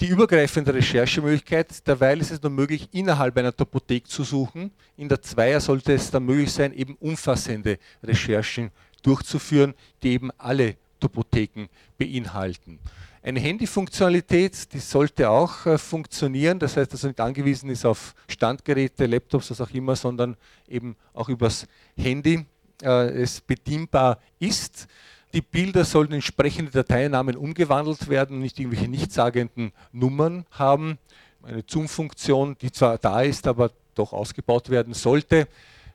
Die 0.00 0.06
übergreifende 0.06 0.72
Recherchemöglichkeit. 0.72 1.86
Derweil 1.86 2.20
ist 2.20 2.30
es 2.30 2.42
nur 2.42 2.50
möglich, 2.50 2.88
innerhalb 2.92 3.36
einer 3.36 3.54
Topothek 3.54 4.06
zu 4.06 4.22
suchen. 4.22 4.70
In 4.96 5.08
der 5.08 5.22
Zweier 5.22 5.60
sollte 5.60 5.92
es 5.92 6.10
dann 6.10 6.24
möglich 6.24 6.52
sein, 6.52 6.72
eben 6.72 6.96
umfassende 7.00 7.78
Recherchen 8.02 8.70
durchzuführen, 9.02 9.74
die 10.02 10.10
eben 10.10 10.30
alle 10.38 10.76
Topotheken 11.00 11.68
beinhalten. 11.96 12.78
Eine 13.22 13.40
Handyfunktionalität, 13.40 14.72
die 14.72 14.78
sollte 14.78 15.28
auch 15.28 15.66
äh, 15.66 15.76
funktionieren, 15.76 16.58
das 16.58 16.76
heißt, 16.76 16.92
dass 16.92 17.02
er 17.02 17.08
nicht 17.08 17.20
angewiesen 17.20 17.68
ist 17.68 17.84
auf 17.84 18.14
Standgeräte, 18.28 19.06
Laptops, 19.06 19.50
was 19.50 19.60
auch 19.60 19.70
immer, 19.70 19.96
sondern 19.96 20.36
eben 20.68 20.96
auch 21.12 21.28
übers 21.28 21.66
Handy 21.96 22.46
äh, 22.82 23.08
es 23.22 23.40
bedienbar 23.40 24.20
ist. 24.38 24.86
Die 25.34 25.42
Bilder 25.42 25.84
sollen 25.84 26.12
entsprechende 26.12 26.70
Dateinamen 26.70 27.36
umgewandelt 27.36 28.08
werden 28.08 28.36
und 28.36 28.42
nicht 28.42 28.58
irgendwelche 28.58 28.88
nichtssagenden 28.88 29.72
Nummern 29.92 30.46
haben. 30.50 30.98
Eine 31.42 31.62
Zoom-Funktion, 31.66 32.56
die 32.60 32.72
zwar 32.72 32.98
da 32.98 33.22
ist, 33.22 33.46
aber 33.46 33.70
doch 33.94 34.12
ausgebaut 34.12 34.70
werden 34.70 34.94
sollte. 34.94 35.46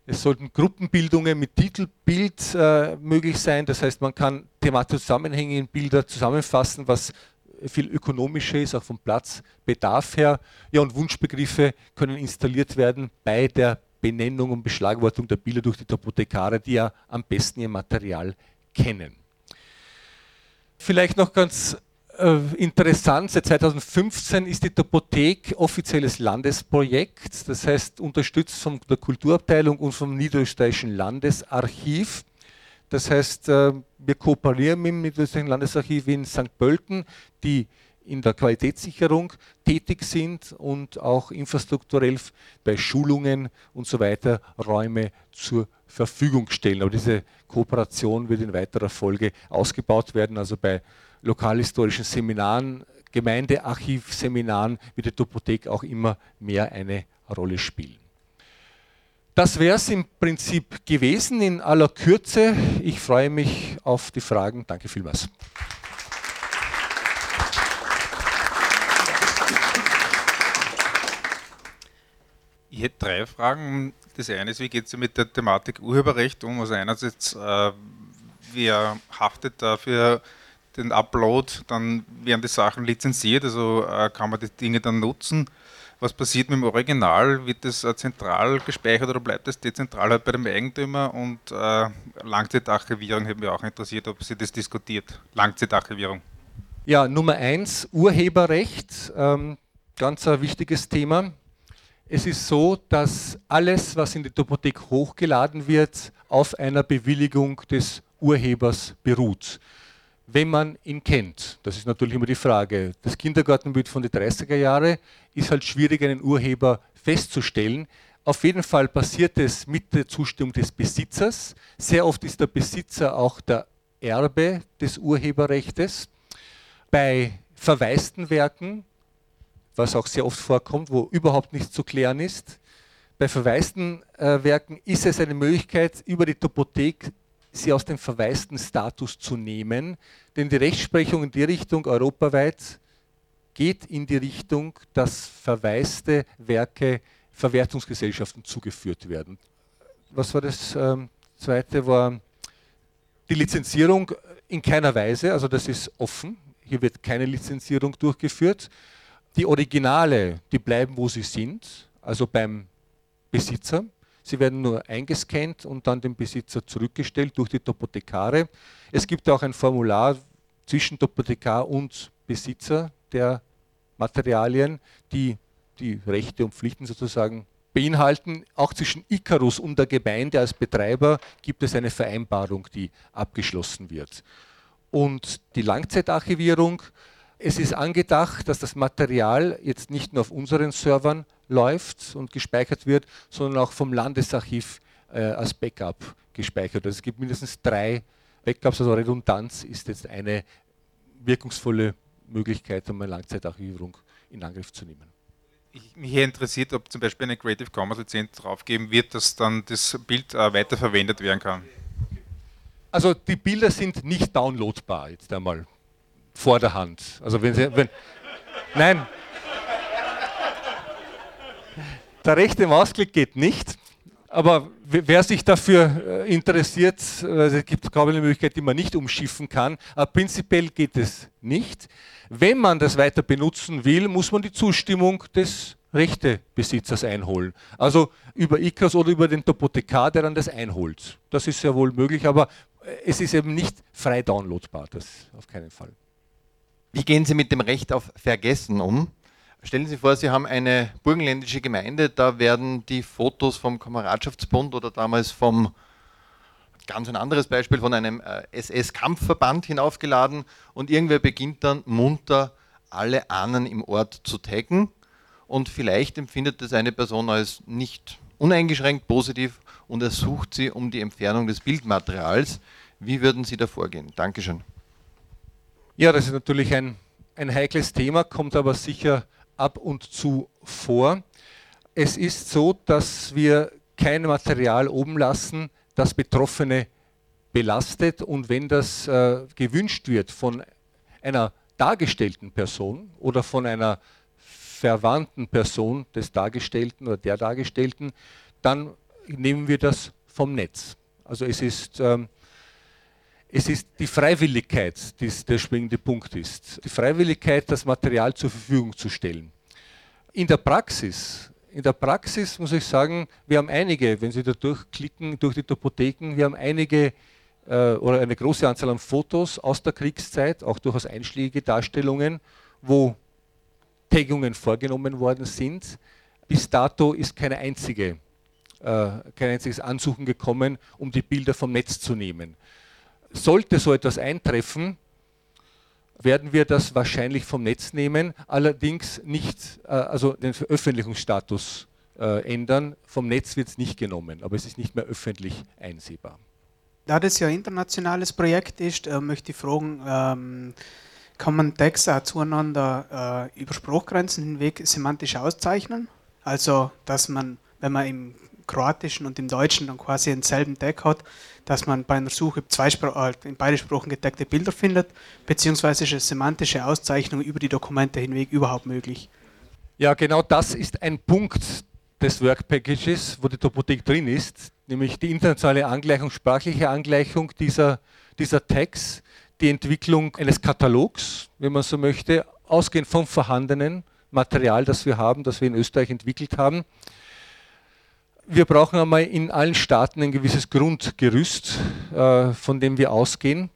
Es 0.06 0.22
sollten 0.22 0.52
Gruppenbildungen 0.52 1.40
mit 1.40 1.56
Titelbild 1.56 2.56
äh, 2.56 2.98
möglich 2.98 3.38
sein. 3.38 3.66
Das 3.66 3.82
heißt, 3.82 4.02
man 4.02 4.14
kann 4.14 4.48
thematische 4.60 5.02
Zusammenhänge 5.02 5.58
in 5.58 5.68
Bilder 5.68 6.06
zusammenfassen, 6.06 6.88
was 6.88 7.14
viel 7.68 7.88
ökonomischer 7.88 8.60
ist, 8.60 8.76
auch 8.76 8.84
vom 8.84 9.00
Platzbedarf 9.00 10.18
her. 10.18 10.40
Ja, 10.72 10.82
und 10.82 10.94
Wunschbegriffe 10.94 11.74
können 11.96 12.18
installiert 12.18 12.76
werden 12.76 13.10
bei 13.24 13.48
der 13.48 13.80
Benennung 14.02 14.52
und 14.52 14.64
Beschlagwortung 14.64 15.28
der 15.28 15.38
Bilder 15.38 15.62
durch 15.62 15.78
die 15.78 15.86
Topothekare, 15.86 16.60
die 16.60 16.74
ja 16.74 16.92
am 17.08 17.24
besten 17.24 17.62
ihr 17.62 17.70
Material 17.70 18.36
kennen. 18.74 19.23
Vielleicht 20.86 21.16
noch 21.16 21.32
ganz 21.32 21.78
äh, 22.18 22.40
interessant, 22.58 23.32
seit 23.32 23.46
2015 23.46 24.46
ist 24.46 24.66
die 24.66 24.70
Topothek 24.70 25.54
offizielles 25.56 26.20
Landesprojekt, 26.20 27.48
das 27.48 27.66
heißt 27.66 28.02
unterstützt 28.02 28.62
von 28.62 28.82
der 28.90 28.98
Kulturabteilung 28.98 29.78
und 29.78 29.94
vom 29.94 30.18
Niederösterreichischen 30.18 30.94
Landesarchiv. 30.98 32.26
Das 32.90 33.10
heißt, 33.10 33.48
äh, 33.48 33.72
wir 33.98 34.16
kooperieren 34.16 34.82
mit 34.82 34.90
dem 34.90 35.02
Niederösterreichischen 35.04 35.48
Landesarchiv 35.52 36.08
in 36.10 36.26
St. 36.26 36.58
Pölten, 36.58 37.06
die 37.46 37.66
in 38.04 38.22
der 38.22 38.34
Qualitätssicherung 38.34 39.32
tätig 39.64 40.04
sind 40.04 40.52
und 40.52 41.00
auch 41.00 41.32
infrastrukturell 41.32 42.18
bei 42.66 42.76
Schulungen 42.76 43.48
und 43.74 43.88
so 43.88 44.02
weiter 44.02 44.42
Räume 44.58 45.14
zur 45.32 45.70
Verfügung 45.94 46.50
stellen. 46.50 46.82
Aber 46.82 46.90
diese 46.90 47.24
Kooperation 47.48 48.28
wird 48.28 48.42
in 48.42 48.52
weiterer 48.52 48.90
Folge 48.90 49.32
ausgebaut 49.50 50.16
werden. 50.16 50.38
Also 50.38 50.58
bei 50.58 50.82
lokalhistorischen 51.22 52.04
Seminaren, 52.04 52.84
Gemeindearchivseminaren 53.12 54.80
wird 54.96 55.06
die 55.06 55.12
Topothek 55.12 55.68
auch 55.68 55.84
immer 55.84 56.18
mehr 56.40 56.72
eine 56.72 57.06
Rolle 57.38 57.60
spielen. 57.60 57.98
Das 59.36 59.60
wäre 59.60 59.76
es 59.76 59.90
im 59.90 60.06
Prinzip 60.20 60.84
gewesen 60.86 61.42
in 61.42 61.62
aller 61.62 61.90
Kürze. 61.90 62.56
Ich 62.82 63.00
freue 63.00 63.30
mich 63.30 63.78
auf 63.84 64.10
die 64.10 64.22
Fragen. 64.22 64.66
Danke 64.66 64.88
vielmals. 64.88 65.28
Ich 72.72 72.82
hätte 72.82 72.96
drei 72.98 73.26
Fragen. 73.28 73.94
Das 74.16 74.30
eine 74.30 74.52
ist, 74.52 74.60
wie 74.60 74.70
geht 74.70 74.86
es 74.86 74.96
mit 74.96 75.18
der 75.18 75.32
Thematik 75.32 75.80
Urheberrecht 75.82 76.44
um? 76.44 76.60
Also 76.60 76.76
einerseits, 76.76 77.34
äh, 77.34 77.72
wer 78.54 78.98
haftet 79.20 79.62
dafür 79.62 80.22
den 80.78 80.92
Upload, 80.92 81.52
dann 81.68 82.06
werden 82.24 82.42
die 82.42 82.48
Sachen 82.48 82.84
lizenziert, 82.86 83.44
also 83.44 83.86
äh, 83.88 84.10
kann 84.10 84.30
man 84.30 84.40
die 84.40 84.50
Dinge 84.50 84.80
dann 84.80 85.00
nutzen. 85.00 85.50
Was 86.00 86.12
passiert 86.12 86.50
mit 86.50 86.58
dem 86.58 86.64
Original? 86.64 87.46
Wird 87.46 87.64
das 87.64 87.84
äh, 87.84 87.96
zentral 87.96 88.60
gespeichert 88.60 89.10
oder 89.10 89.20
bleibt 89.20 89.48
das 89.48 89.60
dezentral 89.60 90.10
halt 90.10 90.24
bei 90.24 90.34
dem 90.34 90.46
Eigentümer? 90.46 91.14
Und 91.14 91.40
äh, 91.52 91.90
Langzeitarchivierung 92.24 93.26
hätte 93.26 93.40
mich 93.40 93.50
auch 93.50 93.64
interessiert, 93.64 94.08
ob 94.08 94.24
Sie 94.24 94.36
das 94.36 94.52
diskutiert. 94.52 95.20
Langzeitarchivierung. 95.34 96.22
Ja, 96.86 97.08
Nummer 97.08 97.36
eins, 97.36 97.88
Urheberrecht, 97.94 99.14
ähm, 99.16 99.58
ganz 99.96 100.28
ein 100.28 100.42
wichtiges 100.42 100.90
Thema. 100.90 101.32
Es 102.16 102.28
ist 102.28 102.48
so, 102.48 102.78
dass 102.90 103.40
alles, 103.48 103.96
was 103.96 104.14
in 104.14 104.22
die 104.22 104.30
Topothek 104.30 104.80
hochgeladen 104.92 105.66
wird, 105.66 106.14
auf 106.30 106.54
einer 106.60 106.84
Bewilligung 106.84 107.60
des 107.72 108.04
Urhebers 108.20 108.94
beruht. 109.02 109.60
Wenn 110.28 110.48
man 110.48 110.78
ihn 110.84 111.04
kennt, 111.04 111.58
das 111.64 111.76
ist 111.76 111.88
natürlich 111.88 112.14
immer 112.14 112.28
die 112.28 112.36
Frage. 112.36 112.92
Das 113.02 113.18
Kindergartenbild 113.18 113.90
von 113.90 114.04
den 114.04 114.12
30er 114.12 114.54
Jahren 114.54 114.98
ist 115.34 115.50
halt 115.50 115.64
schwierig, 115.64 116.04
einen 116.04 116.22
Urheber 116.22 116.82
festzustellen. 116.94 117.88
Auf 118.26 118.44
jeden 118.44 118.62
Fall 118.62 118.88
passiert 118.90 119.40
es 119.40 119.66
mit 119.66 119.92
der 119.92 120.08
Zustimmung 120.08 120.54
des 120.54 120.72
Besitzers. 120.72 121.56
Sehr 121.80 122.06
oft 122.06 122.24
ist 122.26 122.40
der 122.40 122.46
Besitzer 122.46 123.18
auch 123.18 123.42
der 123.42 123.66
Erbe 124.00 124.62
des 124.80 125.00
Urheberrechts. 125.00 126.08
Bei 126.92 127.40
verwaisten 127.56 128.30
Werken 128.30 128.86
was 129.76 129.96
auch 129.96 130.08
sehr 130.08 130.26
oft 130.26 130.40
vorkommt, 130.40 130.90
wo 130.92 131.08
überhaupt 131.12 131.54
nichts 131.54 131.72
zu 131.72 131.84
klären 131.84 132.20
ist. 132.20 132.60
Bei 133.18 133.28
verwaisten 133.28 134.04
äh, 134.18 134.44
Werken 134.44 134.80
ist 134.86 135.06
es 135.06 135.20
eine 135.20 135.34
Möglichkeit, 135.34 136.04
über 136.06 136.26
die 136.26 136.36
Topothek 136.36 137.12
sie 137.52 137.72
aus 137.72 137.86
dem 137.86 137.98
verwaisten 137.98 138.58
Status 138.58 139.18
zu 139.18 139.38
nehmen, 139.38 139.98
denn 140.36 140.50
die 140.50 140.56
Rechtsprechung 140.56 141.24
in 141.24 141.32
die 141.32 141.44
Richtung 141.44 141.86
europaweit 141.86 142.80
geht 143.54 143.86
in 143.86 144.08
die 144.08 144.18
Richtung, 144.18 144.78
dass 144.94 145.28
verwaiste 145.28 146.26
Werke 146.40 147.02
Verwertungsgesellschaften 147.32 148.44
zugeführt 148.44 149.08
werden. 149.08 149.38
Was 150.10 150.34
war 150.34 150.42
das 150.42 150.76
ähm, 150.76 151.10
zweite? 151.38 151.86
War 151.86 152.20
die 153.30 153.36
Lizenzierung 153.36 154.12
in 154.48 154.62
keiner 154.62 154.94
Weise, 154.94 155.32
also 155.32 155.48
das 155.48 155.68
ist 155.68 155.92
offen. 155.98 156.38
Hier 156.62 156.82
wird 156.82 157.02
keine 157.02 157.26
Lizenzierung 157.26 157.96
durchgeführt. 157.98 158.70
Die 159.36 159.46
Originale, 159.46 160.42
die 160.52 160.60
bleiben, 160.60 160.96
wo 160.96 161.10
sie 161.10 161.24
sind, 161.24 161.90
also 162.02 162.28
beim 162.28 162.68
Besitzer. 163.32 163.84
Sie 164.22 164.40
werden 164.40 164.62
nur 164.62 164.88
eingescannt 164.88 165.66
und 165.66 165.86
dann 165.88 166.00
dem 166.00 166.16
Besitzer 166.16 166.66
zurückgestellt 166.66 167.36
durch 167.36 167.50
die 167.50 167.60
Topothekare. 167.60 168.48
Es 168.92 169.08
gibt 169.08 169.28
auch 169.30 169.42
ein 169.42 169.54
Formular 169.54 170.18
zwischen 170.66 171.00
Topothekar 171.00 171.68
und 171.68 172.12
Besitzer 172.28 172.92
der 173.12 173.42
Materialien, 173.98 174.80
die 175.12 175.38
die 175.80 176.00
Rechte 176.06 176.46
und 176.46 176.54
Pflichten 176.54 176.86
sozusagen 176.86 177.46
beinhalten. 177.74 178.46
Auch 178.56 178.74
zwischen 178.74 179.04
Icarus 179.10 179.60
und 179.60 179.78
der 179.80 179.88
Gemeinde 179.88 180.40
als 180.40 180.54
Betreiber 180.54 181.20
gibt 181.42 181.64
es 181.64 181.76
eine 181.76 181.90
Vereinbarung, 181.90 182.68
die 182.74 182.92
abgeschlossen 183.12 183.90
wird. 183.90 184.24
Und 184.92 185.42
die 185.56 185.64
Langzeitarchivierung, 185.64 186.84
es 187.44 187.60
ist 187.60 187.74
angedacht, 187.74 188.48
dass 188.48 188.60
das 188.60 188.76
Material 188.76 189.60
jetzt 189.62 189.92
nicht 189.92 190.14
nur 190.14 190.22
auf 190.22 190.32
unseren 190.32 190.72
Servern 190.72 191.26
läuft 191.50 192.16
und 192.16 192.32
gespeichert 192.32 192.86
wird, 192.86 193.06
sondern 193.30 193.62
auch 193.62 193.74
vom 193.74 193.92
Landesarchiv 193.92 194.80
äh, 195.12 195.20
als 195.24 195.54
Backup 195.54 195.98
gespeichert. 196.32 196.86
Also 196.86 196.98
es 196.98 197.02
gibt 197.02 197.20
mindestens 197.20 197.62
drei 197.62 198.02
Backups, 198.46 198.80
also 198.80 198.94
Redundanz 198.94 199.66
ist 199.66 199.90
jetzt 199.90 200.08
eine 200.08 200.46
wirkungsvolle 201.20 201.96
Möglichkeit, 202.28 202.90
um 202.90 203.02
eine 203.02 203.12
Langzeitarchivierung 203.12 203.98
in 204.30 204.42
Angriff 204.42 204.72
zu 204.72 204.86
nehmen. 204.86 205.12
Ich, 205.74 205.96
mich 205.98 206.12
hier 206.12 206.24
interessiert, 206.24 206.72
ob 206.72 206.90
zum 206.90 207.02
Beispiel 207.02 207.26
eine 207.26 207.36
Creative 207.36 207.70
Commons 207.72 208.00
Lizenz 208.00 208.32
draufgeben 208.32 208.90
wird, 208.90 209.14
dass 209.16 209.36
dann 209.36 209.64
das 209.66 210.00
Bild 210.08 210.34
äh, 210.34 210.54
weiterverwendet 210.54 211.20
werden 211.20 211.40
kann. 211.40 211.64
Also 212.90 213.14
die 213.14 213.36
Bilder 213.36 213.70
sind 213.70 214.04
nicht 214.06 214.34
downloadbar 214.34 215.10
jetzt 215.10 215.34
einmal 215.34 215.66
vor 216.34 216.60
der 216.60 216.74
Hand. 216.74 217.22
Also 217.24 217.42
wenn 217.42 217.54
Sie, 217.54 217.76
wenn, 217.76 217.90
nein, 218.76 219.06
der 222.26 222.38
rechte 222.38 222.68
Mausklick 222.68 223.14
geht 223.14 223.36
nicht. 223.36 223.78
Aber 224.28 224.72
wer 224.84 225.22
sich 225.22 225.46
dafür 225.46 226.26
äh, 226.26 226.34
interessiert, 226.34 227.00
also 227.22 227.58
es 227.58 227.66
gibt 227.66 227.86
ich 227.86 227.96
eine 227.96 228.20
Möglichkeit, 228.20 228.56
die 228.56 228.62
man 228.62 228.76
nicht 228.76 228.96
umschiffen 228.96 229.48
kann. 229.48 229.78
Aber 229.96 230.12
prinzipiell 230.12 230.70
geht 230.70 230.98
es 230.98 231.28
nicht. 231.42 231.88
Wenn 232.30 232.58
man 232.58 232.80
das 232.80 232.98
weiter 232.98 233.22
benutzen 233.22 233.86
will, 233.86 234.08
muss 234.08 234.32
man 234.32 234.42
die 234.42 234.52
Zustimmung 234.52 235.24
des 235.36 235.78
Rechtebesitzers 235.94 237.04
einholen. 237.04 237.54
Also 237.78 238.12
über 238.34 238.60
ICAS 238.60 238.96
oder 238.96 239.12
über 239.12 239.28
den 239.28 239.46
Topothekar, 239.46 240.10
der 240.10 240.24
dann 240.24 240.34
das 240.34 240.50
einholt. 240.50 241.20
Das 241.30 241.46
ist 241.46 241.62
ja 241.62 241.76
wohl 241.76 241.92
möglich, 241.92 242.26
aber 242.26 242.48
äh, 242.84 242.96
es 243.06 243.22
ist 243.22 243.36
eben 243.36 243.54
nicht 243.54 243.78
frei 243.92 244.24
downloadbar, 244.24 244.88
das 244.90 245.28
auf 245.38 245.46
keinen 245.46 245.70
Fall. 245.70 245.92
Wie 246.96 247.04
gehen 247.04 247.26
Sie 247.26 247.34
mit 247.34 247.52
dem 247.52 247.60
Recht 247.60 247.92
auf 247.92 248.14
Vergessen 248.16 248.80
um? 248.80 249.08
Stellen 249.64 249.88
Sie 249.88 249.98
vor, 249.98 250.16
Sie 250.16 250.30
haben 250.30 250.46
eine 250.46 250.92
burgenländische 251.02 251.60
Gemeinde, 251.60 252.08
da 252.08 252.38
werden 252.38 252.86
die 252.86 253.02
Fotos 253.02 253.58
vom 253.58 253.80
Kameradschaftsbund 253.80 254.76
oder 254.76 254.92
damals 254.92 255.32
vom, 255.32 255.74
ganz 256.86 257.10
ein 257.10 257.16
anderes 257.16 257.48
Beispiel, 257.48 257.80
von 257.80 257.96
einem 257.96 258.22
äh, 258.22 258.44
SS-Kampfverband 258.52 259.66
hinaufgeladen 259.66 260.46
und 260.76 260.92
irgendwer 260.92 261.18
beginnt 261.18 261.64
dann 261.64 261.82
munter 261.88 262.54
alle 262.92 263.28
Ahnen 263.32 263.66
im 263.66 263.84
Ort 263.84 264.22
zu 264.24 264.38
taggen 264.38 264.90
und 265.48 265.70
vielleicht 265.70 266.20
empfindet 266.20 266.62
das 266.62 266.74
eine 266.74 266.92
Person 266.92 267.28
als 267.32 267.64
nicht 267.66 268.20
uneingeschränkt 268.38 269.08
positiv 269.08 269.62
und 269.88 270.04
ersucht 270.04 270.54
sie 270.54 270.70
um 270.70 270.92
die 270.92 271.02
Entfernung 271.02 271.48
des 271.48 271.60
Bildmaterials. 271.60 272.60
Wie 273.00 273.22
würden 273.22 273.46
Sie 273.46 273.58
da 273.58 273.66
vorgehen? 273.66 274.12
Dankeschön. 274.16 274.64
Ja, 275.96 276.12
das 276.12 276.26
ist 276.26 276.32
natürlich 276.32 276.74
ein, 276.74 276.96
ein 277.36 277.54
heikles 277.54 277.94
Thema, 277.94 278.24
kommt 278.24 278.56
aber 278.56 278.74
sicher 278.74 279.28
ab 279.58 279.78
und 279.78 280.02
zu 280.02 280.50
vor. 280.64 281.22
Es 281.94 282.18
ist 282.18 282.50
so, 282.50 282.74
dass 282.74 283.36
wir 283.36 283.72
kein 283.96 284.24
Material 284.24 284.88
oben 284.88 285.20
lassen, 285.20 285.70
das 285.94 286.16
Betroffene 286.16 286.88
belastet 287.52 288.24
und 288.24 288.50
wenn 288.50 288.68
das 288.68 289.08
äh, 289.08 289.46
gewünscht 289.56 290.08
wird 290.08 290.32
von 290.32 290.64
einer 291.22 291.54
dargestellten 291.78 292.52
Person 292.52 293.12
oder 293.20 293.44
von 293.44 293.68
einer 293.68 294.00
verwandten 294.38 295.48
Person 295.48 296.08
des 296.16 296.32
Dargestellten 296.32 297.06
oder 297.06 297.18
der 297.18 297.38
Dargestellten, 297.38 298.14
dann 298.64 298.96
nehmen 299.28 299.68
wir 299.68 299.78
das 299.78 300.12
vom 300.26 300.56
Netz. 300.56 300.98
Also 301.24 301.46
es 301.46 301.62
ist, 301.62 302.00
ähm, 302.00 302.30
es 303.56 303.70
ist 303.70 303.88
die 304.00 304.08
Freiwilligkeit, 304.08 305.20
die 305.22 305.30
der 305.48 305.60
springende 305.60 306.00
Punkt 306.00 306.36
ist. 306.36 306.84
Die 306.84 306.90
Freiwilligkeit, 306.90 307.70
das 307.70 307.86
Material 307.86 308.34
zur 308.34 308.50
Verfügung 308.50 308.98
zu 308.98 309.10
stellen. 309.10 309.52
In 310.34 310.48
der 310.48 310.58
Praxis, 310.58 311.52
in 311.70 311.84
der 311.84 311.94
Praxis 311.94 312.58
muss 312.58 312.72
ich 312.72 312.84
sagen, 312.84 313.28
wir 313.46 313.60
haben 313.60 313.70
einige, 313.70 314.20
wenn 314.20 314.32
Sie 314.32 314.42
da 314.42 314.54
durchklicken 314.54 315.38
durch 315.38 315.54
die 315.54 315.62
Topotheken, 315.62 316.36
wir 316.36 316.46
haben 316.46 316.56
einige 316.56 317.14
äh, 317.68 317.94
oder 317.94 318.22
eine 318.22 318.36
große 318.36 318.68
Anzahl 318.68 318.90
an 318.90 318.98
Fotos 318.98 319.60
aus 319.60 319.84
der 319.84 319.94
Kriegszeit, 319.94 320.64
auch 320.64 320.80
durchaus 320.80 321.06
einschlägige 321.06 321.62
Darstellungen, 321.62 322.40
wo 322.82 323.16
Taggungen 324.10 324.56
vorgenommen 324.56 325.20
worden 325.20 325.46
sind. 325.46 326.00
Bis 326.48 326.68
dato 326.68 327.14
ist 327.14 327.36
keine 327.36 327.60
einzige, 327.60 328.18
äh, 328.80 329.12
kein 329.36 329.52
einziges 329.52 329.80
Ansuchen 329.80 330.26
gekommen, 330.26 330.80
um 330.98 331.12
die 331.12 331.22
Bilder 331.22 331.54
vom 331.54 331.72
Netz 331.72 332.00
zu 332.00 332.16
nehmen. 332.16 332.56
Sollte 333.34 333.80
so 333.80 333.94
etwas 333.94 334.18
eintreffen, 334.18 334.98
werden 336.24 336.54
wir 336.54 336.66
das 336.66 336.96
wahrscheinlich 336.96 337.46
vom 337.46 337.64
Netz 337.64 337.94
nehmen, 337.94 338.34
allerdings 338.48 339.22
nicht, 339.24 339.80
äh, 339.86 339.90
also 339.90 340.34
den 340.34 340.54
Veröffentlichungsstatus 340.54 341.88
äh, 342.18 342.54
ändern. 342.54 342.96
Vom 343.06 343.28
Netz 343.28 343.58
wird 343.58 343.68
es 343.68 343.78
nicht 343.78 343.98
genommen, 343.98 344.44
aber 344.44 344.56
es 344.56 344.66
ist 344.66 344.78
nicht 344.78 344.96
mehr 344.96 345.06
öffentlich 345.06 345.64
einsehbar. 345.80 346.40
Da 347.06 347.20
das 347.20 347.40
ja 347.40 347.48
ein 347.48 347.56
internationales 347.56 348.32
Projekt 348.32 348.80
ist, 348.80 349.08
äh, 349.08 349.20
möchte 349.20 349.52
ich 349.52 349.58
fragen, 349.58 350.74
kann 351.40 351.56
man 351.56 351.74
Texte 351.74 352.16
auch 352.16 352.24
zueinander 352.24 353.50
über 353.56 353.74
Spruchgrenzen 353.74 354.44
hinweg 354.44 354.82
semantisch 354.86 355.36
auszeichnen? 355.36 356.08
Also, 356.44 356.92
dass 357.06 357.28
man, 357.28 357.58
wenn 357.80 357.92
man 357.92 358.06
im 358.06 358.36
Kroatischen 358.68 359.26
und 359.26 359.40
im 359.40 359.48
Deutschen 359.48 359.88
dann 359.88 359.98
quasi 359.98 360.30
denselben 360.32 360.78
Tag 360.78 361.04
hat, 361.04 361.24
dass 361.66 361.88
man 361.88 362.04
bei 362.04 362.16
einer 362.16 362.30
Suche 362.30 362.68
zwei 362.68 362.88
äh, 362.88 363.34
in 363.46 363.56
beide 363.56 363.78
Sprachen 363.78 364.10
gedeckte 364.10 364.46
Bilder 364.46 364.72
findet, 364.72 365.08
beziehungsweise 365.46 366.04
ist 366.04 366.12
eine 366.12 366.20
semantische 366.20 366.86
Auszeichnung 366.86 367.42
über 367.42 367.60
die 367.60 367.70
Dokumente 367.70 368.20
hinweg 368.20 368.52
überhaupt 368.52 368.86
möglich? 368.86 369.30
Ja, 369.98 370.14
genau 370.14 370.42
das 370.42 370.74
ist 370.74 371.02
ein 371.02 371.20
Punkt 371.20 371.64
des 372.22 372.42
Work 372.42 372.68
Packages, 372.68 373.38
wo 373.42 373.48
die 373.48 373.58
Topothek 373.58 374.04
drin 374.04 374.28
ist, 374.28 374.72
nämlich 374.88 375.20
die 375.20 375.32
internationale 375.32 375.86
Angleichung, 375.86 376.32
sprachliche 376.32 376.90
Angleichung 376.90 377.52
dieser, 377.60 378.00
dieser 378.40 378.66
Tags, 378.66 379.22
die 379.62 379.70
Entwicklung 379.70 380.36
eines 380.36 380.60
Katalogs, 380.60 381.50
wenn 381.60 381.72
man 381.72 381.84
so 381.84 381.98
möchte, 381.98 382.46
ausgehend 382.66 383.08
vom 383.08 383.28
vorhandenen 383.28 384.04
Material, 384.32 384.84
das 384.84 385.06
wir 385.06 385.18
haben, 385.18 385.44
das 385.44 385.62
wir 385.62 385.68
in 385.68 385.76
Österreich 385.76 386.10
entwickelt 386.10 386.58
haben 386.58 386.84
wir 388.46 388.66
brauchen 388.66 389.00
einmal 389.00 389.24
in 389.24 389.52
allen 389.52 389.76
Staaten 389.76 390.22
ein 390.22 390.32
gewisses 390.32 390.70
Grundgerüst, 390.70 391.80
äh, 392.14 392.52
von 392.54 392.80
dem 392.80 392.98
wir 392.98 393.12
ausgehen. 393.12 393.70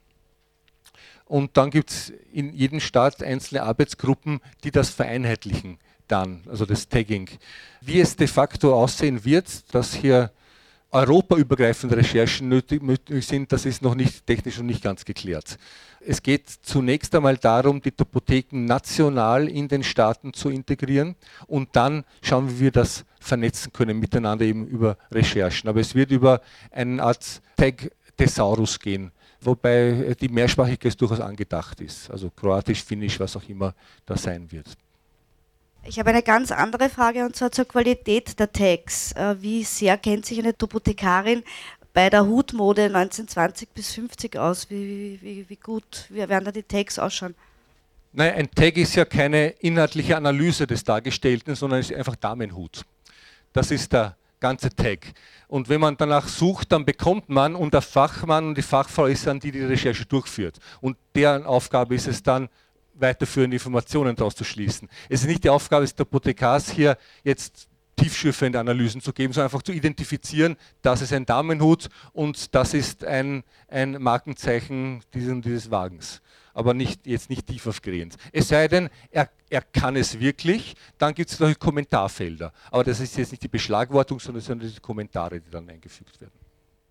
Und 1.24 1.56
dann 1.56 1.70
gibt 1.70 1.90
es 1.90 2.12
in 2.32 2.52
jedem 2.52 2.80
Staat 2.80 3.22
einzelne 3.22 3.62
Arbeitsgruppen, 3.62 4.40
die 4.64 4.70
das 4.70 4.90
vereinheitlichen 4.90 5.78
dann, 6.06 6.42
also 6.48 6.64
das 6.64 6.88
Tagging. 6.88 7.28
Wie 7.82 8.00
es 8.00 8.16
de 8.16 8.26
facto 8.26 8.74
aussehen 8.74 9.24
wird, 9.24 9.74
dass 9.74 9.94
hier 9.94 10.32
europaübergreifende 10.90 11.98
Recherchen 11.98 12.48
nötig, 12.48 12.82
sind, 13.22 13.52
das 13.52 13.66
ist 13.66 13.82
noch 13.82 13.94
nicht 13.94 14.26
technisch 14.26 14.56
noch 14.56 14.64
nicht 14.64 14.82
ganz 14.82 15.04
geklärt. 15.04 15.58
Es 16.00 16.22
geht 16.22 16.48
zunächst 16.48 17.14
einmal 17.14 17.36
darum, 17.36 17.82
die 17.82 17.90
Topotheken 17.90 18.64
national 18.64 19.48
in 19.48 19.68
den 19.68 19.84
Staaten 19.84 20.32
zu 20.32 20.48
integrieren 20.48 21.14
und 21.46 21.76
dann 21.76 22.04
schauen, 22.22 22.48
wie 22.50 22.60
wir 22.60 22.70
das 22.70 23.04
vernetzen 23.20 23.72
können 23.72 23.98
miteinander 23.98 24.44
eben 24.44 24.66
über 24.66 24.96
Recherchen. 25.10 25.68
Aber 25.68 25.80
es 25.80 25.94
wird 25.94 26.10
über 26.10 26.40
eine 26.70 27.02
Art 27.02 27.40
Tag 27.56 27.90
Thesaurus 28.16 28.78
gehen, 28.78 29.12
wobei 29.40 30.14
die 30.20 30.28
Mehrsprachigkeit 30.28 31.00
durchaus 31.00 31.20
angedacht 31.20 31.80
ist. 31.80 32.10
Also 32.10 32.30
Kroatisch, 32.30 32.82
Finnisch, 32.82 33.18
was 33.20 33.36
auch 33.36 33.48
immer 33.48 33.74
da 34.06 34.16
sein 34.16 34.50
wird. 34.50 34.66
Ich 35.84 35.98
habe 35.98 36.10
eine 36.10 36.22
ganz 36.22 36.50
andere 36.50 36.90
Frage 36.90 37.24
und 37.24 37.36
zwar 37.36 37.50
zur 37.50 37.64
Qualität 37.64 38.38
der 38.38 38.52
Tags. 38.52 39.12
Äh, 39.12 39.36
wie 39.40 39.64
sehr 39.64 39.96
kennt 39.96 40.26
sich 40.26 40.38
eine 40.38 40.56
Topothekarin 40.56 41.42
bei 41.94 42.10
der 42.10 42.26
Hutmode 42.26 42.84
1920 42.84 43.70
bis 43.70 43.94
50 43.94 44.36
aus? 44.36 44.68
Wie, 44.68 45.18
wie, 45.22 45.48
wie 45.48 45.56
gut 45.56 46.06
wie 46.10 46.16
werden 46.16 46.44
da 46.44 46.52
die 46.52 46.62
Tags 46.62 46.98
ausschauen? 46.98 47.34
Nein, 48.12 48.34
ein 48.34 48.50
Tag 48.50 48.76
ist 48.76 48.96
ja 48.96 49.04
keine 49.04 49.48
inhaltliche 49.60 50.16
Analyse 50.16 50.66
des 50.66 50.82
Dargestellten, 50.82 51.54
sondern 51.54 51.80
ist 51.80 51.92
einfach 51.92 52.16
Damenhut. 52.16 52.84
Das 53.52 53.70
ist 53.70 53.92
der 53.92 54.16
ganze 54.40 54.70
Tag. 54.70 55.12
Und 55.48 55.68
wenn 55.68 55.80
man 55.80 55.96
danach 55.96 56.28
sucht, 56.28 56.72
dann 56.72 56.84
bekommt 56.84 57.28
man, 57.28 57.54
und 57.54 57.74
der 57.74 57.82
Fachmann 57.82 58.48
und 58.48 58.58
die 58.58 58.62
Fachfrau 58.62 59.06
ist 59.06 59.26
dann 59.26 59.40
die, 59.40 59.50
die 59.50 59.60
die 59.60 59.64
Recherche 59.64 60.06
durchführt. 60.06 60.58
Und 60.80 60.96
deren 61.14 61.44
Aufgabe 61.44 61.94
ist 61.94 62.06
es 62.06 62.22
dann, 62.22 62.48
weiterführende 63.00 63.56
Informationen 63.56 64.16
daraus 64.16 64.34
zu 64.34 64.44
schließen. 64.44 64.88
Es 65.08 65.20
ist 65.20 65.28
nicht 65.28 65.44
die 65.44 65.50
Aufgabe 65.50 65.84
des 65.84 65.98
Apothekars, 65.98 66.70
hier 66.70 66.96
jetzt 67.22 67.68
tiefschürfende 67.96 68.58
Analysen 68.58 69.00
zu 69.00 69.12
geben, 69.12 69.32
sondern 69.32 69.46
einfach 69.46 69.62
zu 69.62 69.72
identifizieren, 69.72 70.56
das 70.82 71.02
ist 71.02 71.12
ein 71.12 71.26
Damenhut 71.26 71.88
und 72.12 72.54
das 72.54 72.74
ist 72.74 73.04
ein, 73.04 73.42
ein 73.66 74.00
Markenzeichen 74.00 75.02
dieses, 75.14 75.40
dieses 75.40 75.70
Wagens. 75.70 76.22
Aber 76.54 76.74
nicht, 76.74 77.06
jetzt 77.06 77.30
nicht 77.30 77.46
tiefergehend. 77.46 78.16
Es 78.32 78.48
sei 78.48 78.68
denn, 78.68 78.90
er, 79.10 79.28
er 79.50 79.62
kann 79.62 79.96
es 79.96 80.18
wirklich, 80.18 80.74
dann 80.98 81.14
gibt 81.14 81.30
es 81.30 81.38
solche 81.38 81.56
Kommentarfelder. 81.56 82.52
Aber 82.70 82.84
das 82.84 83.00
ist 83.00 83.16
jetzt 83.16 83.30
nicht 83.32 83.42
die 83.42 83.48
Beschlagwortung, 83.48 84.20
sondern 84.20 84.40
es 84.40 84.46
sind 84.46 84.62
die 84.62 84.80
Kommentare, 84.80 85.40
die 85.40 85.50
dann 85.50 85.68
eingefügt 85.68 86.20
werden. 86.20 86.32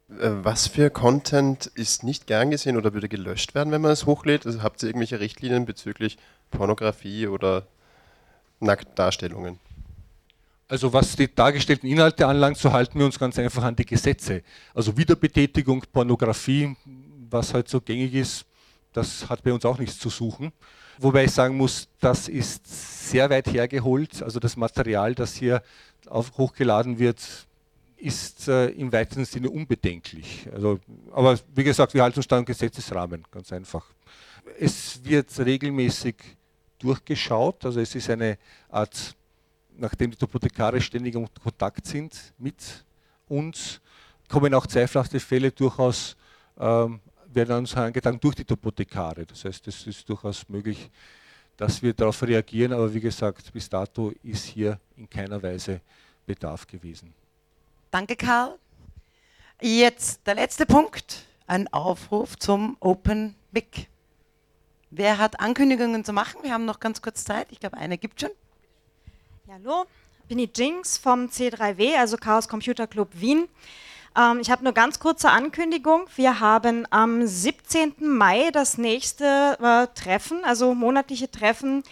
Äh, 0.10 0.44
was 0.44 0.68
für 0.68 0.90
Content 0.90 1.66
ist 1.68 2.04
nicht 2.04 2.28
gern 2.28 2.52
gesehen 2.52 2.78
oder 2.78 2.94
würde 2.94 3.10
gelöscht 3.10 3.56
werden, 3.56 3.72
wenn 3.72 3.82
man 3.82 3.92
es 3.92 4.06
hochlädt? 4.06 4.46
Also 4.46 4.64
habt 4.64 4.82
ihr 4.82 4.90
irgendwelche 4.90 5.20
Richtlinien 5.20 5.66
bezüglich 5.66 6.18
Pornografie 6.52 7.28
oder 7.28 7.68
Nacktdarstellungen? 8.60 9.60
Also 10.70 10.92
was 10.92 11.16
die 11.16 11.34
dargestellten 11.34 11.88
Inhalte 11.88 12.28
anlangt, 12.28 12.58
so 12.58 12.74
halten 12.74 13.00
wir 13.00 13.06
uns 13.06 13.18
ganz 13.18 13.40
einfach 13.40 13.64
an 13.64 13.76
die 13.76 13.86
Gesetze. 13.86 14.44
Also 14.74 14.98
Wiederbetätigung, 14.98 15.84
Pornografie, 15.94 16.76
was 17.30 17.54
halt 17.54 17.70
so 17.70 17.80
gängig 17.80 18.14
ist, 18.14 18.46
das 18.98 19.30
hat 19.30 19.44
bei 19.44 19.54
uns 19.54 19.64
auch 19.64 19.78
nichts 19.78 20.00
zu 20.00 20.10
suchen. 20.10 20.52
Wobei 20.98 21.26
ich 21.26 21.32
sagen 21.32 21.56
muss, 21.56 21.88
das 22.00 22.28
ist 22.28 23.10
sehr 23.10 23.30
weit 23.30 23.48
hergeholt. 23.48 24.24
Also 24.24 24.40
das 24.40 24.58
Material, 24.58 25.14
das 25.14 25.36
hier 25.36 25.62
hochgeladen 26.10 26.98
wird, 26.98 27.22
ist 27.98 28.48
äh, 28.48 28.70
im 28.70 28.92
weitesten 28.92 29.26
Sinne 29.26 29.50
unbedenklich. 29.50 30.48
Also, 30.54 30.80
aber 31.12 31.40
wie 31.54 31.64
gesagt, 31.64 31.94
wir 31.94 32.04
halten 32.04 32.20
uns 32.20 32.28
da 32.28 32.38
im 32.38 32.46
Gesetzesrahmen, 32.46 33.24
ganz 33.32 33.52
einfach. 33.54 33.86
Es 34.60 35.04
wird 35.04 35.38
regelmäßig 35.40 36.16
durchgeschaut, 36.80 37.66
also 37.66 37.80
es 37.80 37.94
ist 37.96 38.10
eine 38.10 38.38
Art 38.70 39.16
nachdem 39.80 40.12
die 40.12 40.18
Topothekare 40.18 40.82
ständig 40.82 41.14
in 41.14 41.28
Kontakt 41.44 41.86
sind 41.86 42.34
mit 42.38 42.84
uns, 43.28 43.80
kommen 44.28 44.54
auch 44.54 44.66
zweifelhafte 44.66 45.20
Fälle 45.20 45.52
durchaus, 45.52 46.16
ähm, 46.60 47.00
werden 47.34 47.58
uns 47.58 47.76
angetan 47.76 48.20
durch 48.20 48.36
die 48.36 48.46
Topothekare. 48.46 49.26
Das 49.26 49.46
heißt, 49.46 49.68
es 49.68 49.88
ist 49.88 50.08
durchaus 50.08 50.48
möglich, 50.50 50.90
dass 51.56 51.82
wir 51.82 51.94
darauf 51.94 52.22
reagieren, 52.24 52.74
aber 52.74 52.94
wie 52.94 53.00
gesagt, 53.00 53.52
bis 53.52 53.68
dato 53.68 54.14
ist 54.24 54.46
hier 54.46 54.80
in 54.96 55.10
keiner 55.10 55.42
Weise 55.42 55.82
Bedarf 56.26 56.68
gewesen. 56.68 57.14
Danke, 57.90 58.16
Karl. 58.16 58.58
Jetzt 59.62 60.28
der 60.28 60.36
letzte 60.36 60.66
Punkt, 60.68 61.26
ein 61.48 61.68
Aufruf 61.74 62.38
zum 62.38 62.78
Open 62.80 63.36
Mic. 63.52 63.88
Wer 64.92 65.18
hat 65.18 65.40
Ankündigungen 65.40 66.06
zu 66.06 66.14
machen? 66.14 66.44
Wir 66.44 66.54
haben 66.54 66.66
noch 66.66 66.80
ganz 66.80 67.02
kurz 67.02 67.24
Zeit. 67.24 67.48
Ich 67.52 67.60
glaube, 67.60 67.78
eine 67.78 67.98
gibt 67.98 68.22
schon. 68.22 68.30
Ja, 69.48 69.54
hallo, 69.56 69.86
bin 70.28 70.40
ich 70.40 70.52
Jinx 70.56 70.98
vom 70.98 71.28
C3W, 71.28 71.98
also 71.98 72.18
Chaos 72.18 72.48
Computer 72.48 72.86
Club 72.86 73.10
Wien. 73.14 73.48
Ähm, 74.18 74.40
ich 74.40 74.50
habe 74.50 74.64
nur 74.64 74.74
ganz 74.74 75.00
kurze 75.00 75.30
Ankündigung. 75.30 76.08
Wir 76.16 76.40
haben 76.40 76.86
am 76.90 77.26
17. 77.26 77.96
Mai 78.00 78.50
das 78.52 78.78
nächste 78.78 79.58
äh, 79.62 79.88
Treffen, 79.94 80.44
also 80.44 80.74
monatliche 80.74 81.30
Treffen 81.30 81.84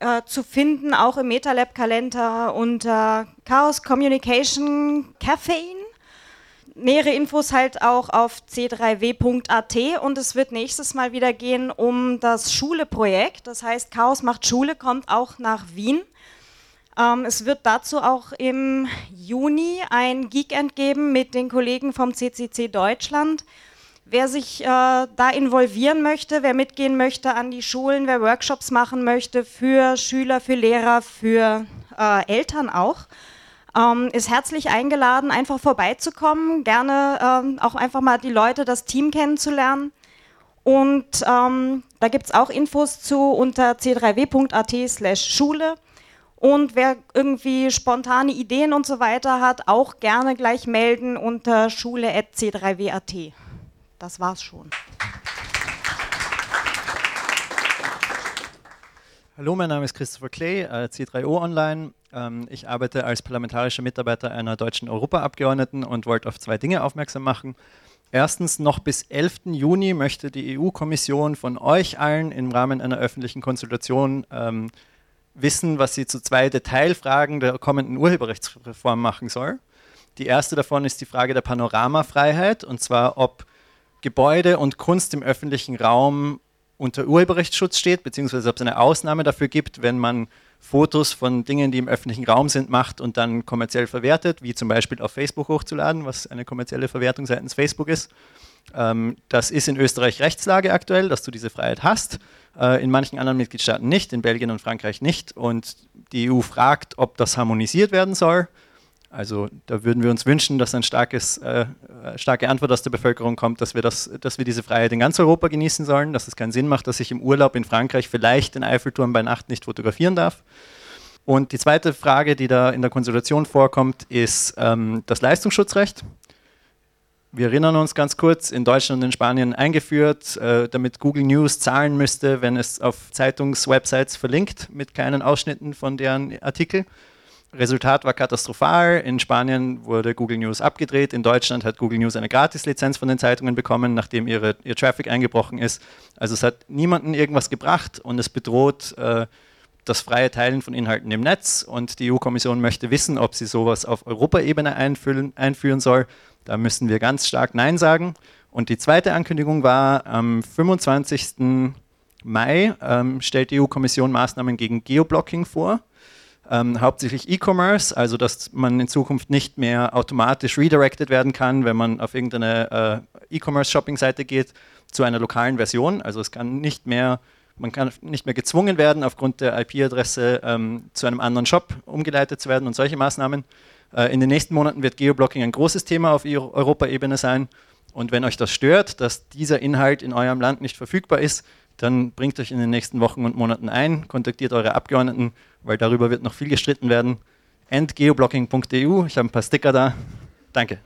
äh, 0.00 0.22
zu 0.26 0.42
finden, 0.42 0.92
auch 0.94 1.16
im 1.16 1.28
MetaLab-Kalender 1.28 2.54
unter 2.54 3.28
Chaos 3.44 3.82
Communication 3.82 5.14
Caffeine. 5.20 5.84
Nähere 6.76 7.10
Infos 7.10 7.52
halt 7.52 7.82
auch 7.82 8.08
auf 8.08 8.42
c3w.at 8.50 10.02
und 10.02 10.18
es 10.18 10.34
wird 10.34 10.50
nächstes 10.50 10.92
Mal 10.92 11.12
wieder 11.12 11.32
gehen 11.32 11.70
um 11.70 12.18
das 12.18 12.52
Schule-Projekt. 12.52 13.46
Das 13.46 13.62
heißt, 13.62 13.92
Chaos 13.92 14.24
macht 14.24 14.44
Schule 14.44 14.74
kommt 14.74 15.08
auch 15.08 15.38
nach 15.38 15.66
Wien. 15.72 16.02
Ähm, 16.98 17.24
es 17.24 17.44
wird 17.44 17.60
dazu 17.64 17.98
auch 17.98 18.32
im 18.32 18.86
Juni 19.14 19.80
ein 19.90 20.30
Geekend 20.30 20.76
geben 20.76 21.12
mit 21.12 21.34
den 21.34 21.48
Kollegen 21.48 21.92
vom 21.92 22.14
CCC 22.14 22.68
Deutschland. 22.68 23.44
Wer 24.06 24.28
sich 24.28 24.62
äh, 24.62 24.66
da 24.66 25.30
involvieren 25.34 26.02
möchte, 26.02 26.42
wer 26.42 26.54
mitgehen 26.54 26.96
möchte 26.96 27.34
an 27.34 27.50
die 27.50 27.62
Schulen, 27.62 28.06
wer 28.06 28.20
Workshops 28.20 28.70
machen 28.70 29.02
möchte 29.02 29.44
für 29.44 29.96
Schüler, 29.96 30.40
für 30.40 30.54
Lehrer, 30.54 31.00
für 31.00 31.66
äh, 31.98 32.26
Eltern 32.28 32.68
auch, 32.68 33.06
ähm, 33.76 34.10
ist 34.12 34.28
herzlich 34.30 34.68
eingeladen, 34.68 35.30
einfach 35.30 35.58
vorbeizukommen, 35.58 36.64
gerne 36.64 37.18
ähm, 37.20 37.58
auch 37.60 37.74
einfach 37.74 38.02
mal 38.02 38.18
die 38.18 38.30
Leute, 38.30 38.64
das 38.64 38.84
Team 38.84 39.10
kennenzulernen. 39.10 39.90
Und 40.64 41.24
ähm, 41.26 41.82
da 41.98 42.08
gibt 42.08 42.26
es 42.26 42.34
auch 42.34 42.50
Infos 42.50 43.00
zu 43.00 43.32
unter 43.32 43.72
c3w.at 43.72 44.90
slash 44.90 45.34
Schule. 45.34 45.74
Und 46.36 46.74
wer 46.74 46.96
irgendwie 47.14 47.70
spontane 47.70 48.32
Ideen 48.32 48.72
und 48.72 48.86
so 48.86 49.00
weiter 49.00 49.40
hat, 49.40 49.68
auch 49.68 49.96
gerne 50.00 50.34
gleich 50.34 50.66
melden 50.66 51.16
unter 51.16 51.70
schule.c3w.at. 51.70 53.32
Das 53.98 54.20
war's 54.20 54.42
schon. 54.42 54.70
Hallo, 59.36 59.56
mein 59.56 59.68
Name 59.68 59.84
ist 59.84 59.94
Christopher 59.94 60.28
Clay, 60.28 60.62
äh, 60.62 60.88
C3O 60.92 61.40
Online. 61.40 61.92
Ähm, 62.12 62.46
ich 62.50 62.68
arbeite 62.68 63.04
als 63.04 63.20
parlamentarischer 63.20 63.82
Mitarbeiter 63.82 64.30
einer 64.30 64.56
deutschen 64.56 64.88
Europaabgeordneten 64.88 65.82
und 65.82 66.06
wollte 66.06 66.28
auf 66.28 66.38
zwei 66.38 66.56
Dinge 66.56 66.84
aufmerksam 66.84 67.22
machen. 67.22 67.56
Erstens, 68.12 68.60
noch 68.60 68.78
bis 68.78 69.02
11. 69.02 69.40
Juni 69.46 69.92
möchte 69.92 70.30
die 70.30 70.56
EU-Kommission 70.56 71.34
von 71.34 71.58
euch 71.58 71.98
allen 71.98 72.30
im 72.30 72.52
Rahmen 72.52 72.80
einer 72.80 72.98
öffentlichen 72.98 73.42
Konsultation 73.42 74.24
ähm, 74.30 74.70
wissen, 75.34 75.78
was 75.78 75.94
sie 75.94 76.06
zu 76.06 76.20
zwei 76.20 76.48
Detailfragen 76.48 77.40
der 77.40 77.58
kommenden 77.58 77.96
Urheberrechtsreform 77.96 79.00
machen 79.00 79.28
soll. 79.28 79.58
Die 80.18 80.26
erste 80.26 80.54
davon 80.54 80.84
ist 80.84 81.00
die 81.00 81.06
Frage 81.06 81.34
der 81.34 81.40
Panoramafreiheit, 81.40 82.62
und 82.62 82.80
zwar 82.80 83.18
ob 83.18 83.44
Gebäude 84.00 84.58
und 84.58 84.78
Kunst 84.78 85.12
im 85.14 85.22
öffentlichen 85.22 85.76
Raum 85.76 86.40
unter 86.76 87.06
Urheberrechtsschutz 87.06 87.78
steht, 87.78 88.02
beziehungsweise 88.02 88.48
ob 88.48 88.56
es 88.56 88.60
eine 88.60 88.78
Ausnahme 88.78 89.22
dafür 89.22 89.48
gibt, 89.48 89.82
wenn 89.82 89.98
man 89.98 90.28
Fotos 90.60 91.12
von 91.12 91.44
Dingen, 91.44 91.72
die 91.72 91.78
im 91.78 91.88
öffentlichen 91.88 92.24
Raum 92.24 92.48
sind, 92.48 92.70
macht 92.70 93.00
und 93.00 93.16
dann 93.16 93.44
kommerziell 93.44 93.86
verwertet, 93.86 94.42
wie 94.42 94.54
zum 94.54 94.68
Beispiel 94.68 95.00
auf 95.00 95.12
Facebook 95.12 95.48
hochzuladen, 95.48 96.04
was 96.04 96.26
eine 96.26 96.44
kommerzielle 96.44 96.88
Verwertung 96.88 97.26
seitens 97.26 97.54
Facebook 97.54 97.88
ist. 97.88 98.10
Ähm, 98.72 99.16
das 99.28 99.50
ist 99.50 99.68
in 99.68 99.76
Österreich 99.76 100.20
Rechtslage 100.20 100.72
aktuell, 100.72 101.08
dass 101.08 101.22
du 101.22 101.30
diese 101.30 101.50
Freiheit 101.50 101.82
hast. 101.82 102.18
Äh, 102.58 102.82
in 102.82 102.90
manchen 102.90 103.18
anderen 103.18 103.36
Mitgliedstaaten 103.36 103.88
nicht, 103.88 104.12
in 104.12 104.22
Belgien 104.22 104.50
und 104.50 104.60
Frankreich 104.60 105.02
nicht. 105.02 105.36
Und 105.36 105.76
die 106.12 106.30
EU 106.30 106.40
fragt, 106.40 106.98
ob 106.98 107.16
das 107.16 107.36
harmonisiert 107.36 107.92
werden 107.92 108.14
soll. 108.14 108.48
Also 109.10 109.48
da 109.66 109.84
würden 109.84 110.02
wir 110.02 110.10
uns 110.10 110.26
wünschen, 110.26 110.58
dass 110.58 110.74
eine 110.74 110.84
äh, 110.90 111.60
äh, 111.60 111.66
starke 112.16 112.48
Antwort 112.48 112.72
aus 112.72 112.82
der 112.82 112.90
Bevölkerung 112.90 113.36
kommt, 113.36 113.60
dass 113.60 113.74
wir, 113.74 113.82
das, 113.82 114.10
dass 114.20 114.38
wir 114.38 114.44
diese 114.44 114.64
Freiheit 114.64 114.92
in 114.92 114.98
ganz 114.98 115.20
Europa 115.20 115.46
genießen 115.46 115.86
sollen, 115.86 116.12
dass 116.12 116.26
es 116.26 116.34
keinen 116.34 116.50
Sinn 116.50 116.66
macht, 116.66 116.88
dass 116.88 116.98
ich 116.98 117.12
im 117.12 117.22
Urlaub 117.22 117.54
in 117.54 117.62
Frankreich 117.62 118.08
vielleicht 118.08 118.56
den 118.56 118.64
Eiffelturm 118.64 119.12
bei 119.12 119.22
Nacht 119.22 119.48
nicht 119.48 119.66
fotografieren 119.66 120.16
darf. 120.16 120.42
Und 121.24 121.52
die 121.52 121.58
zweite 121.58 121.92
Frage, 121.94 122.34
die 122.34 122.48
da 122.48 122.70
in 122.70 122.82
der 122.82 122.90
Konsultation 122.90 123.46
vorkommt, 123.46 124.02
ist 124.08 124.54
ähm, 124.56 125.04
das 125.06 125.22
Leistungsschutzrecht. 125.22 126.04
Wir 127.36 127.48
erinnern 127.48 127.74
uns 127.74 127.96
ganz 127.96 128.16
kurz, 128.16 128.52
in 128.52 128.64
Deutschland 128.64 129.02
und 129.02 129.06
in 129.06 129.12
Spanien 129.12 129.54
eingeführt, 129.54 130.36
äh, 130.36 130.68
damit 130.68 131.00
Google 131.00 131.24
News 131.24 131.58
zahlen 131.58 131.96
müsste, 131.96 132.42
wenn 132.42 132.56
es 132.56 132.80
auf 132.80 133.10
Zeitungswebsites 133.10 134.14
verlinkt, 134.14 134.68
mit 134.72 134.94
kleinen 134.94 135.20
Ausschnitten 135.20 135.74
von 135.74 135.96
deren 135.96 136.40
Artikel. 136.40 136.86
Resultat 137.52 138.04
war 138.04 138.12
katastrophal. 138.14 139.02
In 139.04 139.18
Spanien 139.18 139.84
wurde 139.84 140.14
Google 140.14 140.38
News 140.38 140.60
abgedreht. 140.60 141.12
In 141.12 141.24
Deutschland 141.24 141.64
hat 141.64 141.76
Google 141.76 141.98
News 141.98 142.14
eine 142.14 142.28
Gratislizenz 142.28 142.98
von 142.98 143.08
den 143.08 143.18
Zeitungen 143.18 143.56
bekommen, 143.56 143.94
nachdem 143.94 144.28
ihre, 144.28 144.54
ihr 144.62 144.76
Traffic 144.76 145.08
eingebrochen 145.08 145.58
ist. 145.58 145.82
Also 146.16 146.34
es 146.34 146.44
hat 146.44 146.58
niemanden 146.68 147.14
irgendwas 147.14 147.50
gebracht 147.50 147.98
und 147.98 148.20
es 148.20 148.28
bedroht 148.28 148.96
äh, 148.96 149.26
das 149.84 150.00
freie 150.00 150.30
Teilen 150.30 150.62
von 150.62 150.72
Inhalten 150.72 151.10
im 151.10 151.22
Netz. 151.22 151.62
Und 151.62 151.98
die 151.98 152.12
EU-Kommission 152.12 152.60
möchte 152.60 152.92
wissen, 152.92 153.18
ob 153.18 153.34
sie 153.34 153.46
sowas 153.46 153.84
auf 153.84 154.06
Europaebene 154.06 154.76
einführen, 154.76 155.32
einführen 155.34 155.80
soll. 155.80 156.06
Da 156.44 156.56
müssen 156.56 156.88
wir 156.88 156.98
ganz 156.98 157.26
stark 157.26 157.54
Nein 157.54 157.78
sagen. 157.78 158.14
Und 158.50 158.68
die 158.68 158.78
zweite 158.78 159.12
Ankündigung 159.14 159.62
war, 159.62 160.06
am 160.06 160.42
25. 160.42 161.72
Mai 162.22 162.74
ähm, 162.80 163.20
stellt 163.20 163.50
die 163.50 163.60
EU-Kommission 163.60 164.12
Maßnahmen 164.12 164.56
gegen 164.56 164.84
Geoblocking 164.84 165.44
vor. 165.44 165.80
Ähm, 166.50 166.80
hauptsächlich 166.80 167.28
E-Commerce, 167.28 167.96
also 167.96 168.16
dass 168.16 168.52
man 168.52 168.78
in 168.78 168.86
Zukunft 168.86 169.30
nicht 169.30 169.56
mehr 169.56 169.96
automatisch 169.96 170.58
redirected 170.58 171.08
werden 171.08 171.32
kann, 171.32 171.64
wenn 171.64 171.76
man 171.76 172.00
auf 172.00 172.14
irgendeine 172.14 173.02
äh, 173.30 173.36
E-Commerce-Shopping-Seite 173.36 174.24
geht, 174.24 174.52
zu 174.90 175.02
einer 175.02 175.18
lokalen 175.18 175.56
Version. 175.56 176.02
Also 176.02 176.20
es 176.20 176.30
kann 176.30 176.60
nicht 176.60 176.86
mehr, 176.86 177.20
man 177.56 177.72
kann 177.72 177.90
nicht 178.02 178.26
mehr 178.26 178.34
gezwungen 178.34 178.78
werden, 178.78 179.04
aufgrund 179.04 179.40
der 179.40 179.58
IP-Adresse 179.58 180.40
ähm, 180.44 180.90
zu 180.92 181.06
einem 181.06 181.20
anderen 181.20 181.46
Shop 181.46 181.74
umgeleitet 181.86 182.40
zu 182.40 182.48
werden 182.48 182.66
und 182.66 182.76
solche 182.76 182.96
Maßnahmen. 182.96 183.44
Äh, 183.92 184.12
in 184.12 184.20
den 184.20 184.28
nächsten 184.28 184.54
Monaten 184.54 184.82
wird 184.82 184.96
Geoblocking 184.96 185.42
ein 185.42 185.52
großes 185.52 185.84
Thema 185.84 186.12
auf 186.12 186.24
Europaebene 186.24 187.16
sein. 187.16 187.48
Und 187.92 188.12
wenn 188.12 188.24
euch 188.24 188.36
das 188.36 188.50
stört, 188.50 189.00
dass 189.00 189.28
dieser 189.28 189.60
Inhalt 189.60 190.02
in 190.02 190.12
eurem 190.12 190.40
Land 190.40 190.60
nicht 190.60 190.76
verfügbar 190.76 191.20
ist, 191.20 191.44
dann 191.76 192.12
bringt 192.12 192.38
euch 192.40 192.50
in 192.50 192.58
den 192.58 192.70
nächsten 192.70 193.00
Wochen 193.00 193.24
und 193.24 193.36
Monaten 193.36 193.68
ein, 193.68 194.06
kontaktiert 194.08 194.52
eure 194.52 194.74
Abgeordneten, 194.74 195.32
weil 195.62 195.76
darüber 195.76 196.10
wird 196.10 196.22
noch 196.22 196.34
viel 196.34 196.48
gestritten 196.48 196.88
werden. 196.88 197.18
endgeoblocking.eu, 197.68 199.06
ich 199.06 199.16
habe 199.16 199.28
ein 199.28 199.30
paar 199.30 199.42
Sticker 199.42 199.72
da. 199.72 199.94
Danke. 200.52 200.78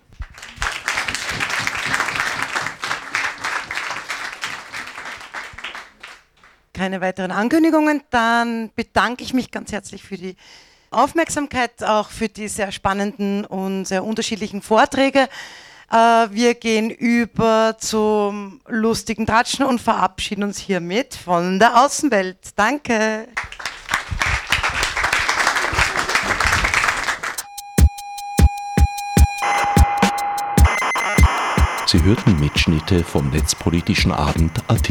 keine 6.79 7.01
weiteren 7.01 7.33
Ankündigungen. 7.33 8.03
Dann 8.11 8.71
bedanke 8.77 9.25
ich 9.25 9.35
mich 9.35 9.51
ganz 9.51 9.73
herzlich 9.73 10.05
für 10.05 10.17
die 10.17 10.37
Aufmerksamkeit, 10.91 11.83
auch 11.85 12.11
für 12.11 12.29
die 12.29 12.49
sehr 12.49 12.73
spannenden 12.73 13.45
und 13.45 13.85
sehr 13.85 14.05
unterschiedlichen 14.05 14.63
Vorträge. 14.63 15.29
Äh, 15.91 15.97
wir 16.31 16.55
gehen 16.55 16.91
über 16.91 17.77
zum 17.79 18.61
lustigen 18.67 19.27
Tratschen 19.27 19.65
und 19.65 19.81
verabschieden 19.81 20.45
uns 20.45 20.59
hiermit 20.59 21.15
von 21.15 21.59
der 21.59 21.85
Außenwelt. 21.85 22.39
Danke. 22.57 23.29
Sie 31.87 32.03
hörten 32.03 32.39
Mitschnitte 32.39 33.03
vom 33.03 33.31
Netzpolitischen 33.31 34.13
Abend 34.13 34.63
AT. 34.69 34.91